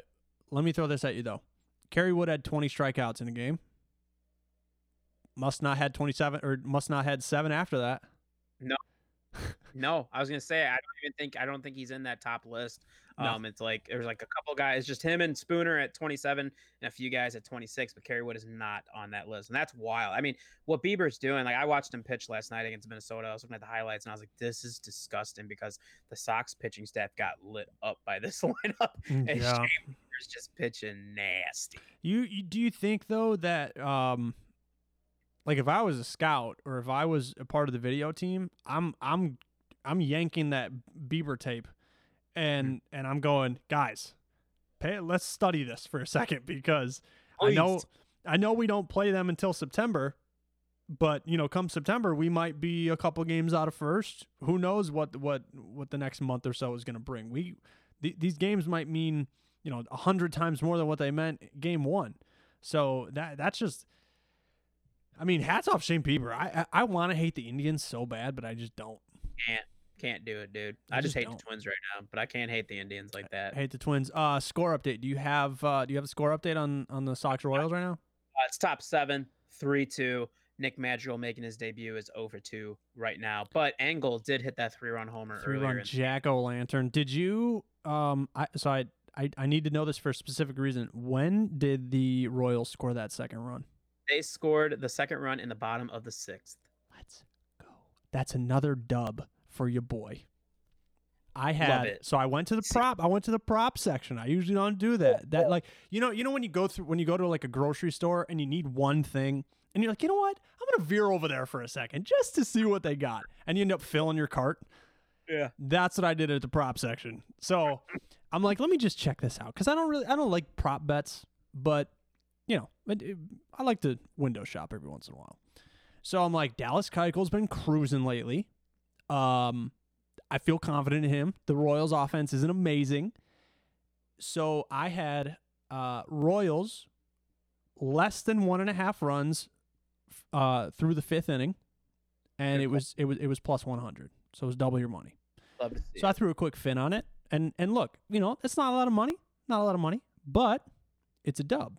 let 0.51 0.65
me 0.65 0.73
throw 0.73 0.87
this 0.87 1.05
at 1.05 1.15
you 1.15 1.23
though. 1.23 1.43
Kerry 1.91 2.13
Wood 2.13 2.29
had 2.29 2.45
20 2.45 2.69
strikeouts 2.69 3.21
in 3.21 3.29
a 3.29 3.33
game. 3.33 3.59
Must 5.37 5.63
not 5.63 5.77
had 5.79 5.95
27 5.95 6.41
or 6.43 6.59
must 6.65 6.89
not 6.89 7.05
had 7.05 7.23
seven 7.23 7.53
after 7.53 7.79
that. 7.79 8.03
No, 9.75 10.09
I 10.13 10.21
was 10.21 10.29
gonna 10.29 10.41
say 10.41 10.67
I 10.67 10.73
don't 10.73 11.05
even 11.05 11.13
think 11.19 11.37
I 11.39 11.45
don't 11.45 11.63
think 11.63 11.77
he's 11.77 11.91
in 11.91 12.03
that 12.05 12.21
top 12.21 12.45
list. 12.47 12.85
No. 13.19 13.27
Um, 13.27 13.45
it's 13.45 13.61
like 13.61 13.87
there's 13.87 14.07
like 14.07 14.23
a 14.23 14.27
couple 14.27 14.55
guys, 14.55 14.87
just 14.87 15.03
him 15.03 15.21
and 15.21 15.37
Spooner 15.37 15.79
at 15.79 15.93
27, 15.93 16.47
and 16.47 16.89
a 16.89 16.91
few 16.91 17.11
guys 17.11 17.35
at 17.37 17.45
26, 17.45 17.93
but 17.93 18.03
Kerry 18.03 18.23
Wood 18.23 18.35
is 18.37 18.47
not 18.49 18.85
on 18.95 19.11
that 19.11 19.29
list, 19.29 19.51
and 19.51 19.57
that's 19.57 19.75
wild. 19.75 20.15
I 20.17 20.23
mean, 20.23 20.35
what 20.65 20.83
Bieber's 20.83 21.19
doing, 21.19 21.45
like 21.45 21.55
I 21.55 21.67
watched 21.67 21.93
him 21.93 22.03
pitch 22.03 22.31
last 22.31 22.51
night 22.51 22.65
against 22.65 22.89
Minnesota. 22.89 23.29
I 23.29 23.35
was 23.35 23.43
looking 23.43 23.57
at 23.57 23.61
the 23.61 23.67
highlights, 23.67 24.07
and 24.07 24.11
I 24.13 24.15
was 24.15 24.23
like, 24.23 24.31
this 24.39 24.65
is 24.65 24.79
disgusting 24.79 25.49
because 25.49 25.79
the 26.09 26.17
Sox 26.17 26.55
pitching 26.55 26.87
staff 26.87 27.11
got 27.17 27.33
lit 27.43 27.69
up 27.83 27.99
by 28.07 28.19
this 28.21 28.41
lineup, 28.43 28.91
and 29.09 29.29
Mm, 29.29 29.37
Yeah. 29.37 29.53
Chambers 29.53 30.27
just 30.31 30.55
pitching 30.57 31.15
nasty. 31.15 31.79
You, 32.01 32.21
you 32.23 32.43
do 32.43 32.59
you 32.59 32.71
think 32.71 33.07
though 33.07 33.37
that 33.37 33.79
um 33.79 34.35
like 35.45 35.59
if 35.59 35.69
I 35.69 35.83
was 35.83 35.99
a 35.99 36.05
scout 36.05 36.59
or 36.65 36.79
if 36.79 36.89
I 36.89 37.05
was 37.05 37.35
a 37.39 37.45
part 37.45 37.69
of 37.69 37.73
the 37.75 37.79
video 37.79 38.13
team, 38.13 38.51
I'm 38.67 38.95
I'm 39.03 39.37
I'm 39.91 40.01
yanking 40.01 40.51
that 40.51 40.71
Bieber 41.09 41.37
tape 41.37 41.67
and 42.37 42.67
mm-hmm. 42.67 42.97
and 42.97 43.07
I'm 43.07 43.21
going, 43.21 43.59
guys, 43.69 44.15
pay 44.79 45.01
let's 45.01 45.25
study 45.25 45.65
this 45.65 45.87
for 45.87 46.01
a 46.01 46.07
second 46.07 46.47
because 46.47 47.03
I 47.41 47.51
know 47.51 47.81
I 48.25 48.37
know 48.37 48.53
we 48.53 48.67
don't 48.67 48.89
play 48.89 49.11
them 49.11 49.29
until 49.29 49.53
September, 49.53 50.17
but 50.89 51.27
you 51.27 51.37
know, 51.37 51.49
come 51.49 51.69
September 51.69 52.15
we 52.15 52.29
might 52.29 52.61
be 52.61 52.89
a 52.89 52.97
couple 52.97 53.25
games 53.25 53.53
out 53.53 53.67
of 53.67 53.75
first. 53.75 54.27
Who 54.45 54.59
knows 54.59 54.93
what 54.93 55.17
what 55.17 55.43
what 55.53 55.91
the 55.91 55.99
next 55.99 56.21
month 56.21 56.47
or 56.47 56.53
so 56.53 56.75
is 56.75 56.85
going 56.85 56.95
to 56.95 57.01
bring. 57.01 57.31
We 57.31 57.57
th- 58.01 58.17
these 58.19 58.39
games 58.39 58.69
might 58.69 58.89
mean 58.89 59.27
you 59.65 59.73
know 59.73 59.83
a 59.91 59.97
hundred 59.97 60.33
times 60.33 60.63
more 60.63 60.79
than 60.79 60.87
what 60.87 61.01
they 61.01 61.11
meant 61.11 61.61
game 61.61 61.85
one. 61.85 62.15
So 62.61 63.09
that 63.13 63.39
that's 63.39 63.59
just. 63.59 63.87
I 65.19 65.25
mean, 65.25 65.43
hats 65.43 65.69
off 65.69 65.83
Shane 65.83 66.03
Bieber. 66.03 66.33
I 66.33 66.65
I, 66.73 66.81
I 66.81 66.85
want 66.85 67.11
to 67.11 67.17
hate 67.17 67.35
the 67.35 67.49
Indians 67.49 67.85
so 67.85 68.07
bad, 68.07 68.35
but 68.35 68.45
I 68.47 68.55
just 68.55 68.75
don't. 68.75 69.01
Can't 70.01 70.25
do 70.25 70.39
it, 70.39 70.53
dude. 70.55 70.79
I 70.91 70.97
I, 70.97 71.01
just 71.03 71.13
just 71.13 71.19
hate 71.19 71.27
don't. 71.27 71.37
the 71.37 71.45
Twins 71.45 71.67
right 71.67 71.75
now, 71.95 72.07
but 72.11 72.19
I 72.19 72.25
can't 72.25 72.51
hate 72.51 72.69
the 72.69 72.79
Indians 72.79 73.13
like 73.13 73.29
that. 73.33 73.53
I 73.53 73.57
hate 73.57 73.71
the 73.71 73.77
Twins. 73.77 74.11
Uh, 74.15 74.41
score 74.41 74.77
update. 74.77 75.03
Do 75.03 75.09
you 75.09 75.17
have 75.17 75.63
uh 75.63 75.85
do 75.85 75.93
you 75.93 75.99
have 75.99 76.05
a 76.05 76.09
score 76.09 76.37
update 76.37 76.57
on 76.57 76.87
on 76.89 77.05
the 77.05 77.15
Sox 77.15 77.45
Royals 77.45 77.71
right 77.71 77.83
now? 77.83 77.93
Uh, 77.93 78.47
it's 78.47 78.57
top 78.57 78.81
seven, 78.81 79.27
three 79.59 79.85
two. 79.85 80.27
Nick 80.59 80.79
Madrigal 80.79 81.19
making 81.19 81.45
his 81.45 81.59
debut 81.59 81.97
is 81.97 82.11
over 82.15 82.41
two 82.41 82.79
right 82.97 83.21
now, 83.21 83.45
but 83.53 83.75
Engel 83.79 84.19
did 84.19 84.41
hit 84.41 84.57
that 84.57 84.75
three 84.75 84.91
run 84.91 85.07
homer 85.07 85.39
Three 85.41 85.59
run 85.59 85.83
Jack 85.85 86.27
O' 86.27 86.41
Lantern. 86.41 86.89
Did 86.89 87.11
you 87.11 87.63
um 87.85 88.29
I 88.35 88.47
so 88.57 88.71
I, 88.71 88.87
I 89.17 89.31
I 89.37 89.47
need 89.47 89.65
to 89.65 89.71
know 89.71 89.85
this 89.85 89.99
for 89.99 90.09
a 90.09 90.15
specific 90.15 90.59
reason. 90.59 90.89
When 90.95 91.59
did 91.59 91.91
the 91.91 92.29
Royals 92.29 92.71
score 92.71 92.95
that 92.95 93.13
second 93.13 93.41
run? 93.41 93.65
They 94.09 94.23
scored 94.23 94.81
the 94.81 94.89
second 94.89 95.19
run 95.19 95.41
in 95.41 95.51
the 95.51 95.55
bottom 95.55 95.91
of 95.91 96.05
the 96.05 96.13
sixth. 96.13 96.57
Let's 96.97 97.23
go. 97.61 97.67
That's 98.13 98.35
another 98.35 98.75
dub 98.75 99.27
for 99.61 99.69
your 99.69 99.83
boy. 99.83 100.23
I 101.37 101.53
had 101.53 101.87
it. 101.87 102.05
so 102.07 102.17
I 102.17 102.25
went 102.25 102.49
to 102.49 102.57
the 102.57 102.63
prop. 102.63 102.99
I 102.99 103.07
went 103.07 103.25
to 103.27 103.31
the 103.31 103.39
prop 103.39 103.77
section. 103.77 104.19
I 104.19 104.25
usually 104.25 104.55
don't 104.55 104.79
do 104.79 104.97
that. 104.97 105.31
That 105.31 105.51
like 105.51 105.65
you 105.91 106.01
know 106.01 106.11
you 106.11 106.25
know 106.25 106.31
when 106.31 106.43
you 106.43 106.49
go 106.49 106.67
through 106.67 106.87
when 106.87 106.99
you 106.99 107.05
go 107.05 107.19
to 107.19 107.27
like 107.29 107.45
a 107.45 107.49
grocery 107.49 107.93
store 107.93 108.25
and 108.31 108.41
you 108.41 108.47
need 108.47 108.69
one 108.69 109.03
thing 109.03 109.45
and 109.75 109.85
you're 109.85 109.93
like 109.93 110.03
you 110.03 110.09
know 110.09 110.15
what 110.15 110.41
I'm 110.61 110.67
gonna 110.79 110.89
veer 110.89 111.11
over 111.11 111.29
there 111.29 111.45
for 111.45 111.61
a 111.61 111.69
second 111.69 112.07
just 112.07 112.35
to 112.37 112.45
see 112.45 112.65
what 112.65 112.83
they 112.83 112.97
got 112.97 113.25
and 113.47 113.59
you 113.59 113.63
end 113.63 113.71
up 113.73 113.83
filling 113.83 114.17
your 114.17 114.27
cart. 114.29 114.59
Yeah. 115.29 115.51
That's 115.59 115.99
what 115.99 116.07
I 116.07 116.15
did 116.15 116.31
at 116.31 116.41
the 116.41 116.49
prop 116.49 116.79
section. 116.79 117.23
So 117.39 117.83
I'm 118.33 118.43
like, 118.43 118.59
let 118.61 118.71
me 118.71 118.79
just 118.79 118.97
check 118.99 119.21
this 119.21 119.39
out 119.41 119.53
because 119.53 119.69
I 119.69 119.75
don't 119.75 119.91
really, 119.91 120.07
I 120.07 120.17
don't 120.17 120.31
like 120.31 120.57
prop 120.57 120.87
bets, 120.87 121.27
but 121.53 121.93
you 122.47 122.57
know, 122.57 122.69
it- 122.89 123.03
it- 123.03 123.19
I 123.57 123.63
like 123.63 123.83
to 123.83 123.99
window 124.17 124.43
shop 124.45 124.73
every 124.75 124.89
once 124.89 125.07
in 125.07 125.15
a 125.15 125.19
while. 125.19 125.37
So 126.03 126.25
I'm 126.25 126.33
like, 126.33 126.57
Dallas 126.57 126.89
Keuchel's 126.89 127.29
been 127.29 127.47
cruising 127.47 128.05
lately. 128.07 128.49
Um, 129.11 129.73
I 130.31 130.39
feel 130.39 130.59
confident 130.59 131.05
in 131.05 131.11
him. 131.11 131.35
The 131.47 131.57
Royals' 131.57 131.93
offense 131.93 132.33
isn't 132.33 132.51
amazing, 132.51 133.13
so 134.21 134.67
I 134.71 134.89
had 134.89 135.37
uh, 135.71 136.03
Royals 136.09 136.87
less 137.81 138.23
than 138.23 138.45
one 138.45 138.61
and 138.61 138.71
a 138.71 138.75
half 138.75 139.03
runs 139.03 139.49
uh, 140.33 140.71
through 140.71 140.95
the 140.95 141.03
fifth 141.03 141.29
inning, 141.29 141.57
and 142.39 142.63
it 142.63 142.69
was 142.69 142.95
it 142.97 143.07
was 143.07 143.19
it 143.19 143.27
was 143.27 143.41
plus 143.41 143.67
one 143.67 143.81
hundred. 143.81 144.11
So 144.33 144.45
it 144.45 144.49
was 144.49 144.57
double 144.57 144.79
your 144.79 144.89
money. 144.89 145.17
Love 145.61 145.75
to 145.75 145.81
see 145.81 145.99
So 145.99 146.07
I 146.07 146.13
threw 146.13 146.31
a 146.31 146.35
quick 146.35 146.57
fin 146.57 146.79
on 146.79 146.93
it, 146.93 147.05
and 147.31 147.53
and 147.59 147.75
look, 147.75 147.99
you 148.09 148.21
know, 148.21 148.39
it's 148.45 148.57
not 148.57 148.73
a 148.73 148.77
lot 148.77 148.87
of 148.87 148.93
money, 148.93 149.15
not 149.49 149.61
a 149.61 149.65
lot 149.65 149.75
of 149.75 149.81
money, 149.81 150.01
but 150.27 150.63
it's 151.25 151.41
a 151.41 151.45
dub. 151.45 151.79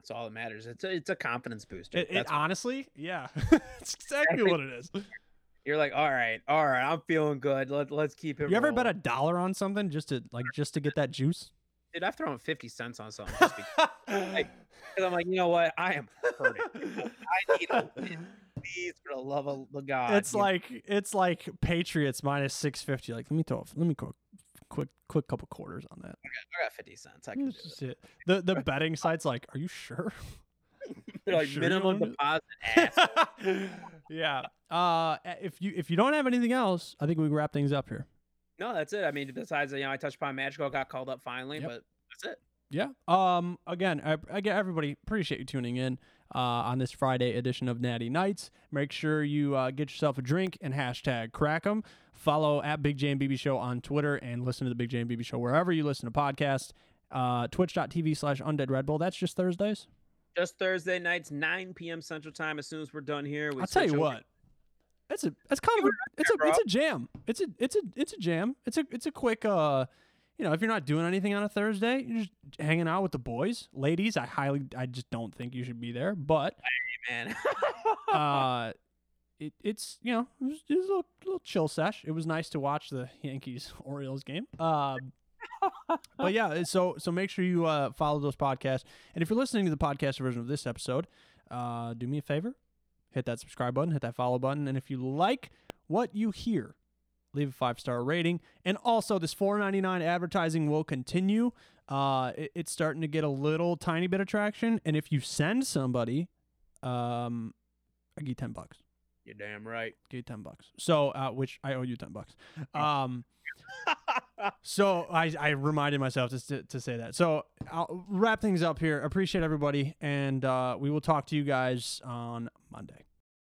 That's 0.00 0.10
all 0.10 0.24
that 0.24 0.32
matters. 0.32 0.66
It's 0.66 0.84
a, 0.84 0.90
it's 0.90 1.10
a 1.10 1.16
confidence 1.16 1.64
booster. 1.64 1.98
It, 1.98 2.08
it 2.08 2.14
That's- 2.14 2.30
honestly, 2.30 2.88
yeah, 2.96 3.28
it's 3.80 3.94
exactly 3.94 4.42
what 4.44 4.60
it 4.60 4.72
is. 4.72 4.90
You're 5.64 5.76
like, 5.76 5.92
all 5.94 6.10
right, 6.10 6.40
all 6.48 6.66
right, 6.66 6.82
I'm 6.82 7.00
feeling 7.02 7.40
good. 7.40 7.70
Let, 7.70 7.90
let's 7.90 8.14
keep 8.14 8.40
it. 8.40 8.50
You 8.50 8.56
ever 8.56 8.72
bet 8.72 8.86
a 8.86 8.94
dollar 8.94 9.38
on 9.38 9.54
something 9.54 9.90
just 9.90 10.08
to 10.10 10.22
like 10.32 10.46
just 10.54 10.74
to 10.74 10.80
get 10.80 10.94
that 10.96 11.10
juice? 11.10 11.50
Dude, 11.94 12.02
I've 12.04 12.14
thrown 12.16 12.38
50 12.38 12.68
cents 12.68 13.00
on 13.00 13.10
something 13.12 13.34
just 13.40 13.56
because 13.56 13.88
because 14.06 15.04
I'm 15.04 15.12
like, 15.12 15.26
you 15.26 15.36
know 15.36 15.48
what? 15.48 15.72
I 15.78 15.94
am 15.94 16.08
hurting. 16.38 16.62
I 16.74 17.56
need 17.58 17.70
a 17.70 17.90
win. 17.96 18.26
Please, 18.56 18.94
for 19.02 19.14
the 19.14 19.20
love 19.20 19.46
of 19.46 19.66
the 19.72 19.82
God. 19.82 20.14
it's 20.14 20.34
like 20.34 20.64
it's 20.70 21.14
like 21.14 21.48
Patriots 21.60 22.22
minus 22.22 22.52
six 22.54 22.82
fifty. 22.82 23.12
Like 23.12 23.26
let 23.30 23.36
me 23.36 23.42
throw, 23.42 23.64
let 23.76 23.86
me 23.86 23.94
quick, 23.94 24.14
quick, 24.68 24.88
quick 25.08 25.28
couple 25.28 25.46
quarters 25.48 25.84
on 25.90 26.00
that. 26.02 26.18
I 26.24 26.64
got 26.64 26.72
50 26.72 26.96
cents. 26.96 27.28
I 27.28 27.34
can 27.34 27.46
That's 27.46 27.62
just 27.62 27.82
it. 27.82 27.98
The 28.26 28.42
the 28.42 28.56
betting 28.56 28.96
site's 28.96 29.24
like, 29.24 29.46
are 29.54 29.58
you 29.58 29.68
sure? 29.68 30.12
Like 31.26 31.48
Sure 31.48 31.60
minimum 31.60 31.98
deposit. 31.98 32.42
yeah. 34.08 34.42
Uh, 34.70 35.16
if 35.40 35.60
you 35.62 35.72
if 35.76 35.90
you 35.90 35.96
don't 35.96 36.12
have 36.12 36.26
anything 36.26 36.52
else, 36.52 36.94
I 37.00 37.06
think 37.06 37.18
we 37.18 37.26
can 37.26 37.34
wrap 37.34 37.52
things 37.52 37.72
up 37.72 37.88
here. 37.88 38.06
no, 38.58 38.74
that's 38.74 38.92
it. 38.92 39.04
I 39.04 39.10
mean, 39.12 39.30
besides, 39.34 39.72
you 39.72 39.80
know, 39.80 39.90
I 39.90 39.96
touched 39.96 40.16
upon 40.16 40.34
Madrigal, 40.34 40.70
got 40.70 40.88
called 40.88 41.08
up 41.08 41.22
finally, 41.22 41.58
Yep. 41.60 41.68
but 41.68 41.82
that's 42.22 42.32
it. 42.34 42.40
Yeah. 42.70 42.88
Um. 43.08 43.58
Again, 43.66 44.02
I, 44.04 44.18
I 44.30 44.40
get 44.42 44.56
everybody 44.56 44.96
appreciate 45.06 45.38
you 45.40 45.46
tuning 45.46 45.76
in 45.76 45.98
uh, 46.34 46.38
on 46.38 46.78
this 46.78 46.90
Friday 46.92 47.34
edition 47.36 47.66
of 47.68 47.80
Natty 47.80 48.10
Nights. 48.10 48.50
Make 48.70 48.92
sure 48.92 49.22
you 49.24 49.56
uh, 49.56 49.70
get 49.70 49.90
yourself 49.90 50.18
a 50.18 50.22
drink 50.22 50.58
and 50.60 50.74
hashtag 50.74 51.30
Crack'em. 51.30 51.82
Follow 52.12 52.62
at 52.62 52.82
Big 52.82 52.98
J 52.98 53.10
and 53.12 53.20
BB 53.20 53.38
Show 53.38 53.56
on 53.56 53.80
Twitter 53.80 54.16
and 54.16 54.44
listen 54.44 54.66
to 54.66 54.68
the 54.68 54.74
Big 54.74 54.90
J 54.90 55.00
and 55.00 55.08
BB 55.10 55.24
Show 55.24 55.38
wherever 55.38 55.72
you 55.72 55.82
listen 55.84 56.12
to 56.12 56.18
podcasts. 56.18 56.72
Uh, 57.10 57.46
Twitch.tv 57.46 58.14
slash 58.14 58.42
Undead 58.42 58.68
Red 58.68 58.84
Bull. 58.84 58.98
That's 58.98 59.16
just 59.16 59.34
Thursdays. 59.34 59.86
Just 60.36 60.58
Thursday 60.58 60.98
nights, 60.98 61.30
9 61.30 61.72
p.m. 61.72 62.02
Central 62.02 62.34
Time. 62.34 62.58
As 62.58 62.66
soon 62.66 62.82
as 62.82 62.92
we're 62.92 63.00
done 63.00 63.24
here, 63.24 63.50
we 63.54 63.62
I'll 63.62 63.66
tell 63.66 63.84
you 63.84 63.90
over- 63.92 63.98
what. 64.00 64.24
It's 65.10 65.24
a 65.24 65.34
it's 65.50 65.60
kind 65.60 65.78
of 65.80 65.86
a, 65.86 65.90
it's 66.18 66.30
a 66.30 66.34
it's 66.46 66.58
a 66.58 66.64
jam. 66.66 67.08
It's 67.26 67.40
a 67.40 67.46
it's 67.58 67.76
a 67.76 67.80
it's 67.96 68.12
a 68.12 68.18
jam. 68.18 68.56
It's 68.66 68.76
a 68.76 68.84
it's 68.90 69.06
a 69.06 69.10
quick 69.12 69.44
uh 69.44 69.86
you 70.38 70.44
know, 70.44 70.52
if 70.52 70.60
you're 70.60 70.70
not 70.70 70.84
doing 70.84 71.04
anything 71.04 71.34
on 71.34 71.42
a 71.42 71.48
Thursday, 71.48 72.04
you're 72.06 72.20
just 72.20 72.30
hanging 72.60 72.86
out 72.86 73.02
with 73.02 73.10
the 73.12 73.18
boys. 73.18 73.68
Ladies, 73.72 74.16
I 74.16 74.26
highly 74.26 74.62
I 74.76 74.86
just 74.86 75.10
don't 75.10 75.34
think 75.34 75.54
you 75.54 75.64
should 75.64 75.80
be 75.80 75.92
there, 75.92 76.14
but 76.14 76.56
man. 77.10 77.34
uh 78.12 78.72
it, 79.40 79.52
it's 79.62 79.98
you 80.02 80.12
know 80.12 80.26
it 80.40 80.44
was, 80.44 80.64
it 80.68 80.76
was 80.76 80.84
a 80.84 80.88
little, 80.88 81.06
little 81.24 81.40
chill 81.40 81.68
sesh. 81.68 82.04
It 82.04 82.12
was 82.12 82.26
nice 82.26 82.48
to 82.50 82.60
watch 82.60 82.90
the 82.90 83.08
Yankees 83.22 83.72
Orioles 83.80 84.24
game. 84.24 84.46
Uh, 84.58 84.96
but 86.16 86.32
yeah, 86.32 86.62
so 86.64 86.96
so 86.98 87.12
make 87.12 87.30
sure 87.30 87.44
you 87.44 87.66
uh, 87.66 87.90
follow 87.92 88.18
those 88.18 88.36
podcasts, 88.36 88.84
and 89.14 89.22
if 89.22 89.30
you're 89.30 89.38
listening 89.38 89.64
to 89.64 89.70
the 89.70 89.76
podcast 89.76 90.18
version 90.18 90.40
of 90.40 90.48
this 90.48 90.66
episode, 90.66 91.06
uh, 91.50 91.94
do 91.94 92.06
me 92.06 92.18
a 92.18 92.22
favor, 92.22 92.54
hit 93.10 93.24
that 93.26 93.40
subscribe 93.40 93.74
button, 93.74 93.92
hit 93.92 94.02
that 94.02 94.14
follow 94.14 94.38
button, 94.38 94.68
and 94.68 94.76
if 94.78 94.90
you 94.90 94.98
like 94.98 95.50
what 95.86 96.14
you 96.14 96.30
hear, 96.30 96.74
leave 97.32 97.48
a 97.48 97.52
five 97.52 97.78
star 97.80 98.02
rating. 98.04 98.40
And 98.64 98.76
also, 98.84 99.18
this 99.18 99.32
four 99.34 99.58
ninety 99.58 99.80
nine 99.80 100.02
advertising 100.02 100.70
will 100.70 100.84
continue. 100.84 101.52
Uh, 101.88 102.32
it- 102.36 102.52
it's 102.54 102.70
starting 102.72 103.00
to 103.00 103.08
get 103.08 103.24
a 103.24 103.28
little 103.28 103.76
tiny 103.76 104.06
bit 104.06 104.20
of 104.20 104.26
traction, 104.26 104.80
and 104.84 104.94
if 104.96 105.10
you 105.10 105.20
send 105.20 105.66
somebody, 105.66 106.28
um, 106.82 107.54
I 108.16 108.20
give 108.22 108.28
you 108.28 108.34
ten 108.34 108.52
bucks. 108.52 108.78
You're 109.24 109.34
damn 109.34 109.66
right. 109.66 109.94
Give 110.10 110.18
you 110.18 110.22
ten 110.22 110.42
bucks. 110.42 110.66
So, 110.78 111.10
uh, 111.10 111.30
which 111.30 111.60
I 111.64 111.74
owe 111.74 111.82
you 111.82 111.96
ten 111.96 112.12
bucks. 112.12 112.34
Um, 112.74 113.24
so 114.62 115.06
I 115.10 115.34
I 115.38 115.48
reminded 115.50 116.00
myself 116.00 116.30
to 116.30 116.62
to, 116.62 116.80
say 116.80 116.96
that. 116.96 117.14
So 117.14 117.44
I'll 117.72 118.04
wrap 118.08 118.40
things 118.40 118.62
up 118.62 118.78
here. 118.78 119.00
Appreciate 119.00 119.42
everybody, 119.44 119.94
and 120.00 120.44
uh, 120.44 120.76
we 120.78 120.90
will 120.90 121.00
talk 121.00 121.26
to 121.28 121.36
you 121.36 121.44
guys 121.44 122.00
on 122.04 122.48
Monday. 122.70 123.04